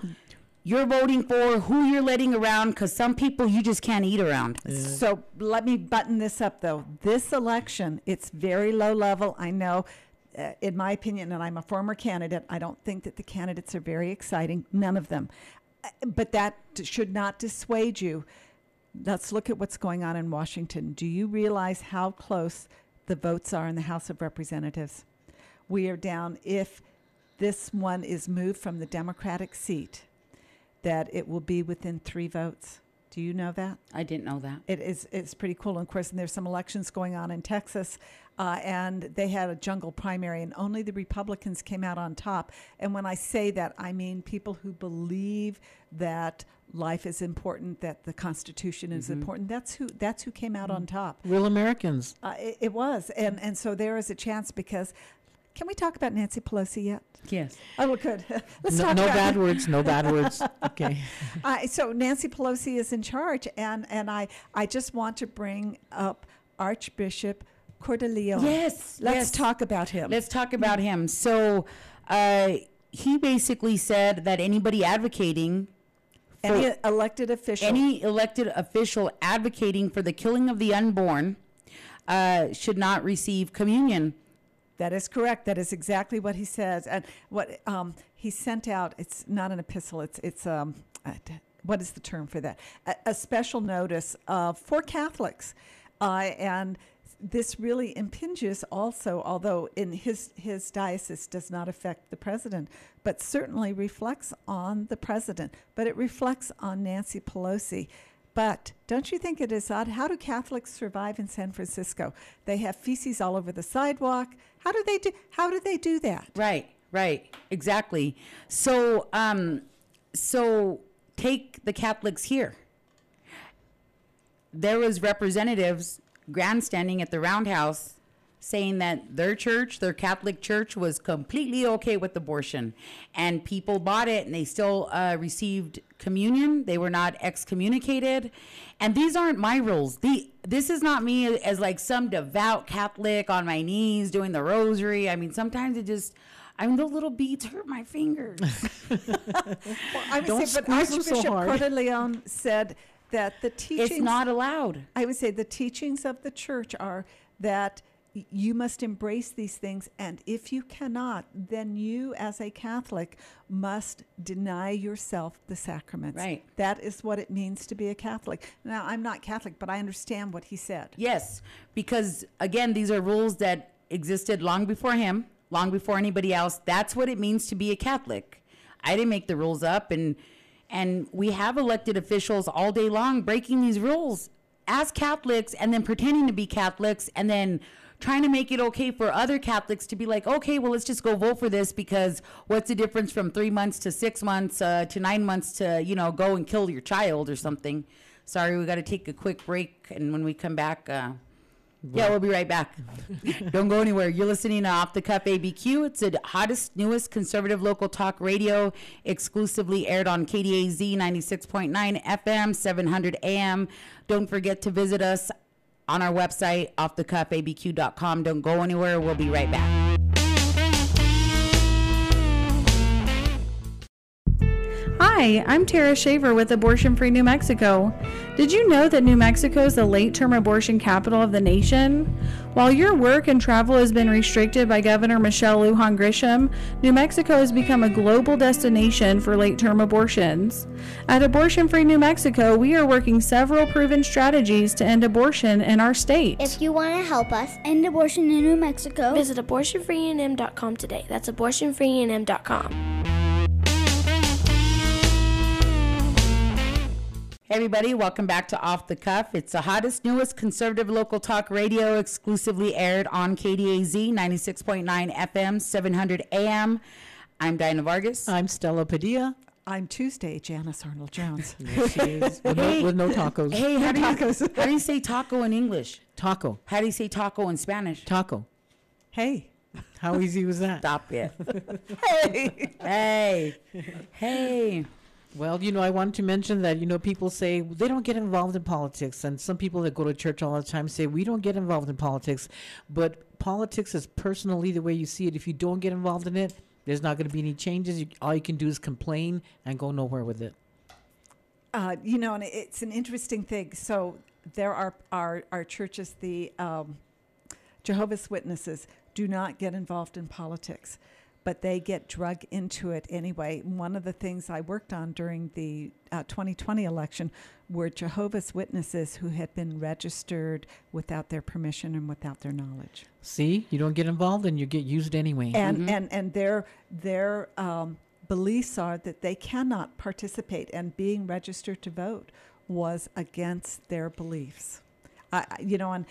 you're 0.66 0.86
voting 0.86 1.24
for, 1.24 1.60
who 1.60 1.84
you're 1.86 2.02
letting 2.02 2.34
around, 2.34 2.70
because 2.70 2.96
some 2.96 3.16
people 3.16 3.48
you 3.48 3.62
just 3.62 3.82
can't 3.82 4.06
eat 4.06 4.22
around. 4.22 4.60
So 4.70 5.24
let 5.38 5.66
me 5.66 5.76
button 5.76 6.20
this 6.20 6.40
up 6.40 6.62
though. 6.62 6.86
This 7.02 7.34
election, 7.34 8.00
it's 8.06 8.30
very 8.30 8.72
low 8.72 8.94
level. 8.94 9.36
I 9.38 9.52
know, 9.52 9.84
uh, 10.38 10.54
in 10.62 10.78
my 10.78 10.94
opinion, 10.94 11.34
and 11.34 11.44
I'm 11.44 11.58
a 11.58 11.62
former 11.62 11.96
candidate, 11.96 12.46
I 12.50 12.60
don't 12.60 12.82
think 12.86 13.04
that 13.04 13.18
the 13.18 13.24
candidates 13.24 13.76
are 13.76 13.82
very 13.82 14.10
exciting. 14.10 14.66
None 14.72 14.96
of 14.96 15.10
them. 15.10 15.30
Uh, 15.84 15.90
But 16.06 16.32
that 16.32 16.56
should 16.82 17.14
not 17.14 17.40
dissuade 17.40 18.00
you. 18.00 18.24
Let's 19.06 19.34
look 19.34 19.50
at 19.50 19.58
what's 19.58 19.76
going 19.76 20.04
on 20.04 20.16
in 20.16 20.30
Washington. 20.30 20.94
Do 20.94 21.06
you 21.06 21.28
realize 21.28 21.82
how 21.82 22.12
close 22.12 22.70
the 23.08 23.16
votes 23.16 23.52
are 23.54 23.68
in 23.68 23.76
the 23.76 23.82
House 23.82 24.10
of 24.10 24.22
Representatives? 24.22 25.04
We 25.68 25.90
are 25.90 25.98
down, 25.98 26.38
if 26.44 26.82
this 27.44 27.74
one 27.74 28.06
is 28.06 28.30
moved 28.30 28.58
from 28.58 28.80
the 28.80 28.86
Democratic 28.86 29.54
seat, 29.54 30.04
that 30.82 31.10
it 31.12 31.28
will 31.28 31.42
be 31.42 31.62
within 31.62 32.00
three 32.00 32.30
votes. 32.30 32.80
Do 33.12 33.20
you 33.20 33.34
know 33.34 33.52
that? 33.52 33.78
I 33.94 34.04
didn't 34.04 34.24
know 34.24 34.40
that. 34.40 34.62
It 34.66 34.80
is 34.80 35.10
it's 35.12 35.34
pretty 35.34 35.54
cool. 35.54 35.78
And 35.78 35.86
of 35.86 35.92
course, 35.92 36.10
and 36.10 36.18
there's 36.18 36.32
some 36.32 36.48
elections 36.48 36.90
going 36.90 37.16
on 37.16 37.32
in 37.32 37.42
Texas, 37.42 38.00
uh, 38.40 38.60
and 38.64 39.04
they 39.16 39.28
had 39.28 39.50
a 39.50 39.56
jungle 39.56 39.92
primary, 39.92 40.42
and 40.42 40.54
only 40.56 40.84
the 40.84 40.94
Republicans 40.94 41.62
came 41.62 41.84
out 41.84 41.98
on 41.98 42.16
top. 42.16 42.54
And 42.80 42.94
when 42.94 43.06
I 43.06 43.16
say 43.16 43.52
that, 43.52 43.76
I 43.78 43.92
mean 43.92 44.22
people 44.22 44.54
who 44.64 44.72
believe 44.72 45.60
that 45.92 46.46
life 46.74 47.06
is 47.06 47.22
important, 47.22 47.82
that 47.82 48.06
the 48.06 48.14
Constitution 48.14 48.94
is 48.94 49.10
important. 49.10 49.50
That's 49.50 49.76
who 49.76 49.88
that's 50.00 50.24
who 50.24 50.32
came 50.32 50.56
out 50.56 50.72
on 50.72 50.86
top. 50.86 51.20
Real 51.26 51.46
Americans. 51.46 52.16
Uh, 52.24 52.36
it, 52.40 52.58
it 52.62 52.74
was, 52.74 53.12
and 53.18 53.38
and 53.42 53.58
so 53.58 53.76
there 53.76 53.98
is 53.98 54.10
a 54.10 54.16
chance 54.16 54.50
because. 54.50 54.94
Can 55.56 55.68
we 55.68 55.74
talk 55.76 55.96
about 55.96 56.14
Nancy 56.14 56.42
Pelosi 56.42 56.84
yet? 56.86 57.04
Yes. 57.30 57.56
Oh, 57.78 57.88
well, 57.88 57.96
good. 57.96 58.26
Let's 58.64 58.78
No, 58.78 58.86
talk 58.86 58.98
no 58.98 59.04
about 59.04 59.16
bad 59.16 59.38
words. 59.38 59.68
No 59.68 59.84
bad 59.84 60.12
words. 60.12 60.42
Okay. 60.64 60.98
Uh, 61.44 61.68
so 61.68 61.92
Nancy 61.92 62.28
Pelosi 62.28 62.78
is 62.80 62.92
in 62.94 63.02
charge, 63.04 63.48
and 63.58 63.86
and 63.92 64.10
I 64.10 64.28
I 64.56 64.66
just 64.66 64.94
want 64.96 65.18
to 65.18 65.28
bring 65.28 65.78
up 65.92 66.26
Archbishop 66.58 67.44
Cordileone. 67.82 68.42
Yes. 68.44 68.98
let's 69.00 69.16
yes. 69.16 69.32
talk 69.32 69.62
about 69.62 69.90
him. 69.90 70.10
Let's 70.10 70.28
talk 70.28 70.54
about 70.54 70.80
him. 70.80 71.08
So, 71.08 71.66
uh, 72.08 72.54
he 72.92 73.18
basically 73.20 73.78
said 73.78 74.26
that 74.26 74.40
anybody 74.40 74.84
advocating 74.84 75.68
Any 76.44 76.74
elected 76.84 77.30
official. 77.30 77.68
any 77.68 78.02
elected 78.02 78.48
official 78.56 79.12
advocating 79.22 79.90
for 79.92 80.02
the 80.02 80.14
killing 80.14 80.50
of 80.50 80.58
the 80.60 80.74
unborn 80.74 81.36
uh, 82.08 82.52
should 82.54 82.78
not 82.78 83.04
receive 83.04 83.54
communion. 83.54 84.16
That 84.84 84.94
is 84.94 85.08
correct. 85.08 85.46
That 85.46 85.58
is 85.58 85.72
exactly 85.72 86.20
what 86.20 86.36
he 86.36 86.46
says, 86.46 86.88
and 86.88 87.06
what 87.30 87.48
um, 87.66 87.96
he 88.16 88.30
sent 88.30 88.68
out. 88.68 88.94
It's 88.98 89.24
not 89.28 89.52
an 89.54 89.60
epistle. 89.60 90.02
It's 90.02 90.20
it's 90.30 90.46
um. 90.46 90.76
uh, 91.06 91.14
d- 91.26 91.40
what 91.66 91.80
is 91.80 91.92
the 91.92 92.02
term 92.02 92.28
for 92.28 92.42
that? 92.42 92.60
A, 92.86 92.96
a 93.06 93.14
special 93.14 93.62
notice 93.62 94.18
uh, 94.28 94.52
for 94.52 94.82
Catholics, 94.82 95.56
uh, 96.02 96.32
and 96.38 96.78
this 97.22 97.58
really 97.58 97.98
impinges 97.98 98.66
also, 98.70 99.22
although 99.26 99.70
in 99.78 99.94
his 99.94 100.32
his 100.36 100.70
diocese 100.72 101.26
does 101.28 101.50
not 101.50 101.70
affect 101.70 102.10
the 102.10 102.18
president, 102.18 102.68
but 103.06 103.22
certainly 103.22 103.72
reflects 103.72 104.34
on 104.46 104.88
the 104.88 104.98
president. 104.98 105.54
But 105.76 105.88
it 105.88 105.96
reflects 105.96 106.52
on 106.60 106.84
Nancy 106.84 107.22
Pelosi. 107.22 107.88
But 108.34 108.72
don't 108.88 109.12
you 109.12 109.20
think 109.20 109.40
it 109.40 109.52
is 109.52 109.70
odd? 109.70 109.88
How 109.88 110.08
do 110.08 110.18
Catholics 110.18 110.74
survive 110.74 111.20
in 111.20 111.28
San 111.28 111.52
Francisco? 111.52 112.14
They 112.46 112.58
have 112.58 112.76
feces 112.76 113.22
all 113.22 113.36
over 113.36 113.52
the 113.52 113.64
sidewalk. 113.64 114.30
How 114.60 114.72
do 114.72 114.84
they 114.86 114.98
do? 114.98 115.12
How 115.32 115.50
do 115.50 115.60
they 115.60 115.78
do 115.78 116.00
that? 116.00 116.30
Right, 116.36 116.70
right, 116.92 117.34
exactly. 117.52 118.16
So, 118.48 119.08
um, 119.14 119.62
so 120.14 120.80
take 121.16 121.64
the 121.64 121.74
Catholics 121.74 122.24
here. 122.24 122.56
There 124.52 124.80
was 124.80 125.02
representatives 125.02 126.02
grandstanding 126.32 127.02
at 127.02 127.12
the 127.12 127.20
Roundhouse 127.20 127.96
saying 128.44 128.78
that 128.80 129.16
their 129.16 129.36
church, 129.36 129.80
their 129.80 129.94
Catholic 129.94 130.42
church, 130.42 130.76
was 130.76 131.00
completely 131.00 131.66
okay 131.66 131.96
with 131.96 132.14
abortion, 132.16 132.74
and 133.16 133.44
people 133.46 133.80
bought 133.80 134.10
it, 134.10 134.26
and 134.26 134.36
they 134.36 134.44
still 134.44 134.90
uh, 134.92 135.16
received 135.18 135.80
communion. 135.98 136.66
They 136.66 136.78
were 136.78 136.90
not 136.90 137.16
excommunicated, 137.22 138.32
and 138.82 138.96
these 138.96 139.16
aren't 139.16 139.40
my 139.40 139.58
rules. 139.58 139.98
The 139.98 140.30
this 140.46 140.70
is 140.70 140.82
not 140.84 141.04
me 141.04 141.38
as 141.40 141.62
like 141.62 141.80
some 141.80 142.10
devout 142.10 142.68
Catholic 142.68 143.30
on 143.30 143.46
my 143.46 143.62
knees 143.62 144.12
doing 144.12 144.34
the 144.34 144.44
rosary. 144.44 145.10
I 145.10 145.16
mean, 145.16 145.32
sometimes 145.32 145.78
it 145.78 145.86
just. 145.86 146.14
I 146.60 146.68
mean, 146.68 146.76
the 146.76 146.86
little 146.86 147.10
beads 147.10 147.46
hurt 147.46 147.66
my 147.66 147.84
fingers. 147.84 148.40
I 148.92 150.20
would 150.20 150.26
Don't 150.26 150.46
say, 150.46 150.62
but 150.62 150.66
squeeze 150.86 150.90
them 150.90 151.02
so 151.02 151.16
Archbishop 151.16 151.34
hard. 151.34 151.60
Cordileone 151.62 152.30
said 152.30 152.76
that 153.10 153.42
the 153.42 153.50
teachings. 153.50 153.90
it's 153.92 154.00
not 154.00 154.28
allowed. 154.28 154.84
I 154.96 155.06
would 155.06 155.16
say 155.16 155.32
the 155.32 155.44
teachings 155.46 156.06
of 156.06 156.22
the 156.22 156.30
church 156.30 156.76
are 156.80 157.06
that 157.40 157.82
y- 157.86 157.93
you 158.14 158.54
must 158.54 158.84
embrace 158.84 159.32
these 159.32 159.58
things. 159.58 159.90
And 159.98 160.22
if 160.26 160.54
you 160.54 160.64
cannot, 160.64 161.26
then 161.34 161.76
you, 161.76 162.14
as 162.16 162.40
a 162.40 162.50
Catholic, 162.50 163.18
must 163.50 164.04
deny 164.22 164.70
yourself 164.70 165.40
the 165.48 165.56
sacraments. 165.56 166.18
Right. 166.18 166.44
That 166.58 166.82
is 166.84 167.04
what 167.04 167.20
it 167.20 167.30
means 167.30 167.66
to 167.68 167.76
be 167.76 167.90
a 167.90 167.96
Catholic. 167.96 168.54
Now, 168.64 168.84
I'm 168.86 169.02
not 169.02 169.22
Catholic, 169.22 169.58
but 169.58 169.70
I 169.70 169.80
understand 169.80 170.34
what 170.34 170.46
he 170.46 170.56
said. 170.56 170.90
Yes, 170.96 171.42
because 171.74 172.24
again, 172.40 172.74
these 172.74 172.92
are 172.92 173.02
rules 173.02 173.38
that 173.38 173.72
existed 173.90 174.42
long 174.42 174.66
before 174.66 174.94
him, 174.94 175.26
long 175.50 175.72
before 175.72 175.98
anybody 175.98 176.34
else. 176.34 176.62
That's 176.66 176.96
what 176.96 177.10
it 177.10 177.18
means 177.18 177.48
to 177.48 177.56
be 177.56 177.72
a 177.72 177.76
Catholic. 177.76 178.44
I 178.84 178.96
didn't 178.96 179.10
make 179.10 179.28
the 179.28 179.38
rules 179.38 179.64
up, 179.64 179.92
and 179.92 180.16
and 180.70 181.08
we 181.12 181.32
have 181.32 181.58
elected 181.58 181.98
officials 181.98 182.48
all 182.48 182.72
day 182.72 182.90
long 182.90 183.22
breaking 183.22 183.62
these 183.62 183.80
rules 183.80 184.30
as 184.68 184.92
Catholics, 184.92 185.54
and 185.56 185.74
then 185.74 185.84
pretending 185.84 186.26
to 186.28 186.34
be 186.34 186.48
Catholics, 186.48 187.10
and 187.16 187.30
then 187.30 187.60
trying 188.04 188.22
to 188.22 188.28
make 188.28 188.52
it 188.52 188.60
okay 188.60 188.92
for 188.92 189.12
other 189.14 189.40
Catholics 189.40 189.88
to 189.88 189.96
be 189.96 190.06
like, 190.06 190.28
okay, 190.28 190.60
well, 190.60 190.74
let's 190.74 190.84
just 190.84 191.04
go 191.04 191.16
vote 191.16 191.40
for 191.40 191.48
this 191.48 191.72
because 191.72 192.22
what's 192.48 192.68
the 192.68 192.76
difference 192.76 193.14
from 193.14 193.32
three 193.32 193.50
months 193.50 193.80
to 193.80 193.92
six 193.94 194.22
months 194.22 194.62
uh, 194.62 194.84
to 194.86 195.00
nine 195.00 195.24
months 195.24 195.54
to 195.54 195.82
you 195.82 195.96
know 195.96 196.12
go 196.12 196.36
and 196.36 196.46
kill 196.46 196.70
your 196.70 196.82
child 196.82 197.30
or 197.30 197.38
something. 197.38 197.86
Sorry, 198.26 198.58
we 198.58 198.66
got 198.66 198.76
to 198.76 198.82
take 198.82 199.08
a 199.08 199.14
quick 199.14 199.46
break, 199.46 199.88
and 199.90 200.12
when 200.12 200.26
we 200.26 200.34
come 200.34 200.56
back. 200.56 200.90
Uh, 200.90 201.12
yeah, 201.92 202.10
we'll 202.10 202.22
be 202.22 202.30
right 202.30 202.48
back. 202.48 202.78
Don't 203.52 203.68
go 203.68 203.82
anywhere. 203.82 204.08
You're 204.08 204.26
listening 204.26 204.64
to 204.64 204.70
Off 204.70 204.94
the 204.94 205.02
Cuff 205.02 205.26
ABQ. 205.26 205.88
It's 205.88 206.00
the 206.00 206.18
hottest, 206.24 206.78
newest 206.78 207.12
conservative 207.12 207.62
local 207.62 207.90
talk 207.90 208.22
radio, 208.22 208.72
exclusively 209.04 209.86
aired 209.90 210.08
on 210.08 210.26
KDAZ 210.26 210.96
96.9 210.96 212.02
FM, 212.06 212.56
700 212.56 213.18
AM. 213.22 213.68
Don't 214.08 214.28
forget 214.28 214.62
to 214.62 214.72
visit 214.72 215.02
us 215.02 215.30
on 215.88 216.02
our 216.02 216.14
website, 216.14 216.74
offthecuffabq.com. 216.76 218.24
Don't 218.24 218.42
go 218.42 218.62
anywhere. 218.62 219.00
We'll 219.00 219.16
be 219.16 219.30
right 219.30 219.52
back. 219.52 220.03
Hi, 225.16 225.44
I'm 225.46 225.68
Tara 225.68 225.96
Shaver 225.96 226.34
with 226.34 226.52
Abortion 226.52 226.96
Free 226.96 227.12
New 227.12 227.24
Mexico. 227.24 227.94
Did 228.36 228.52
you 228.52 228.68
know 228.68 228.90
that 228.90 229.04
New 229.04 229.16
Mexico 229.16 229.64
is 229.64 229.76
the 229.76 229.86
late 229.86 230.16
term 230.16 230.34
abortion 230.34 230.80
capital 230.80 231.22
of 231.22 231.32
the 231.32 231.40
nation? 231.40 232.06
While 232.56 232.72
your 232.72 232.96
work 232.96 233.28
and 233.28 233.40
travel 233.40 233.78
has 233.78 233.92
been 233.92 234.10
restricted 234.10 234.68
by 234.68 234.82
Governor 234.82 235.20
Michelle 235.20 235.60
Lujan 235.60 235.96
Grisham, 235.96 236.52
New 236.82 236.92
Mexico 236.92 237.38
has 237.38 237.52
become 237.52 237.84
a 237.84 237.90
global 237.90 238.36
destination 238.36 239.22
for 239.22 239.38
late 239.38 239.60
term 239.60 239.82
abortions. 239.82 240.66
At 241.08 241.22
Abortion 241.22 241.68
Free 241.68 241.84
New 241.84 242.00
Mexico, 242.00 242.58
we 242.58 242.74
are 242.74 242.88
working 242.88 243.22
several 243.22 243.68
proven 243.68 244.04
strategies 244.04 244.74
to 244.74 244.84
end 244.84 245.04
abortion 245.04 245.62
in 245.62 245.80
our 245.80 245.94
state. 245.94 246.38
If 246.40 246.60
you 246.60 246.74
want 246.74 246.92
to 246.96 247.04
help 247.08 247.32
us 247.32 247.52
end 247.66 247.86
abortion 247.86 248.32
in 248.32 248.42
New 248.42 248.56
Mexico, 248.56 249.14
Visit 249.14 249.38
abortionfreenm.com 249.38 250.76
today. 250.76 251.06
That's 251.08 251.30
abortionfreenm.com. 251.30 253.23
everybody, 257.54 257.94
welcome 257.94 258.26
back 258.26 258.48
to 258.48 258.60
Off 258.62 258.88
the 258.88 258.96
Cuff. 258.96 259.36
It's 259.36 259.52
the 259.52 259.62
hottest, 259.62 260.04
newest 260.04 260.36
conservative 260.36 260.90
local 260.90 261.20
talk 261.20 261.52
radio, 261.52 262.00
exclusively 262.00 262.76
aired 262.76 263.06
on 263.12 263.36
KDAZ 263.36 264.12
96.9 264.12 265.16
FM, 265.16 265.62
700 265.62 266.24
AM. 266.32 266.82
I'm 267.40 267.56
Dinah 267.56 267.84
Vargas. 267.84 268.28
I'm 268.28 268.48
Stella 268.48 268.88
Padilla. 268.88 269.36
I'm 269.68 269.86
Tuesday, 269.86 270.40
Janice 270.40 270.84
Arnold 270.84 271.12
Jones. 271.12 271.56
There 271.60 271.90
she 271.90 272.00
is, 272.00 272.42
with, 272.44 272.58
no, 272.58 272.84
with 272.86 272.96
no 272.96 273.10
tacos. 273.10 273.54
Hey, 273.54 273.76
how 273.76 273.92
do, 273.92 274.00
you, 274.00 274.06
how 274.56 274.66
do 274.66 274.72
you 274.72 274.80
say 274.80 275.00
taco 275.00 275.44
in 275.44 275.54
English? 275.54 276.02
Taco. 276.16 276.60
How 276.66 276.80
do 276.80 276.88
you 276.88 276.92
say 276.92 277.08
taco 277.08 277.50
in 277.50 277.58
Spanish? 277.58 278.04
Taco. 278.04 278.48
hey, 279.12 279.52
How 280.00 280.20
easy 280.20 280.44
was 280.44 280.58
that? 280.60 280.80
Stop 280.80 281.12
it. 281.12 281.32
hey. 282.04 282.76
Hey. 282.82 283.56
Hey. 284.12 284.86
Well, 285.36 285.64
you 285.64 285.72
know, 285.72 285.82
I 285.82 285.90
wanted 285.90 286.14
to 286.16 286.24
mention 286.24 286.62
that, 286.62 286.78
you 286.78 286.86
know, 286.86 287.00
people 287.00 287.30
say 287.30 287.62
they 287.62 287.88
don't 287.88 288.04
get 288.04 288.18
involved 288.18 288.56
in 288.56 288.64
politics. 288.64 289.24
And 289.24 289.42
some 289.42 289.58
people 289.58 289.82
that 289.82 289.96
go 289.96 290.04
to 290.04 290.14
church 290.14 290.44
all 290.44 290.54
the 290.54 290.64
time 290.64 290.88
say 290.88 291.08
we 291.08 291.24
don't 291.24 291.42
get 291.42 291.56
involved 291.56 291.90
in 291.90 291.96
politics. 291.96 292.48
But 292.90 293.40
politics 293.40 293.96
is 293.96 294.06
personally 294.06 294.72
the 294.72 294.82
way 294.82 294.94
you 294.94 295.08
see 295.08 295.26
it. 295.28 295.36
If 295.36 295.48
you 295.48 295.54
don't 295.54 295.80
get 295.80 295.92
involved 295.92 296.28
in 296.28 296.38
it, 296.38 296.54
there's 296.86 297.02
not 297.02 297.18
going 297.18 297.28
to 297.28 297.34
be 297.34 297.40
any 297.40 297.54
changes. 297.54 298.00
You, 298.00 298.08
all 298.22 298.36
you 298.36 298.42
can 298.42 298.58
do 298.58 298.68
is 298.68 298.78
complain 298.78 299.42
and 299.66 299.80
go 299.80 299.92
nowhere 299.92 300.24
with 300.24 300.42
it. 300.42 300.54
Uh, 301.74 301.96
you 302.04 302.20
know, 302.20 302.36
and 302.36 302.44
it's 302.44 302.84
an 302.84 302.92
interesting 302.92 303.44
thing. 303.44 303.74
So 303.74 304.20
there 304.54 304.74
are 304.74 304.94
our 305.12 305.44
our 305.52 305.64
churches, 305.64 306.16
the 306.20 306.52
um, 306.60 306.98
Jehovah's 307.84 308.30
Witnesses, 308.30 308.88
do 309.16 309.28
not 309.28 309.58
get 309.58 309.74
involved 309.74 310.18
in 310.18 310.28
politics, 310.28 311.00
but 311.44 311.62
they 311.62 311.80
get 311.80 312.08
drug 312.08 312.44
into 312.52 312.92
it 312.92 313.06
anyway. 313.10 313.62
One 313.66 313.96
of 313.96 314.04
the 314.04 314.14
things 314.14 314.50
I 314.50 314.62
worked 314.62 314.94
on 314.94 315.12
during 315.12 315.52
the 315.56 315.92
uh, 316.12 316.24
2020 316.28 316.84
election 316.86 317.32
were 317.70 317.90
Jehovah's 317.90 318.54
Witnesses 318.54 319.16
who 319.18 319.30
had 319.30 319.54
been 319.56 319.80
registered 319.80 320.66
without 320.92 321.30
their 321.30 321.42
permission 321.42 321.96
and 321.96 322.08
without 322.08 322.42
their 322.42 322.52
knowledge. 322.52 323.06
See, 323.22 323.68
you 323.70 323.80
don't 323.80 323.94
get 323.94 324.08
involved 324.08 324.46
and 324.46 324.60
you 324.60 324.66
get 324.66 324.84
used 324.86 325.16
anyway. 325.16 325.52
and 325.54 325.90
and 325.90 326.12
and 326.14 326.34
their 326.34 326.66
their 326.92 327.50
um, 327.58 327.98
beliefs 328.28 328.78
are 328.78 328.98
that 329.00 329.22
they 329.22 329.36
cannot 329.36 329.98
participate, 329.98 330.70
and 330.74 330.96
being 330.96 331.28
registered 331.28 331.82
to 331.82 331.90
vote 331.90 332.32
was 332.68 333.10
against 333.16 333.88
their 333.90 334.10
beliefs. 334.10 334.82
I, 335.32 335.46
I- 335.50 335.62
you 335.62 335.78
know, 335.78 335.92
and 335.94 336.06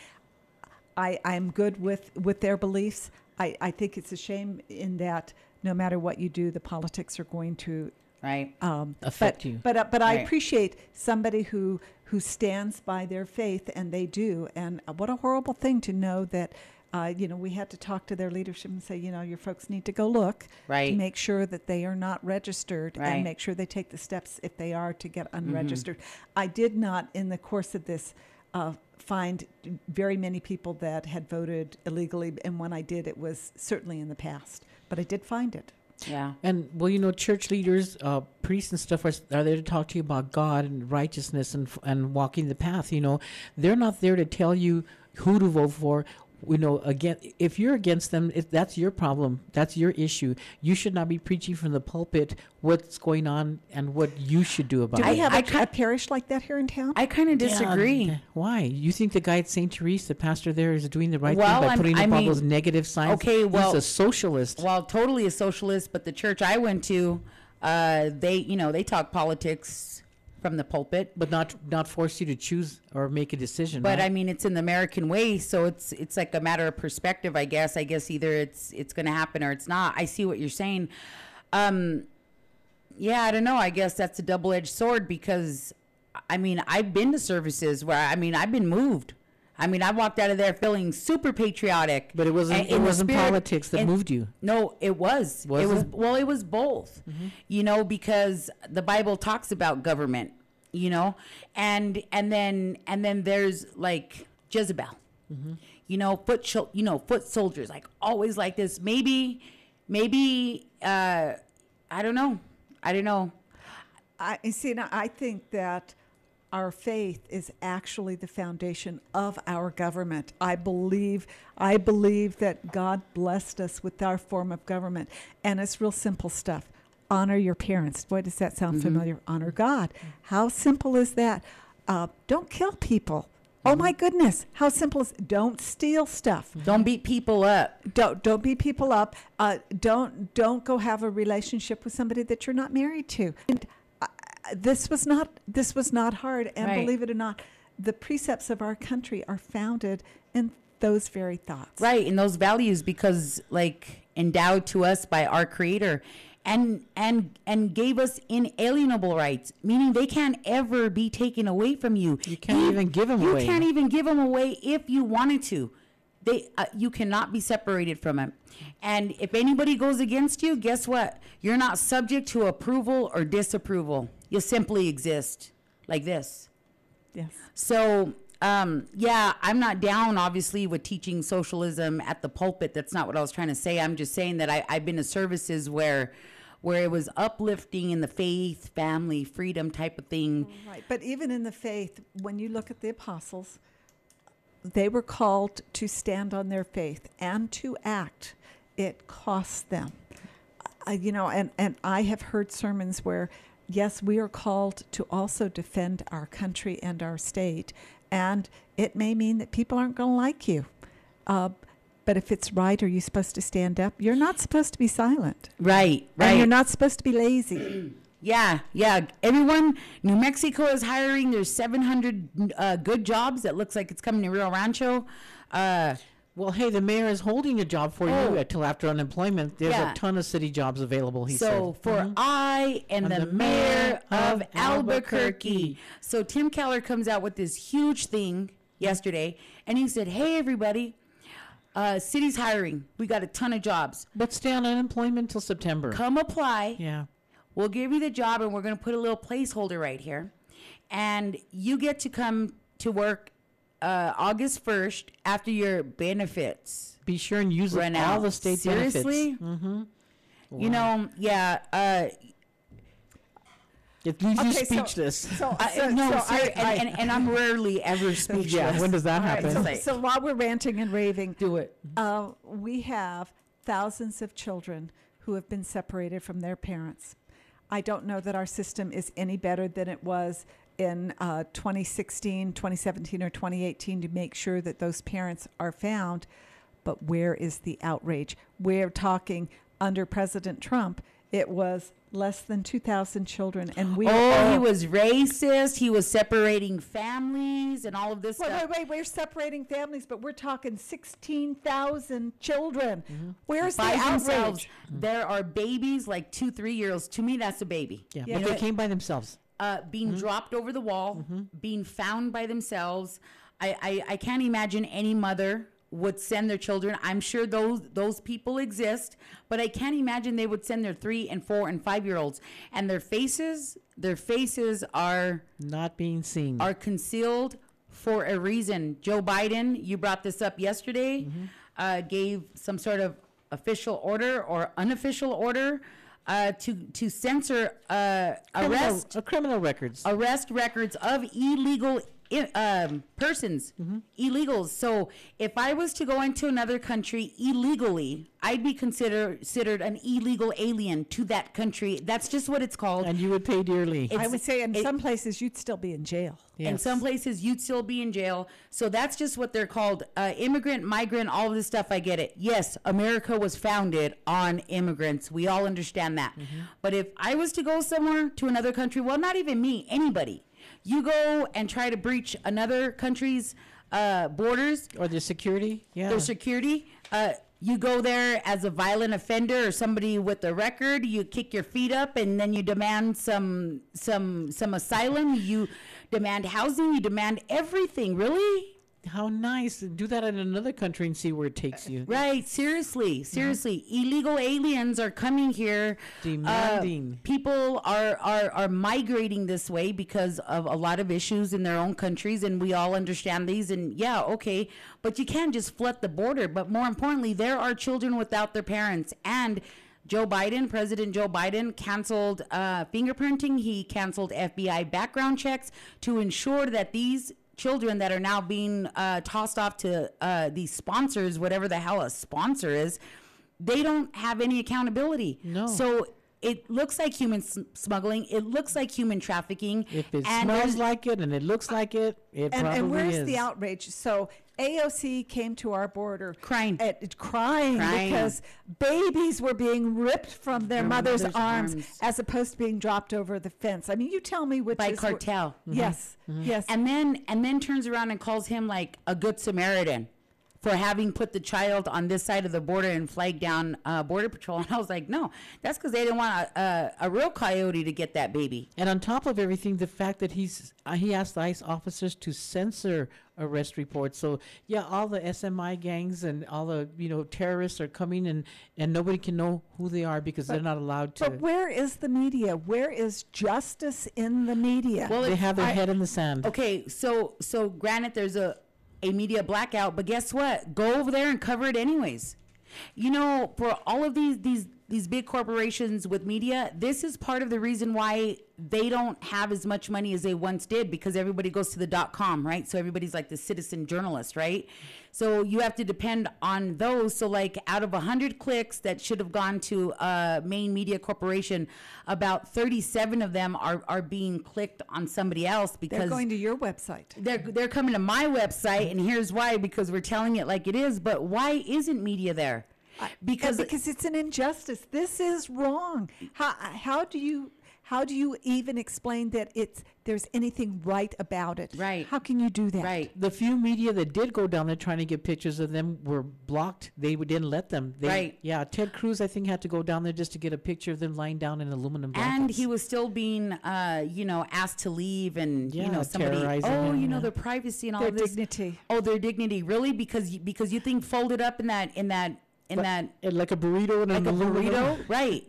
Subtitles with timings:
[0.97, 3.11] I I'm good with with their beliefs.
[3.39, 7.19] I I think it's a shame in that no matter what you do, the politics
[7.21, 7.93] are going to
[8.23, 8.55] Right.
[8.63, 9.61] um, Affect but, you.
[9.63, 14.49] But uh, but I appreciate somebody who who stands by their faith, and they do.
[14.55, 16.53] And uh, what a horrible thing to know that.
[16.95, 19.39] Uh, you know, we had to talk to their leadership and say, you know, your
[19.39, 20.91] folks need to go look right.
[20.91, 23.15] to make sure that they are not registered Right.
[23.15, 25.49] and make sure they take the steps if they are to get Mm-hmm.
[25.49, 25.97] unregistered.
[26.37, 28.15] I did not, in the course of this,
[28.55, 29.47] uh, find
[29.89, 34.09] very many people that had voted illegally, and when I did, it was certainly in
[34.09, 34.65] the past.
[34.89, 35.73] But I did find it.
[36.07, 36.33] Yeah.
[36.43, 39.89] And well, you know, church leaders, uh, priests and stuff are, are there to talk
[39.89, 42.93] to you about God and righteousness and and walking the path.
[42.93, 43.21] You know,
[43.57, 44.85] they're not there to tell you
[45.17, 46.05] who to vote for.
[46.49, 49.41] You know, again, if you're against them, it, that's your problem.
[49.53, 50.35] That's your issue.
[50.61, 54.67] You should not be preaching from the pulpit what's going on and what you should
[54.67, 55.11] do about Do it.
[55.13, 56.95] we have I a ki- a parish like that here in town?
[56.97, 58.07] I kind of disagree.
[58.07, 58.61] th- why?
[58.63, 59.73] You think the guy at St.
[59.73, 62.13] Therese, the pastor there, is doing the right Well, thing by I'm- putting I up
[62.13, 63.13] all those negative signs?
[63.15, 64.61] okay, well- he's a socialist.
[64.65, 67.21] Well, totally a socialist, but the church I went to,
[67.63, 70.03] uh, they, you know, they talk politics
[70.43, 71.13] from the pulpit.
[71.17, 73.81] but not not force you to choose or make a decision.
[73.83, 74.07] But right?
[74.07, 77.37] I mean, it's in the American way, so it's it's like a matter of perspective,
[77.37, 77.77] I guess.
[77.77, 79.95] I guess either it's it's going to happen or it's not.
[79.97, 80.89] I see what you're saying.
[81.53, 82.05] Um,
[82.99, 83.57] yeah, I don't know.
[83.57, 85.73] I guess that's a double edged sword because,
[86.29, 89.15] I mean, I've been to services where I mean, I've been moved.
[89.63, 92.11] I mean, I walked out of there feeling super patriotic.
[92.17, 94.27] But it wasn't- and it wasn't politics that and- moved you.
[94.43, 95.47] No, it was.
[95.49, 95.87] Was it was it?
[95.91, 95.97] Mm-hmm.
[96.01, 97.03] well, it was both.
[97.49, 100.33] You know, because the Bible talks about government,
[100.73, 101.15] you know,
[101.55, 104.87] and and then and then there's like Jezebel.
[105.33, 105.53] Mm-hmm.
[105.87, 108.81] You know, foot shol- you know, foot soldiers like always like this.
[108.81, 109.41] Maybe
[109.89, 111.35] maybe uh
[111.91, 112.41] I don't know.
[112.83, 113.31] I don't know.
[114.19, 114.73] I see.
[114.75, 115.95] Now, I think that
[116.53, 120.33] our faith is actually the foundation of our government.
[120.41, 121.27] I believe
[121.57, 125.09] I believe that God blessed us with our form of government
[125.43, 126.71] and it's real simple stuff.
[127.11, 128.05] Honor your parents.
[128.05, 129.21] Boy, does that sound familiar.
[129.27, 129.93] Honor God.
[130.23, 131.45] How simple is that?
[131.87, 133.29] Uh, don't kill people.
[133.65, 136.51] Oh my goodness, how simple is don't steal stuff.
[136.65, 137.79] Don't beat people up.
[137.95, 139.15] Don't don't beat people up.
[139.39, 143.35] Uh, don't don't go have a relationship with somebody that you're not married to.
[143.49, 143.65] And
[144.55, 146.53] this was not this was not hard.
[146.57, 146.85] And Right.
[146.85, 147.43] believe it or not,
[147.79, 150.03] the precepts of our country are founded
[150.35, 151.81] in those very thoughts.
[151.81, 156.03] Right, In those values because like endowed to us by our creator
[156.45, 161.95] and and and gave us inalienable rights, meaning they can't ever be taken away from
[161.97, 162.19] you.
[162.27, 163.43] You can't even give 'em you away.
[163.45, 165.71] You can't even give them away if you wanted to.
[166.25, 168.33] They uh, you cannot be separated from it.
[168.83, 171.19] And if anybody goes against you, guess what?
[171.41, 174.09] You're not subject to approval or disapproval.
[174.33, 175.53] You simply exist
[175.89, 176.49] like this.
[177.13, 177.29] Yes.
[177.55, 182.73] So, um, yeah, I'm not down, obviously, with teaching socialism at the pulpit.
[182.73, 183.79] That's not what I was trying to say.
[183.79, 186.15] I'm just saying that I, I've been to services where,
[186.63, 190.47] where it was uplifting in the faith, family, freedom type of thing.
[190.67, 190.83] Right.
[190.89, 193.59] But even in the faith, when you look at the apostles,
[194.65, 198.35] they were called to stand on their faith and to act.
[198.79, 199.93] It cost them.
[200.89, 203.29] Uh, you know, and, and I have heard sermons where,
[203.75, 207.73] yes, we are called to also defend our country and our state.
[208.11, 210.67] And it may mean that people aren't going to like you.
[211.27, 211.51] Uh,
[212.05, 213.95] but if it's right, are you supposed to stand up?
[213.99, 215.51] You're not supposed to be silent.
[215.61, 216.29] Right, right.
[216.29, 217.93] And you're not supposed to be lazy.
[218.25, 219.07] Yeah, yeah.
[219.25, 221.33] Everyone, New Mexico is hiring.
[221.33, 223.43] There's 700 uh, good jobs.
[223.43, 225.07] That looks like it's coming to Rio Rancho.
[225.51, 225.97] Uh,
[226.35, 228.31] Well, hey, the mayor is holding a job for Oh.
[228.33, 229.59] you until after unemployment.
[229.59, 229.93] There's Yeah.
[229.93, 231.27] a ton of city jobs available.
[231.27, 231.61] He so said.
[231.61, 231.81] Mm-hmm.
[232.07, 233.55] for I and And the, the mayor
[233.91, 234.57] mayor of of Albuquerque.
[234.57, 235.79] Albuquerque.
[236.01, 240.97] So Tim Keller comes out with this huge thing yesterday, and he said, "Hey, everybody,
[241.77, 242.85] uh, city's hiring.
[242.97, 244.07] We got a ton of jobs.
[244.17, 245.93] but stay on unemployment till September.
[245.93, 246.77] Come apply.
[246.79, 247.05] Yeah.
[247.55, 250.33] We'll give you the job, and we're going to put a little placeholder right here,
[250.91, 253.32] and you get to come to work."
[253.83, 258.23] Uh, August 1st after your benefits Be sure and use run all out.
[258.23, 259.35] the state Seriously?
[259.35, 259.43] benefits.
[259.43, 260.61] Mm-hmm.
[260.63, 262.07] You know, yeah, uh,
[264.05, 265.17] It leaves you Okay, so- speechless.
[265.17, 268.53] So, I, so- no, so ser- I- and, and, and I'm rarely ever speechless.
[268.53, 268.79] yeah.
[268.81, 269.65] When does that All right, happen?
[269.77, 271.77] so, so while we're ranting and raving, do it?
[271.97, 273.33] uh, we have
[273.65, 277.15] thousands of children who have been separated from their parents.
[277.71, 280.45] I don't know that our system is any better than it was
[280.83, 286.27] in uh, 2016, 2017, or 2018 to make sure that those parents are found.
[286.85, 288.37] But where is the outrage?
[288.59, 289.49] We're talking
[289.81, 291.01] under President Trump,
[291.33, 294.07] it was less than 2,000 children, and we.
[294.07, 295.79] Oh, are he was racist.
[295.79, 298.69] He was separating families and all of this Wait, stuff.
[298.69, 298.89] wait, wait.
[298.91, 303.35] We're separating families, but we're talking 16,000 children.
[303.47, 304.11] Where's the By outrage?
[304.11, 307.09] themselves, there are babies like two, three year olds.
[307.09, 308.07] To me, that's a baby.
[308.13, 308.39] yeah, Yeah.
[308.41, 309.39] but they came by themselves.
[309.63, 311.25] Uh, being dropped over the wall,
[311.61, 313.21] being found by themselves.
[313.61, 316.99] I, I, I can't imagine any mother would send their children.
[317.03, 319.17] I'm sure those those people exist,
[319.49, 322.41] but I can't imagine they would send their three and four and five year olds.
[322.73, 326.61] And their faces, their faces are Not being seen.
[326.61, 327.57] are concealed
[327.89, 328.97] for a reason.
[329.01, 331.29] Joe Biden, you brought this up yesterday,
[331.79, 333.11] uh, gave some sort of
[333.53, 335.83] official order or unofficial order
[336.27, 340.03] uh, to to censor uh, criminal, arrest uh, criminal records.
[340.07, 342.01] arrest records of illegal
[342.33, 343.73] i- um, persons,
[344.19, 344.69] illegals.
[344.71, 345.09] So
[345.39, 350.53] if I was to go into another country illegally, I'd be consider, considered an illegal
[350.59, 352.01] alien to that country.
[352.03, 353.07] That's just what it's called.
[353.07, 354.09] and you would pay dearly.
[354.13, 356.39] I would say in it- some places you'd still be in jail.
[356.59, 358.47] in some places, you'd still be in jail.
[358.71, 360.05] So that's just what they're called.
[360.17, 361.87] Uh, immigrant, migrant, all of this stuff.
[361.91, 362.35] I get it.
[362.37, 365.31] Yes, America was founded on immigrants.
[365.31, 366.35] We all understand that.
[366.81, 370.43] But if I was to go somewhere to another country, well, not even me, anybody,
[370.85, 373.55] you go and try to breach another country's
[373.93, 375.87] uh, borders, or the security.
[375.95, 376.09] Yeah.
[376.09, 376.91] their security.
[377.11, 381.07] Uh, you go there as a violent offender or somebody with a record.
[381.07, 385.35] You kick your feet up, and then you demand some some some asylum.
[385.35, 385.69] You
[386.11, 386.95] demand housing.
[386.95, 388.17] You demand everything.
[388.17, 388.77] Really?
[389.07, 389.81] How nice.
[389.81, 392.05] Do that in another country and see where it takes you.
[392.07, 392.47] Right?
[392.47, 393.85] Seriously, seriously.
[393.91, 395.97] Illegal aliens are coming here.
[396.21, 397.19] Uh, Demanding.
[397.25, 401.77] people are, are are migrating this way because of a lot of issues in their
[401.77, 403.71] own countries, and we all understand these.
[403.73, 404.69] And yeah, okay,
[405.03, 406.47] but you can't just flood the border.
[406.47, 409.61] But more importantly, there are children without their parents, and
[410.07, 413.61] Joe Biden, President Joe Biden, canceled uh, fingerprinting.
[413.61, 415.71] He canceled FBI background checks
[416.03, 417.33] to ensure that these
[417.63, 422.01] children that are now being uh, tossed off to uh, these sponsors, whatever the hell
[422.01, 422.99] a sponsor is,
[423.61, 425.39] they don't have any accountability.
[425.45, 425.69] No.
[425.69, 426.07] So
[426.43, 427.41] it looks like human
[427.75, 428.27] smuggling.
[428.27, 429.87] It looks like human trafficking.
[429.93, 432.79] If it and smells like it and it looks uh, like it, it and, probably
[432.79, 433.27] and where's is.
[433.27, 433.89] the outrage?
[433.89, 434.29] So
[434.59, 436.81] AOC came to our border Crying.
[436.81, 438.11] at, crying, Crying.
[438.11, 438.43] because
[438.79, 441.99] babies were being ripped from their, Their mother's, mother's arms, arms.
[442.03, 443.89] as opposed to being dropped over the fence.
[443.89, 445.57] I mean, you tell me which by cartel.
[445.69, 445.79] Mm-hmm.
[445.79, 446.43] Yes, mm-hmm.
[446.43, 446.65] yes.
[446.69, 450.09] and then and then turns around and calls him like a good Samaritan
[450.63, 454.03] for having put the child on this side of the border and flagged down uh,
[454.03, 454.59] border patrol.
[454.63, 457.83] And I was like, no, that's because they didn't want a, a, a real coyote
[457.83, 458.71] to get that baby.
[458.77, 462.15] And on top of everything, the fact that he's uh, he asked the ICE officers
[462.17, 463.09] to censor
[463.39, 464.19] arrest reports.
[464.19, 468.45] So yeah, all the SMI gangs and all the you know terrorists are coming and
[468.77, 471.31] and nobody can know who they are because they're not allowed to.
[471.31, 472.57] but where is the media?
[472.57, 475.09] Where is justice in the media?
[475.11, 476.47] Well, they have their I- head in the sand.
[476.47, 478.57] Okay, so so granted, there's a
[479.03, 480.75] a media blackout, but guess what?
[480.75, 482.37] Go over there and cover it anyways.
[482.95, 487.43] You know, for all of these these these big corporations with media, this is part
[487.43, 491.17] of the reason why they don't have as much money as they once did because
[491.17, 492.69] everybody goes to the dot com, right?
[492.69, 494.69] So everybody's like the citizen journalist, right?
[495.11, 497.15] So you have to depend on those.
[497.17, 501.67] So like out of 100 clicks that should have gone to a main media corporation,
[502.07, 506.37] about 37 of them are, are being clicked on somebody else because They're going to
[506.37, 507.07] your website.
[507.17, 510.75] they're they're coming to my website and here's why because we're telling it like it
[510.77, 512.67] is but why isn't media there
[513.25, 514.87] because because it's an injustice.
[514.91, 516.11] This is wrong.
[516.35, 517.53] How how do you
[517.85, 521.75] how do you even explain that it's there's anything right about it?
[521.77, 522.07] Right.
[522.07, 522.83] How can you do that?
[522.83, 525.99] right The few media that did go down there trying to get pictures of them
[526.03, 526.91] were blocked.
[526.97, 527.95] They didn't let them.
[527.99, 528.39] They, Right.
[528.43, 530.91] Yeah, Ted Cruz I think had to go down there just to get a picture
[530.93, 532.41] of them lying down in aluminum blankets.
[532.41, 536.39] and he was still being uh you know asked to leave and you know somebody
[536.65, 538.79] oh you know their privacy and all Their this dignity.
[538.91, 542.37] oh their dignity really because you, because you think folded up in that in that
[542.69, 545.45] in But- that like a burrito and like a burrito, right?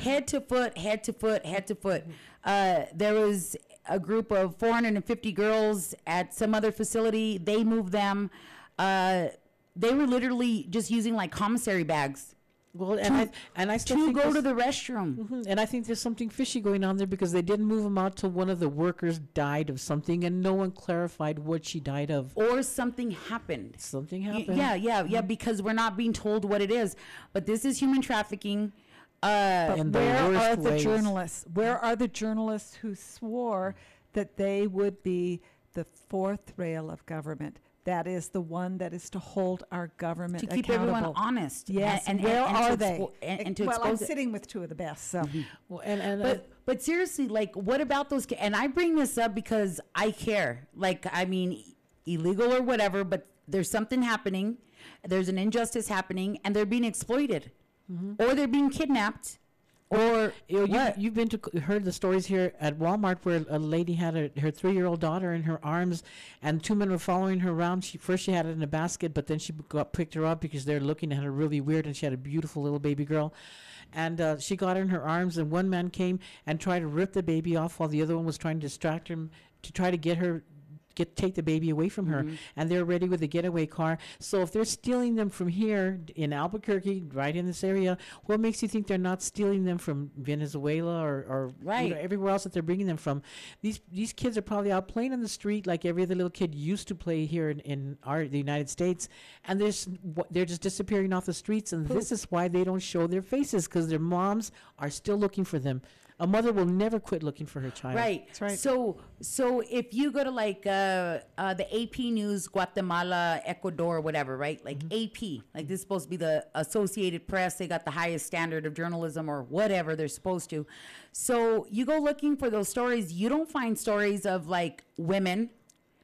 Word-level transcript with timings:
head 0.00 0.26
to 0.28 0.40
foot, 0.40 0.76
head 0.76 1.02
to 1.04 1.12
foot, 1.12 1.44
head 1.46 1.66
to 1.68 1.74
foot. 1.74 2.04
Uh, 2.44 2.82
there 2.94 3.14
was 3.14 3.56
a 3.88 3.98
group 3.98 4.30
of 4.30 4.56
450 4.56 5.32
girls 5.32 5.94
at 6.06 6.34
some 6.34 6.54
other 6.54 6.70
facility. 6.70 7.38
They 7.38 7.64
moved 7.64 7.92
them. 7.92 8.30
Uh, 8.78 9.28
they 9.74 9.94
were 9.94 10.06
literally 10.06 10.66
just 10.68 10.90
using 10.90 11.14
like 11.14 11.30
commissary 11.30 11.84
bags 11.84 12.34
Well, 12.78 12.98
and 12.98 13.14
I 13.14 13.28
and 13.56 13.72
I 13.72 13.76
still 13.76 13.96
to 13.98 14.04
think 14.06 14.16
go 14.16 14.32
to 14.32 14.40
the 14.40 14.54
restroom. 14.54 15.16
Mhm, 15.16 15.44
And 15.48 15.58
I 15.60 15.66
think 15.66 15.86
there's 15.86 16.00
something 16.00 16.28
fishy 16.30 16.60
going 16.60 16.84
on 16.84 16.96
there 16.96 17.06
because 17.06 17.32
they 17.32 17.42
didn't 17.42 17.66
move 17.66 17.84
him 17.84 17.98
out 17.98 18.16
till 18.16 18.30
one 18.30 18.48
of 18.48 18.60
the 18.60 18.68
workers 18.68 19.18
died 19.18 19.68
of 19.68 19.80
something, 19.80 20.22
and 20.24 20.40
no 20.42 20.54
one 20.54 20.70
clarified 20.70 21.40
what 21.40 21.64
she 21.64 21.80
died 21.80 22.10
of. 22.10 22.32
Or 22.36 22.62
something 22.62 23.10
happened. 23.10 23.74
Something 23.78 24.24
Y- 24.24 24.32
happened. 24.32 24.56
Yeah, 24.58 24.74
yeah, 24.74 25.04
yeah, 25.04 25.20
because 25.20 25.60
we're 25.60 25.72
not 25.72 25.96
being 25.96 26.12
told 26.12 26.44
what 26.44 26.62
it 26.62 26.70
is. 26.70 26.94
But 27.32 27.46
this 27.46 27.64
is 27.64 27.80
human 27.80 28.00
trafficking. 28.00 28.72
Uh, 29.22 29.74
But 29.76 29.92
the 29.92 29.98
where 29.98 30.28
worst 30.28 30.40
are 30.44 30.56
the 30.56 30.70
ways. 30.70 30.82
journalists? 30.84 31.44
Where 31.52 31.76
are 31.78 31.96
the 31.96 32.06
journalists 32.06 32.76
who 32.76 32.94
swore 32.94 33.74
that 34.12 34.36
they 34.36 34.66
would 34.68 35.02
be 35.02 35.40
the 35.74 35.84
fourth 35.84 36.52
rail 36.56 36.88
of 36.90 37.04
government? 37.06 37.58
That 37.88 38.06
is 38.06 38.28
the 38.28 38.40
one 38.42 38.76
that 38.78 38.92
is 38.92 39.08
to 39.10 39.18
hold 39.18 39.64
our 39.72 39.86
government 39.96 40.40
to 40.40 40.46
keep 40.46 40.66
accountable. 40.66 40.94
everyone 40.94 41.14
honest. 41.16 41.70
Yes, 41.70 42.04
and, 42.06 42.22
where 42.22 42.44
and 42.44 42.56
are 42.56 42.70
to 42.72 42.76
they? 42.76 42.98
expo- 42.98 43.12
and, 43.22 43.40
and 43.46 43.56
to 43.56 43.64
well, 43.64 43.80
I'm 43.82 43.94
it. 43.94 44.00
sitting 44.00 44.30
with 44.30 44.46
two 44.46 44.62
of 44.62 44.68
the 44.68 44.74
best, 44.74 45.10
so 45.10 45.22
Well, 45.70 45.80
and 45.82 46.02
and 46.02 46.20
uh, 46.20 46.24
But 46.26 46.48
but 46.66 46.82
seriously, 46.82 47.28
like, 47.28 47.54
what 47.56 47.80
about 47.80 48.10
those? 48.10 48.26
ki- 48.26 48.36
And 48.36 48.54
I 48.54 48.66
bring 48.66 48.94
this 48.94 49.16
up 49.16 49.34
because 49.34 49.80
I 49.94 50.10
care. 50.10 50.68
Like, 50.76 51.06
I 51.10 51.24
mean, 51.24 51.64
illegal 52.04 52.52
or 52.52 52.60
whatever, 52.60 53.04
but 53.04 53.26
there's 53.48 53.70
something 53.70 54.02
happening. 54.02 54.58
There's 55.06 55.30
an 55.30 55.38
injustice 55.38 55.88
happening, 55.88 56.40
and 56.44 56.54
they're 56.54 56.66
being 56.66 56.84
exploited, 56.84 57.52
or 58.18 58.34
they're 58.34 58.46
being 58.46 58.68
kidnapped, 58.68 59.38
or 59.90 60.32
You, 60.48 60.66
you, 60.66 60.66
what? 60.66 60.98
you've 60.98 61.14
been 61.14 61.28
to 61.28 61.60
heard 61.60 61.84
the 61.84 61.92
stories 61.92 62.26
here 62.26 62.52
at 62.60 62.78
Walmart 62.78 63.18
where 63.22 63.44
a 63.48 63.58
lady 63.58 63.94
had 63.94 64.16
a, 64.16 64.40
her 64.40 64.50
three 64.50 64.72
year 64.72 64.86
old 64.86 65.00
daughter 65.00 65.32
in 65.32 65.44
her 65.44 65.58
arms, 65.64 66.02
and 66.42 66.62
two 66.62 66.74
men 66.74 66.90
were 66.90 66.98
following 66.98 67.40
her 67.40 67.50
around. 67.50 67.84
She 67.84 67.98
first 67.98 68.24
she 68.24 68.32
had 68.32 68.46
it 68.46 68.50
in 68.50 68.62
a 68.62 68.66
basket, 68.66 69.14
but 69.14 69.26
then 69.26 69.38
she 69.38 69.52
got 69.68 69.92
picked 69.92 70.14
her 70.14 70.26
up 70.26 70.40
because 70.40 70.64
they're 70.64 70.80
looking 70.80 71.12
at 71.12 71.22
her 71.22 71.30
really 71.30 71.60
weird, 71.60 71.86
and 71.86 71.96
she 71.96 72.06
had 72.06 72.12
a 72.12 72.18
beautiful 72.18 72.62
little 72.62 72.78
baby 72.78 73.04
girl, 73.04 73.32
and 73.92 74.20
uh, 74.20 74.38
she 74.38 74.56
got 74.56 74.76
her 74.76 74.82
in 74.82 74.88
her 74.88 75.02
arms, 75.02 75.38
and 75.38 75.50
one 75.50 75.70
man 75.70 75.88
came 75.90 76.18
and 76.46 76.60
tried 76.60 76.80
to 76.80 76.86
rip 76.86 77.12
the 77.12 77.22
baby 77.22 77.56
off 77.56 77.80
while 77.80 77.88
the 77.88 78.02
other 78.02 78.16
one 78.16 78.26
was 78.26 78.36
trying 78.38 78.60
to 78.60 78.66
distract 78.66 79.08
him 79.08 79.30
to 79.62 79.72
try 79.72 79.90
to 79.90 79.96
get 79.96 80.18
her. 80.18 80.42
Get 80.98 81.14
take 81.14 81.34
the 81.36 81.44
baby 81.44 81.70
away 81.70 81.88
from 81.88 82.06
her, 82.08 82.22
mm-hmm. 82.24 82.34
and 82.56 82.68
they're 82.68 82.84
ready 82.84 83.06
with 83.08 83.20
the 83.20 83.28
getaway 83.28 83.66
car. 83.66 83.98
So 84.18 84.42
if 84.42 84.50
they're 84.52 84.64
stealing 84.64 85.14
them 85.14 85.30
from 85.30 85.46
here 85.46 86.00
in 86.16 86.32
Albuquerque, 86.32 87.04
right 87.12 87.36
in 87.36 87.46
this 87.46 87.62
area, 87.62 87.96
what 88.24 88.40
makes 88.40 88.62
you 88.62 88.68
think 88.68 88.88
they're 88.88 88.98
not 88.98 89.22
stealing 89.22 89.64
them 89.64 89.78
from 89.78 90.10
Venezuela 90.16 91.00
or, 91.00 91.24
or 91.28 91.52
you 91.60 91.64
know, 91.64 91.70
Right. 91.70 91.92
everywhere 91.92 92.30
else 92.32 92.42
that 92.44 92.52
they're 92.52 92.64
bringing 92.70 92.88
them 92.88 92.96
from? 92.96 93.22
These 93.62 93.80
these 93.92 94.12
kids 94.12 94.36
are 94.36 94.42
probably 94.42 94.72
out 94.72 94.88
playing 94.88 95.12
on 95.12 95.20
the 95.20 95.28
street 95.28 95.66
like 95.68 95.84
every 95.84 96.02
other 96.02 96.16
little 96.16 96.30
kid 96.40 96.52
used 96.52 96.88
to 96.88 96.96
play 96.96 97.26
here 97.26 97.48
in, 97.50 97.60
in 97.60 97.98
our 98.02 98.26
the 98.26 98.38
United 98.38 98.68
States, 98.68 99.08
and 99.46 99.60
they're 99.60 99.68
s- 99.68 99.88
they're 100.32 100.44
just 100.44 100.62
disappearing 100.62 101.12
off 101.12 101.26
the 101.26 101.32
streets. 101.44 101.72
And 101.72 101.86
this 101.86 102.10
is 102.10 102.24
why 102.32 102.48
they 102.48 102.64
don't 102.64 102.82
show 102.92 103.06
their 103.06 103.22
faces 103.22 103.68
because 103.68 103.86
their 103.88 104.00
moms 104.16 104.50
are 104.80 104.90
still 104.90 105.16
looking 105.16 105.44
for 105.44 105.60
them. 105.60 105.80
A 106.20 106.26
mother 106.26 106.52
will 106.52 106.66
never 106.66 106.98
quit 106.98 107.22
looking 107.22 107.46
for 107.46 107.60
her 107.60 107.70
child. 107.70 107.94
Right. 107.94 108.26
That's 108.26 108.40
right. 108.40 108.58
So 108.58 108.96
so 109.20 109.60
if 109.60 109.94
you 109.94 110.10
go 110.10 110.24
to 110.24 110.30
like 110.30 110.66
uh, 110.66 111.18
uh, 111.36 111.54
the 111.54 111.82
AP 111.82 111.98
News, 111.98 112.48
Guatemala, 112.48 113.40
Ecuador, 113.44 114.00
whatever, 114.00 114.36
right? 114.36 114.64
Like 114.64 114.82
AP, 114.92 115.44
like 115.54 115.68
this 115.68 115.76
is 115.76 115.80
supposed 115.82 116.06
to 116.06 116.10
be 116.10 116.16
the 116.16 116.44
Associated 116.56 117.28
Press. 117.28 117.56
They 117.58 117.68
got 117.68 117.84
the 117.84 117.92
highest 117.92 118.26
standard 118.26 118.66
of 118.66 118.74
journalism 118.74 119.28
or 119.28 119.44
whatever 119.44 119.94
they're 119.94 120.08
supposed 120.08 120.50
to. 120.50 120.66
So 121.12 121.66
you 121.70 121.84
go 121.84 121.98
looking 121.98 122.36
for 122.36 122.50
those 122.50 122.68
stories. 122.68 123.12
You 123.12 123.28
don't 123.28 123.48
find 123.48 123.78
stories 123.78 124.26
of 124.26 124.48
like 124.48 124.84
women 124.96 125.50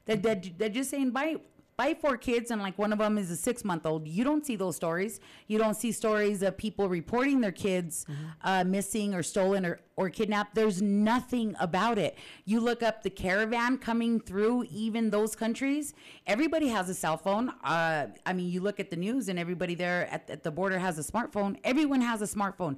that 0.05 0.23
that 0.23 0.57
they're 0.57 0.69
just 0.69 0.91
saying 0.91 1.11
buy 1.11 1.35
buy 1.77 1.93
four 1.93 2.15
kids 2.15 2.51
and 2.51 2.61
like 2.61 2.77
one 2.77 2.93
of 2.93 2.99
them 2.99 3.17
is 3.17 3.29
a 3.29 3.35
six 3.35 3.65
month 3.65 3.85
old. 3.85 4.07
You 4.07 4.23
don't 4.23 4.45
see 4.45 4.55
those 4.55 4.75
stories. 4.75 5.19
You 5.47 5.57
don't 5.57 5.73
see 5.73 5.91
stories 5.91 6.41
of 6.41 6.57
people 6.57 6.87
reporting 6.87 7.41
their 7.41 7.51
kids 7.51 8.05
uh, 8.43 8.63
missing 8.63 9.13
or 9.13 9.23
stolen 9.23 9.65
or, 9.65 9.79
or 9.97 10.09
kidnapped. 10.09 10.55
There's 10.55 10.81
nothing 10.81 11.55
about 11.59 11.97
it. 11.97 12.17
You 12.45 12.61
look 12.61 12.81
up 12.81 13.03
the 13.03 13.09
caravan 13.09 13.77
coming 13.77 14.19
through 14.21 14.65
even 14.71 15.09
those 15.09 15.35
countries. 15.35 15.93
Everybody 16.25 16.69
has 16.69 16.89
a 16.89 16.93
cell 16.93 17.17
phone. 17.17 17.49
Uh, 17.63 18.07
I 18.25 18.33
mean, 18.33 18.49
you 18.49 18.61
look 18.61 18.79
at 18.79 18.89
the 18.89 18.95
news 18.97 19.27
and 19.27 19.37
everybody 19.37 19.75
there 19.75 20.07
at, 20.11 20.29
at 20.29 20.43
the 20.43 20.51
border 20.51 20.79
has 20.79 20.97
a 20.97 21.03
smartphone. 21.03 21.57
Everyone 21.63 22.01
has 22.01 22.21
a 22.21 22.25
smartphone. 22.25 22.77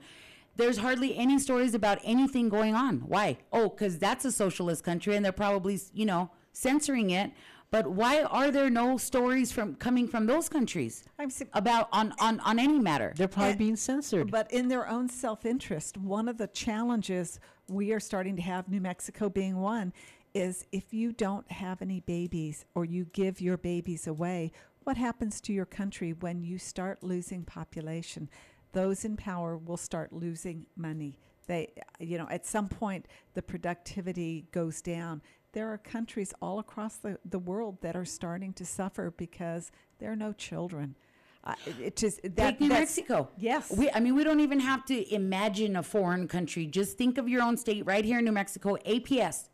There's 0.56 0.80
hardly 0.80 1.16
any 1.16 1.38
stories 1.38 1.76
about 1.76 2.00
anything 2.04 2.50
going 2.50 2.74
on. 2.74 3.02
Why? 3.02 3.38
Oh, 3.54 3.70
because 3.70 4.00
that's 4.00 4.26
a 4.26 4.32
socialist 4.32 4.84
country 4.84 5.16
and 5.16 5.24
they're 5.24 5.32
probably, 5.32 5.80
you 5.94 6.06
know, 6.06 6.32
censoring 6.52 7.12
it. 7.12 7.32
But 7.70 7.88
why 7.88 8.24
are 8.24 8.50
there 8.50 8.70
no 8.70 8.98
stories 8.98 9.52
from 9.52 9.76
coming 9.76 10.08
from 10.08 10.26
those 10.26 10.48
countries 10.48 11.04
I'm 11.20 11.30
si- 11.30 11.46
about 11.54 11.90
on 11.92 12.14
on 12.20 12.40
on 12.40 12.60
any 12.60 12.80
matter? 12.80 13.14
They're 13.16 13.28
probably 13.28 13.52
And- 13.52 13.60
being 13.60 13.76
censored. 13.76 14.32
But 14.32 14.52
in 14.52 14.70
their 14.70 14.88
own 14.88 15.10
self 15.10 15.46
interest, 15.46 15.98
one 15.98 16.30
of 16.30 16.38
the 16.38 16.48
challenges 16.48 17.40
we 17.68 17.92
are 17.92 18.00
starting 18.00 18.36
to 18.38 18.42
have, 18.42 18.70
New 18.70 18.80
Mexico 18.80 19.28
being 19.30 19.58
one, 19.58 19.92
is 20.34 20.66
if 20.72 20.94
you 20.94 21.12
don't 21.12 21.50
have 21.52 21.82
any 21.82 22.00
babies 22.00 22.66
or 22.74 22.86
you 22.86 23.06
give 23.06 23.42
your 23.42 23.58
babies 23.58 24.08
away, 24.08 24.52
what 24.84 24.96
happens 24.96 25.42
to 25.42 25.52
your 25.52 25.66
country 25.66 26.14
when 26.14 26.42
you 26.44 26.58
start 26.58 27.04
losing 27.04 27.44
population? 27.44 28.30
Those 28.72 29.04
in 29.04 29.18
power 29.18 29.58
will 29.58 29.78
start 29.78 30.14
losing 30.14 30.68
money. 30.78 31.20
They, 31.48 31.74
you 32.00 32.18
know, 32.18 32.28
at 32.30 32.46
some 32.46 32.68
point, 32.70 33.08
the 33.34 33.42
productivity 33.42 34.48
goes 34.52 34.82
down. 34.82 35.22
There 35.54 35.72
are 35.72 35.78
countries 35.78 36.34
all 36.42 36.60
across 36.60 36.98
the, 36.98 37.18
the 37.26 37.40
world 37.40 37.78
that 37.82 37.96
are 37.96 38.06
starting 38.06 38.54
to 38.54 38.66
suffer 38.66 39.12
because 39.16 39.72
there 40.00 40.12
are 40.12 40.16
no 40.16 40.34
children. 40.34 40.96
Uh, 41.44 41.54
it, 41.82 41.96
just 41.96 42.22
that, 42.24 42.36
Take 42.36 42.62
New 42.62 42.68
Mexico. 42.70 43.30
Yes. 43.38 43.72
We, 43.76 43.90
I 43.92 44.02
mean, 44.02 44.16
we 44.16 44.24
don't 44.24 44.42
even 44.42 44.60
have 44.60 44.84
to 44.86 45.14
imagine 45.14 45.78
a 45.78 45.84
foreign 45.84 46.28
country. 46.28 46.66
Just 46.66 46.98
think 46.98 47.18
of 47.18 47.30
your 47.30 47.42
own 47.42 47.56
state 47.56 47.86
right 47.86 48.04
here 48.04 48.20
in 48.20 48.26
New 48.26 48.34
Mexico, 48.34 48.78
APS. 48.86 49.48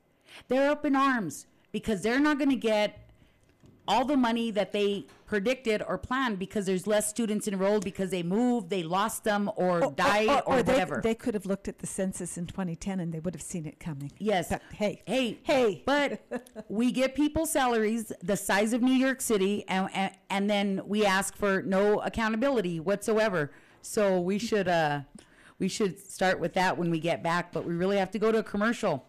They're 0.47 0.71
up 0.71 0.85
in 0.85 0.95
arms 0.95 1.45
because 1.71 2.01
they're 2.01 2.19
not 2.19 2.39
going 2.39 2.49
to 2.49 2.55
get 2.55 3.09
all 3.88 4.05
the 4.05 4.17
money 4.17 4.51
that 4.51 4.71
they 4.71 5.05
predicted 5.25 5.84
or 5.88 5.97
planned 5.97 6.39
because 6.39 6.65
there's 6.65 6.88
less 6.88 7.09
students 7.09 7.47
enrolled 7.47 7.84
because 7.84 8.11
they 8.11 8.23
moved, 8.23 8.69
they 8.69 8.84
lost 8.84 9.23
them, 9.23 9.49
or, 9.55 9.91
died, 9.91 10.43
or, 10.45 10.61
they, 10.63 10.73
whatever. 10.73 11.01
They 11.03 11.15
could 11.15 11.34
have 11.34 11.45
looked 11.45 11.67
at 11.67 11.79
the 11.79 11.88
census 11.88 12.38
in 12.38 12.45
2010 12.47 12.99
and 12.99 13.13
they 13.13 13.19
would 13.19 13.36
have 13.36 13.41
seen 13.41 13.65
it 13.65 13.79
coming. 13.79 14.11
Yes. 14.19 14.49
But 14.49 14.61
hey, 14.73 15.01
Hey. 15.05 15.39
hey. 15.43 15.84
But 15.86 16.21
we 16.69 16.91
get 16.91 17.15
people 17.15 17.45
salaries 17.45 18.11
the 18.21 18.38
size 18.38 18.73
of 18.73 18.81
New 18.81 18.93
York 18.93 19.21
City 19.21 19.65
and, 19.67 19.89
and 19.93 20.11
and 20.29 20.49
then 20.49 20.81
we 20.86 21.05
ask 21.05 21.36
for 21.36 21.61
no 21.61 21.99
accountability 21.99 22.79
whatsoever. 22.79 23.51
So 23.81 24.19
we 24.19 24.39
should 24.39 24.67
uh 24.67 25.01
we 25.59 25.67
should 25.67 25.99
start 25.99 26.39
with 26.39 26.53
that 26.53 26.77
when 26.77 26.89
we 26.89 26.99
get 26.99 27.21
back, 27.23 27.51
but 27.51 27.65
we 27.65 27.73
really 27.73 27.97
have 27.97 28.11
to 28.11 28.19
go 28.19 28.31
to 28.31 28.39
a 28.39 28.43
commercial. 28.43 29.05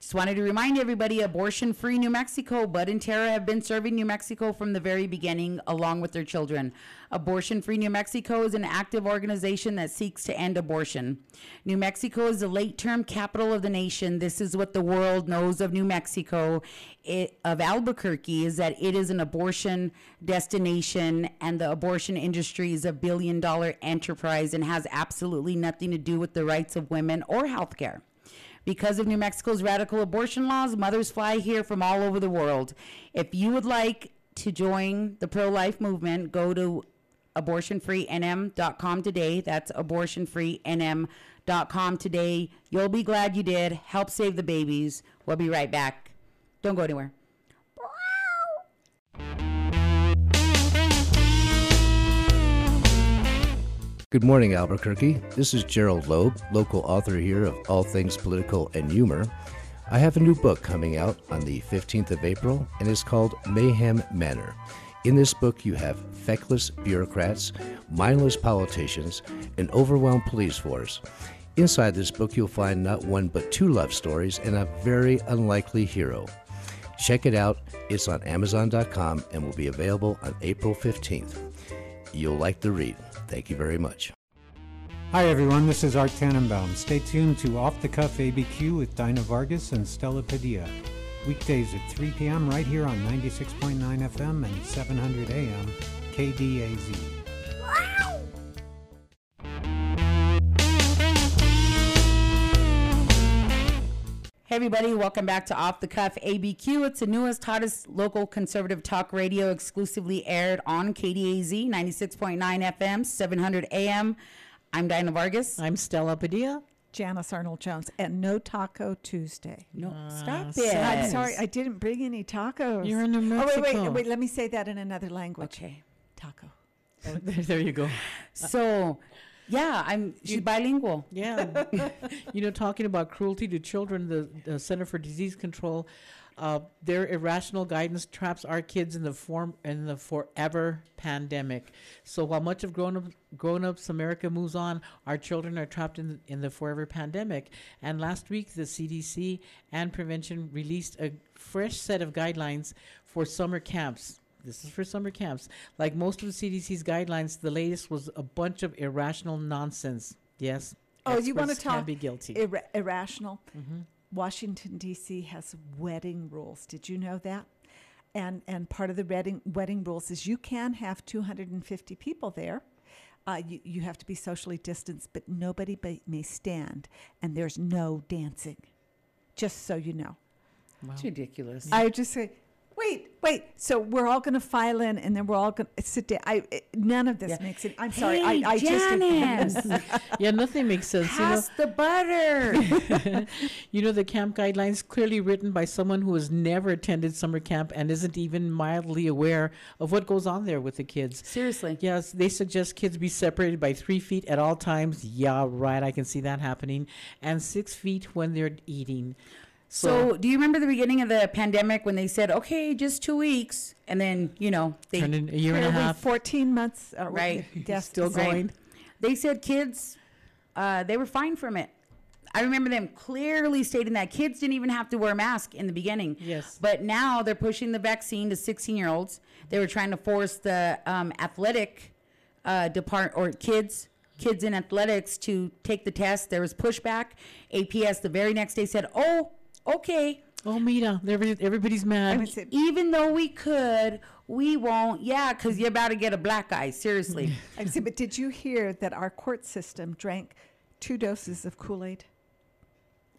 Just 0.00 0.14
wanted 0.14 0.36
to 0.36 0.42
remind 0.42 0.78
everybody 0.78 1.20
abortion 1.20 1.74
free 1.74 1.98
New 1.98 2.08
Mexico. 2.08 2.66
Bud 2.66 2.88
and 2.88 3.02
Tara 3.02 3.30
have 3.32 3.44
been 3.44 3.60
serving 3.60 3.94
New 3.94 4.06
Mexico 4.06 4.50
from 4.50 4.72
the 4.72 4.80
very 4.80 5.06
beginning, 5.06 5.60
along 5.66 6.00
with 6.00 6.12
their 6.12 6.24
children. 6.24 6.72
Abortion 7.10 7.60
free 7.60 7.76
New 7.76 7.90
Mexico 7.90 8.42
is 8.44 8.54
an 8.54 8.64
active 8.64 9.06
organization 9.06 9.74
that 9.74 9.90
seeks 9.90 10.24
to 10.24 10.38
end 10.38 10.56
abortion. 10.56 11.18
New 11.66 11.76
Mexico 11.76 12.28
is 12.28 12.40
the 12.40 12.48
late 12.48 12.78
term 12.78 13.04
capital 13.04 13.52
of 13.52 13.60
the 13.60 13.68
nation. 13.68 14.20
This 14.20 14.40
is 14.40 14.56
what 14.56 14.72
the 14.72 14.80
world 14.80 15.28
knows 15.28 15.60
of 15.60 15.74
New 15.74 15.84
Mexico, 15.84 16.62
it, 17.04 17.38
of 17.44 17.60
Albuquerque, 17.60 18.46
is 18.46 18.56
that 18.56 18.82
it 18.82 18.96
is 18.96 19.10
an 19.10 19.20
abortion 19.20 19.92
destination 20.24 21.28
and 21.42 21.60
the 21.60 21.70
abortion 21.70 22.16
industry 22.16 22.72
is 22.72 22.86
a 22.86 22.92
billion 22.94 23.38
dollar 23.38 23.76
enterprise 23.82 24.54
and 24.54 24.64
has 24.64 24.86
absolutely 24.90 25.56
nothing 25.56 25.90
to 25.90 25.98
do 25.98 26.18
with 26.18 26.32
the 26.32 26.46
rights 26.46 26.74
of 26.74 26.90
women 26.90 27.22
or 27.28 27.46
health 27.48 27.76
care. 27.76 28.02
Because 28.64 28.98
of 28.98 29.06
New 29.06 29.16
Mexico's 29.16 29.62
radical 29.62 30.00
abortion 30.00 30.48
laws, 30.48 30.76
mothers 30.76 31.10
fly 31.10 31.38
here 31.38 31.64
from 31.64 31.82
all 31.82 32.02
over 32.02 32.20
the 32.20 32.28
world. 32.28 32.74
If 33.14 33.34
you 33.34 33.50
would 33.50 33.64
like 33.64 34.12
to 34.36 34.52
join 34.52 35.16
the 35.20 35.28
pro 35.28 35.48
life 35.48 35.80
movement, 35.80 36.32
go 36.32 36.52
to 36.54 36.84
abortionfreenm.com 37.36 39.02
today. 39.02 39.40
That's 39.40 39.72
abortionfreenm.com 39.72 41.96
today. 41.96 42.50
You'll 42.68 42.88
be 42.88 43.02
glad 43.02 43.36
you 43.36 43.42
did. 43.42 43.72
Help 43.72 44.10
save 44.10 44.36
the 44.36 44.42
babies. 44.42 45.02
We'll 45.26 45.36
be 45.36 45.48
right 45.48 45.70
back. 45.70 46.10
Don't 46.62 46.74
go 46.74 46.82
anywhere. 46.82 47.12
Good 54.10 54.24
morning, 54.24 54.54
Albuquerque. 54.54 55.22
This 55.36 55.54
is 55.54 55.62
Gerald 55.62 56.08
Loeb, 56.08 56.36
local 56.50 56.80
author 56.80 57.16
here 57.16 57.44
of 57.44 57.56
All 57.68 57.84
Things 57.84 58.16
Political 58.16 58.72
and 58.74 58.90
Humor. 58.90 59.24
I 59.88 60.00
have 60.00 60.16
a 60.16 60.20
new 60.20 60.34
book 60.34 60.62
coming 60.62 60.96
out 60.96 61.20
on 61.30 61.42
the 61.42 61.60
15th 61.60 62.10
of 62.10 62.24
April, 62.24 62.66
and 62.80 62.88
it's 62.88 63.04
called 63.04 63.36
Mayhem 63.48 64.02
Manor. 64.12 64.56
In 65.04 65.14
this 65.14 65.32
book, 65.32 65.64
you 65.64 65.74
have 65.74 66.00
feckless 66.12 66.70
bureaucrats, 66.70 67.52
mindless 67.88 68.36
politicians, 68.36 69.22
an 69.58 69.70
overwhelmed 69.70 70.26
police 70.26 70.58
force. 70.58 71.00
Inside 71.56 71.94
this 71.94 72.10
book, 72.10 72.36
you'll 72.36 72.48
find 72.48 72.82
not 72.82 73.04
one 73.04 73.28
but 73.28 73.52
two 73.52 73.68
love 73.68 73.94
stories 73.94 74.40
and 74.40 74.56
a 74.56 74.68
very 74.82 75.20
unlikely 75.28 75.84
hero. 75.84 76.26
Check 76.98 77.26
it 77.26 77.36
out. 77.36 77.58
It's 77.88 78.08
on 78.08 78.24
Amazon.com 78.24 79.24
and 79.32 79.44
will 79.44 79.54
be 79.54 79.68
available 79.68 80.18
on 80.22 80.34
April 80.42 80.74
15th. 80.74 81.36
You'll 82.12 82.34
like 82.34 82.58
the 82.58 82.72
read. 82.72 82.96
Thank 83.30 83.48
you 83.48 83.54
very 83.54 83.78
much. 83.78 84.12
Hi 85.12 85.26
everyone, 85.26 85.68
this 85.68 85.84
is 85.84 85.94
Art 85.94 86.10
Tannenbaum. 86.10 86.74
Stay 86.74 86.98
tuned 86.98 87.38
to 87.38 87.58
Off 87.58 87.80
the 87.80 87.88
Cuff 87.88 88.18
ABQ 88.18 88.76
with 88.76 88.96
Dinah 88.96 89.20
Vargas 89.20 89.70
and 89.70 89.86
Stella 89.86 90.22
Padilla. 90.22 90.68
Weekdays 91.28 91.72
at 91.72 91.92
3 91.92 92.10
p.m. 92.12 92.50
right 92.50 92.66
here 92.66 92.86
on 92.86 92.96
96.9 93.06 93.78
FM 93.78 94.44
and 94.44 94.66
700 94.66 95.30
AM 95.30 95.66
KDAZ. 96.12 97.19
Hey 104.50 104.56
everybody, 104.56 104.94
welcome 104.94 105.26
back 105.26 105.46
to 105.46 105.54
Off 105.54 105.78
the 105.78 105.86
Cuff 105.86 106.16
ABQ. 106.24 106.84
It's 106.84 106.98
the 106.98 107.06
newest, 107.06 107.44
hottest 107.44 107.86
local 107.88 108.26
conservative 108.26 108.82
talk 108.82 109.12
radio 109.12 109.52
exclusively 109.52 110.26
aired 110.26 110.60
on 110.66 110.92
KDAZ 110.92 111.68
96.9 111.68 112.76
FM, 112.76 113.06
700 113.06 113.68
AM. 113.70 114.16
I'm 114.72 114.88
Dinah 114.88 115.12
Vargas. 115.12 115.56
I'm 115.60 115.76
Stella 115.76 116.16
Padilla. 116.16 116.64
Janice 116.90 117.32
Arnold 117.32 117.60
Jones 117.60 117.92
and 117.96 118.20
no 118.20 118.40
Taco 118.40 118.96
Tuesday. 119.04 119.68
No, 119.72 119.94
stop 120.08 120.48
Uh, 120.48 120.52
it. 120.62 120.74
I'm 120.74 121.08
sorry, 121.08 121.36
I 121.38 121.46
didn't 121.46 121.78
bring 121.78 122.02
any 122.02 122.24
tacos. 122.24 122.88
You're 122.88 123.02
in 123.02 123.12
New 123.12 123.40
Oh 123.40 123.46
wait, 123.46 123.76
wait, 123.76 123.92
wait. 123.92 124.06
Let 124.08 124.18
me 124.18 124.26
say 124.26 124.48
that 124.48 124.66
in 124.66 124.78
another 124.78 125.10
language. 125.10 125.54
Okay. 125.54 125.84
Taco. 126.16 126.48
there, 127.04 127.20
there 127.44 127.60
you 127.60 127.70
go. 127.70 127.88
So, 128.34 128.98
yeah, 129.50 129.84
I'm. 129.86 130.14
She's 130.24 130.40
bilingual. 130.40 131.06
Yeah. 131.10 131.64
you 132.32 132.40
know, 132.40 132.50
talking 132.50 132.86
about 132.86 133.10
cruelty 133.10 133.48
to 133.48 133.58
children, 133.58 134.08
the, 134.08 134.28
the 134.44 134.58
Center 134.58 134.84
for 134.84 134.98
Disease 134.98 135.36
Control, 135.36 135.86
uh, 136.40 136.60
their 136.82 137.06
irrational 137.06 137.66
guidance 137.66 138.06
traps 138.06 138.46
our 138.46 138.62
kids 138.62 138.96
in 138.96 139.02
the 139.02 139.12
form 139.12 139.54
in 139.62 139.84
the 139.84 139.96
forever 139.96 140.82
pandemic. 140.96 141.72
So 142.02 142.24
while 142.24 142.40
much 142.40 142.64
of 142.64 142.72
grown 142.72 142.96
up 142.96 143.04
grown 143.36 143.64
ups 143.64 143.90
America 143.90 144.30
moves 144.30 144.54
on, 144.54 144.80
our 145.06 145.18
children 145.18 145.58
are 145.58 145.66
trapped 145.66 145.98
in 145.98 146.08
the, 146.08 146.18
in 146.28 146.40
the 146.40 146.48
forever 146.48 146.86
pandemic. 146.86 147.50
And 147.82 148.00
last 148.00 148.30
week, 148.30 148.54
the 148.54 148.62
CDC 148.62 149.40
and 149.70 149.92
Prevention 149.92 150.48
released 150.50 150.98
a 150.98 151.12
fresh 151.34 151.76
set 151.76 152.00
of 152.00 152.14
guidelines 152.14 152.72
for 153.04 153.26
summer 153.26 153.60
camps. 153.60 154.20
This 154.44 154.64
is 154.64 154.70
for 154.70 154.84
summer 154.84 155.10
camps. 155.10 155.48
Like 155.78 155.94
most 155.94 156.22
of 156.22 156.28
the 156.28 156.32
CDC's 156.32 156.82
guidelines, 156.82 157.40
the 157.40 157.50
latest 157.50 157.90
was 157.90 158.10
a 158.16 158.22
bunch 158.22 158.62
of 158.62 158.74
irrational 158.78 159.36
nonsense. 159.38 160.16
Yes. 160.38 160.74
Oh, 161.06 161.18
you 161.18 161.34
want 161.34 161.48
to 161.48 161.52
experts 161.52 161.62
can 161.62 161.72
talk 161.78 161.86
be 161.86 161.94
guilty. 161.94 162.34
irra- 162.34 162.62
irrational? 162.74 163.40
Mhm. 163.56 163.84
Washington 164.12 164.76
D.C. 164.78 165.22
has 165.22 165.54
wedding 165.78 166.28
rules. 166.30 166.66
Did 166.66 166.88
you 166.88 166.98
know 166.98 167.18
that? 167.18 167.46
And 168.14 168.42
and 168.48 168.68
part 168.68 168.90
of 168.90 168.96
the 168.96 169.04
wedding 169.04 169.40
wedding 169.44 169.84
rules 169.84 170.10
is 170.10 170.26
you 170.26 170.36
can 170.36 170.74
have 170.74 171.04
250 171.06 171.94
people 171.96 172.30
there. 172.30 172.62
Uh, 173.26 173.40
you 173.46 173.60
you 173.62 173.80
have 173.82 173.96
to 173.98 174.06
be 174.06 174.14
socially 174.16 174.58
distanced, 174.58 175.10
but 175.12 175.28
nobody 175.28 175.76
ba- 175.76 176.00
may 176.06 176.22
stand, 176.22 176.88
and 177.22 177.36
there's 177.36 177.56
no 177.56 178.02
dancing. 178.08 178.56
Just 179.36 179.64
so 179.64 179.76
you 179.76 179.92
know. 179.92 180.16
It's 180.90 181.04
ridiculous. 181.04 181.68
I 181.70 181.84
would 181.84 181.94
just 181.94 182.12
say, 182.12 182.32
wait, 182.76 183.09
wait. 183.22 183.44
So 183.56 183.78
we're 183.78 184.06
all 184.06 184.20
going 184.20 184.34
to 184.34 184.40
file 184.40 184.80
in, 184.80 184.98
and 184.98 185.16
then 185.16 185.26
we're 185.26 185.36
all 185.36 185.52
going 185.52 185.66
to 185.76 185.82
sit 185.82 186.08
down. 186.08 186.20
I 186.24 186.42
it, 186.50 186.66
none 186.74 187.08
of 187.08 187.18
this 187.18 187.30
Yeah. 187.30 187.38
makes 187.42 187.64
it. 187.64 187.74
I'm 187.78 187.92
sorry. 187.92 188.18
Hey, 188.20 188.42
I, 188.44 188.50
I 188.50 188.58
Janice, 188.58 189.54
just 189.54 190.02
yeah, 190.18 190.30
nothing 190.30 190.68
makes 190.68 190.86
sense. 190.88 191.12
You 191.12 191.18
know, 191.18 191.24
pass 191.26 191.50
the 191.56 191.66
butter. 191.66 193.26
you 193.70 193.82
know 193.82 193.92
the 193.92 194.04
camp 194.04 194.36
guidelines 194.36 194.86
clearly 194.86 195.20
written 195.20 195.52
by 195.52 195.64
someone 195.64 196.02
who 196.02 196.14
has 196.14 196.30
never 196.30 196.70
attended 196.70 197.14
summer 197.14 197.40
camp 197.40 197.72
and 197.74 197.90
isn't 197.90 198.16
even 198.16 198.50
mildly 198.50 199.06
aware 199.06 199.50
of 199.78 199.92
what 199.92 200.06
goes 200.06 200.26
on 200.26 200.44
there 200.44 200.60
with 200.60 200.76
the 200.76 200.84
kids. 200.84 201.22
Seriously. 201.26 201.76
Yes, 201.80 202.12
they 202.12 202.28
suggest 202.28 202.76
kids 202.76 202.96
be 202.96 203.08
separated 203.08 203.60
by 203.60 203.72
three 203.72 204.00
feet 204.00 204.24
at 204.26 204.38
all 204.38 204.56
times. 204.56 205.04
Yeah, 205.04 205.46
right. 205.48 205.82
I 205.82 205.92
can 205.92 206.04
see 206.04 206.20
that 206.20 206.40
happening. 206.40 206.86
And 207.22 207.42
six 207.42 207.74
feet 207.74 208.14
when 208.14 208.34
they're 208.34 208.56
eating. 208.66 209.16
So, 209.72 210.16
do 210.16 210.26
you 210.26 210.34
remember 210.34 210.58
the 210.58 210.66
beginning 210.66 211.00
of 211.00 211.08
the 211.08 211.30
pandemic 211.32 211.86
when 211.86 211.94
they 211.94 212.08
said, 212.08 212.28
"Okay, 212.32 212.74
just 212.74 213.04
two 213.04 213.16
weeks," 213.16 213.76
and 213.86 214.00
then 214.00 214.34
you 214.38 214.50
know 214.50 214.74
they 214.90 214.98
Turned 215.00 215.14
in 215.14 215.28
a 215.28 215.36
year 215.36 215.54
and 215.54 215.64
a 215.64 215.70
half. 215.70 215.96
14 216.00 216.52
months. 216.52 216.92
Uh, 216.98 217.08
Right. 217.08 217.44
Yes, 217.66 217.86
Still 217.86 218.10
Right. 218.10 218.24
going. 218.30 218.50
they 218.98 219.14
said 219.14 219.42
kids 219.42 219.96
uh, 220.56 220.82
they 220.82 220.96
were 220.96 221.06
fine 221.06 221.36
from 221.36 221.56
it. 221.56 221.70
I 222.34 222.42
remember 222.42 222.68
them 222.68 222.88
clearly 222.88 223.62
stating 223.62 223.92
that 223.92 224.10
kids 224.10 224.40
didn't 224.40 224.54
even 224.54 224.70
have 224.70 224.88
to 224.90 224.98
wear 224.98 225.12
a 225.12 225.14
mask 225.14 225.54
in 225.54 225.68
the 225.68 225.72
beginning. 225.72 226.16
Yes. 226.18 226.58
But 226.60 226.82
now 226.82 227.22
they're 227.22 227.34
pushing 227.36 227.70
the 227.70 227.78
vaccine 227.78 228.28
to 228.30 228.36
16 228.36 228.76
year 228.76 228.88
olds. 228.88 229.20
They 229.50 229.60
were 229.60 229.68
trying 229.68 229.92
to 229.92 229.96
force 229.96 230.34
the 230.36 230.80
um, 230.84 231.12
athletic 231.20 231.94
uh, 232.44 232.68
depart 232.68 233.12
or 233.14 233.30
kids 233.30 233.86
kids 234.18 234.42
in 234.44 234.52
athletics 234.52 235.16
to 235.16 235.50
take 235.62 235.84
the 235.84 235.90
test. 235.92 236.28
There 236.28 236.40
was 236.42 236.52
pushback. 236.52 237.06
APS 237.54 238.02
the 238.02 238.08
very 238.08 238.34
next 238.34 238.54
day 238.54 238.66
said, 238.66 238.86
"Oh, 238.94 239.30
okay." 239.66 240.22
Oh, 240.46 240.58
Mira, 240.58 241.00
every, 241.06 241.36
everybody's 241.38 241.84
mad. 241.84 242.20
It's 242.22 242.38
a- 242.38 242.46
Even 242.50 242.90
though 242.92 243.12
we 243.12 243.28
could, 243.28 244.00
we 244.26 244.56
won't. 244.56 245.02
Yeah, 245.02 245.34
because 245.34 245.58
you're 245.58 245.68
about 245.68 245.88
to 245.88 245.96
get 245.96 246.14
a 246.14 246.16
black 246.16 246.50
eye. 246.50 246.70
Seriously. 246.70 247.32
I 247.58 247.66
see, 247.66 247.80
but 247.80 247.94
did 247.94 248.16
you 248.16 248.30
hear 248.30 248.72
that 248.74 248.94
our 248.94 249.10
court 249.10 249.44
system 249.44 249.94
drank 249.98 250.34
two 250.80 250.96
doses 250.96 251.44
of 251.44 251.58
Kool 251.58 251.84
Aid 251.84 252.04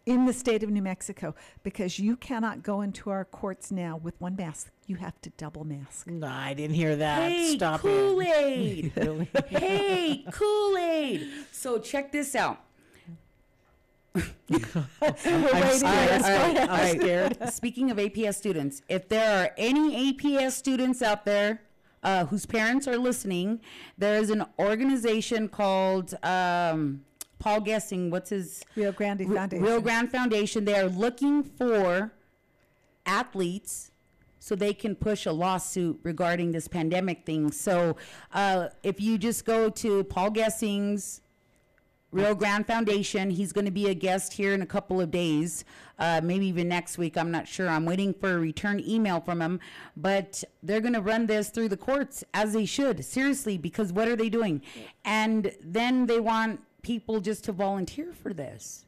in 0.04 0.26
the 0.26 0.32
state 0.32 0.64
of 0.64 0.70
New 0.70 0.82
Mexico? 0.82 1.32
Because 1.62 2.00
you 2.00 2.16
cannot 2.16 2.64
go 2.64 2.80
into 2.80 3.08
our 3.10 3.24
courts 3.24 3.70
now 3.70 3.98
with 3.98 4.20
one 4.20 4.34
mask. 4.34 4.72
You 4.88 4.96
have 4.96 5.20
to 5.22 5.30
double 5.36 5.62
mask. 5.62 6.08
no, 6.08 6.26
I 6.26 6.54
didn't 6.54 6.74
hear 6.74 6.96
that. 6.96 7.30
hey, 7.30 7.54
Stop 7.54 7.82
Kool 7.82 8.18
it. 8.20 8.92
Kool 8.94 9.22
Aid. 9.22 9.28
hey, 9.48 10.24
Kool 10.32 10.76
Aid. 10.76 11.28
So 11.52 11.78
check 11.78 12.10
this 12.10 12.34
out. 12.34 12.58
I'm 14.14 15.16
scared. 15.16 15.82
All 15.82 15.90
right, 15.90 16.22
all 16.22 16.62
I'm 16.62 16.68
right. 16.68 17.00
scared. 17.00 17.48
Speaking 17.52 17.90
of 17.90 17.96
APS 17.96 18.34
students, 18.34 18.82
if 18.88 19.08
there 19.08 19.44
are 19.44 19.50
any 19.56 20.12
APS 20.12 20.52
students 20.52 21.00
out 21.00 21.24
there 21.24 21.62
uh, 22.02 22.26
whose 22.26 22.44
parents 22.44 22.86
are 22.86 22.98
listening, 22.98 23.60
there 23.96 24.18
is 24.18 24.30
an 24.30 24.44
organization 24.58 25.48
called 25.48 26.14
um, 26.22 27.04
Paul 27.38 27.60
Gessing. 27.60 28.10
What's 28.10 28.30
his 28.30 28.62
Rio 28.76 28.92
Grande 28.92 29.26
Foundation. 29.26 29.64
Rio 29.64 29.80
Grande 29.80 30.10
Foundation. 30.10 30.64
They 30.64 30.78
are 30.78 30.88
looking 30.88 31.42
for 31.42 32.12
athletes 33.06 33.92
so 34.38 34.54
they 34.54 34.74
can 34.74 34.94
push 34.94 35.24
a 35.24 35.32
lawsuit 35.32 36.00
regarding 36.02 36.52
this 36.52 36.68
pandemic 36.68 37.24
thing. 37.24 37.50
So 37.52 37.96
uh, 38.34 38.68
if 38.82 39.00
you 39.00 39.16
just 39.16 39.44
go 39.44 39.70
to 39.70 40.04
Paul 40.04 40.32
Gessing's 40.32 41.21
Rio 42.12 42.34
Grande 42.34 42.66
Foundation. 42.66 43.30
He's 43.30 43.52
going 43.52 43.64
to 43.64 43.70
be 43.70 43.88
a 43.88 43.94
guest 43.94 44.34
here 44.34 44.52
in 44.52 44.60
a 44.62 44.66
couple 44.66 45.00
of 45.00 45.10
days, 45.10 45.64
uh, 45.98 46.20
maybe 46.22 46.46
even 46.46 46.68
next 46.68 46.98
week. 46.98 47.16
I'm 47.16 47.30
not 47.30 47.48
sure. 47.48 47.68
I'm 47.68 47.86
waiting 47.86 48.12
for 48.12 48.32
a 48.34 48.38
return 48.38 48.80
email 48.86 49.20
from 49.20 49.40
him, 49.40 49.60
but 49.96 50.44
they're 50.62 50.80
going 50.82 50.92
to 50.92 51.00
run 51.00 51.26
this 51.26 51.48
through 51.48 51.70
the 51.70 51.76
courts 51.76 52.22
as 52.34 52.52
they 52.52 52.66
should. 52.66 53.04
Seriously, 53.04 53.56
because 53.56 53.92
what 53.92 54.08
are 54.08 54.16
they 54.16 54.28
doing? 54.28 54.60
And 55.04 55.52
then 55.62 56.06
they 56.06 56.20
want 56.20 56.60
people 56.82 57.20
just 57.20 57.44
to 57.44 57.52
volunteer 57.52 58.12
for 58.12 58.34
this 58.34 58.84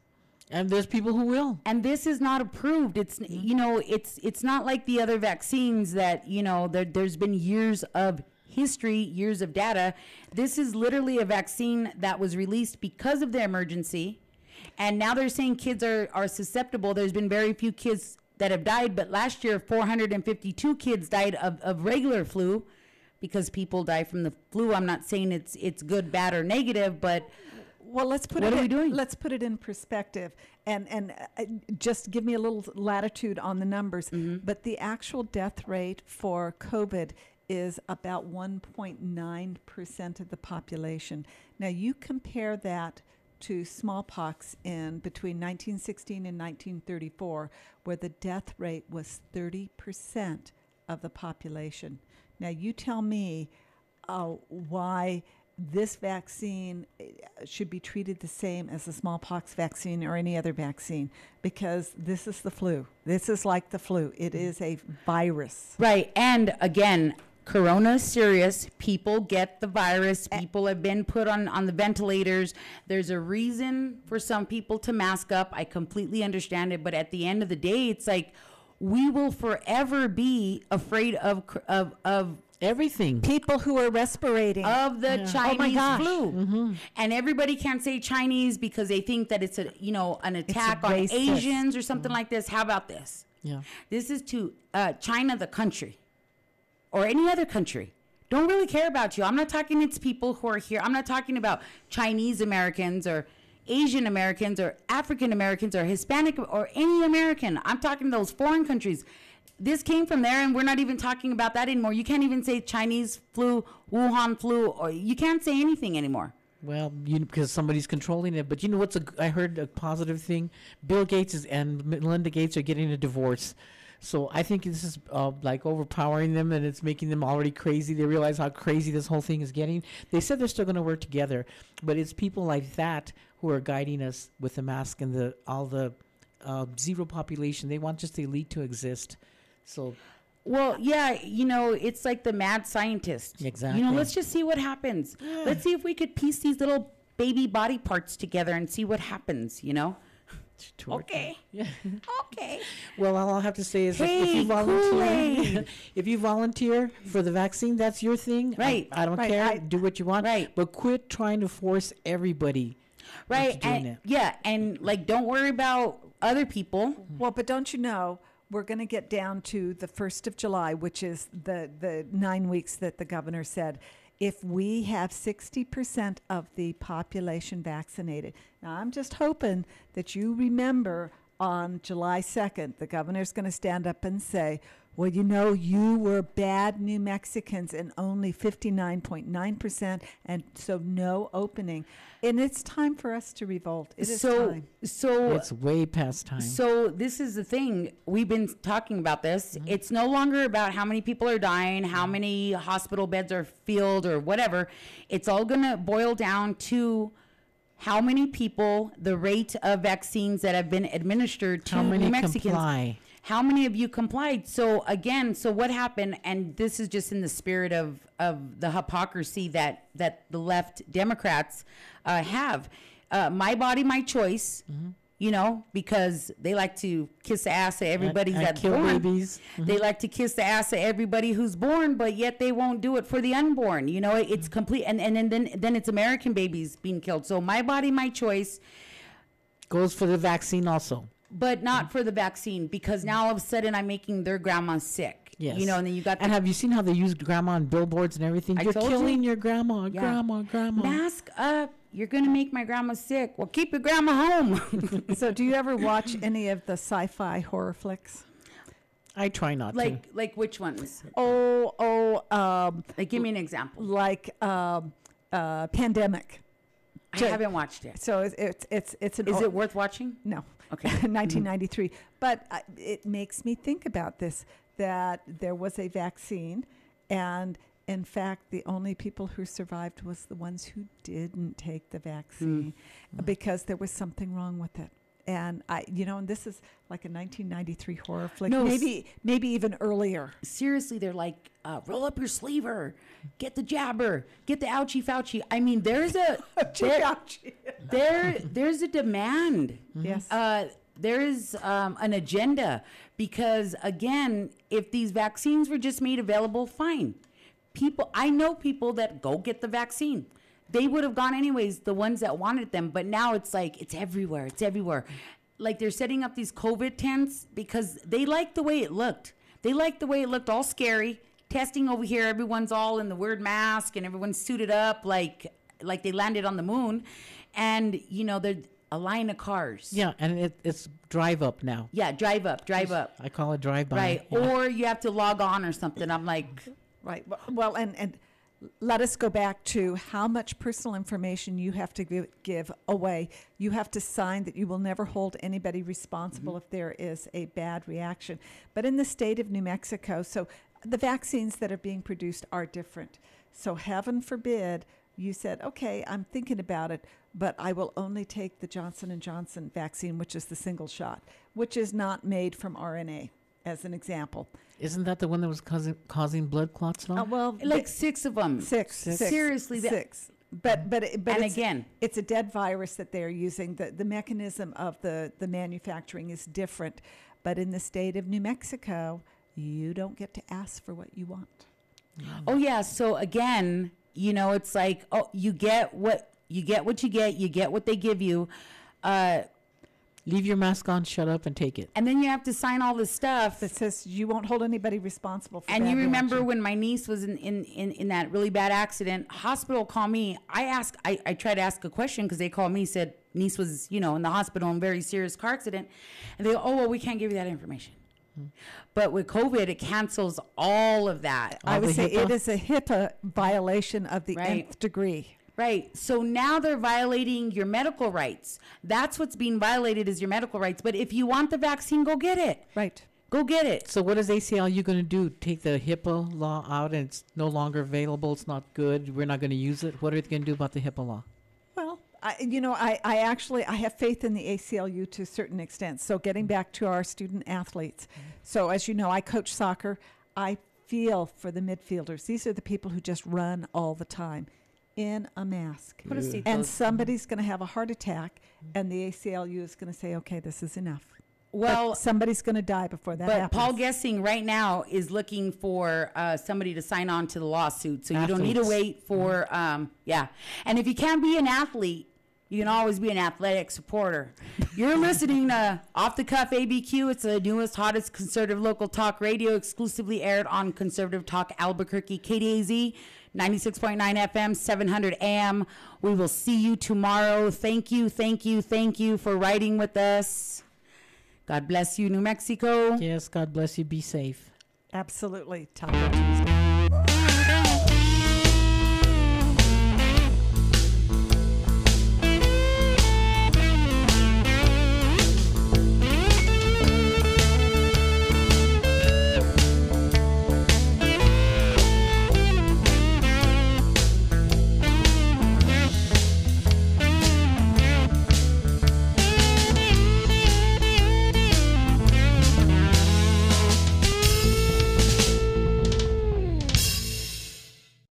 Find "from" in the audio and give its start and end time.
24.03-24.23, 110.05-110.21, 362.55-362.75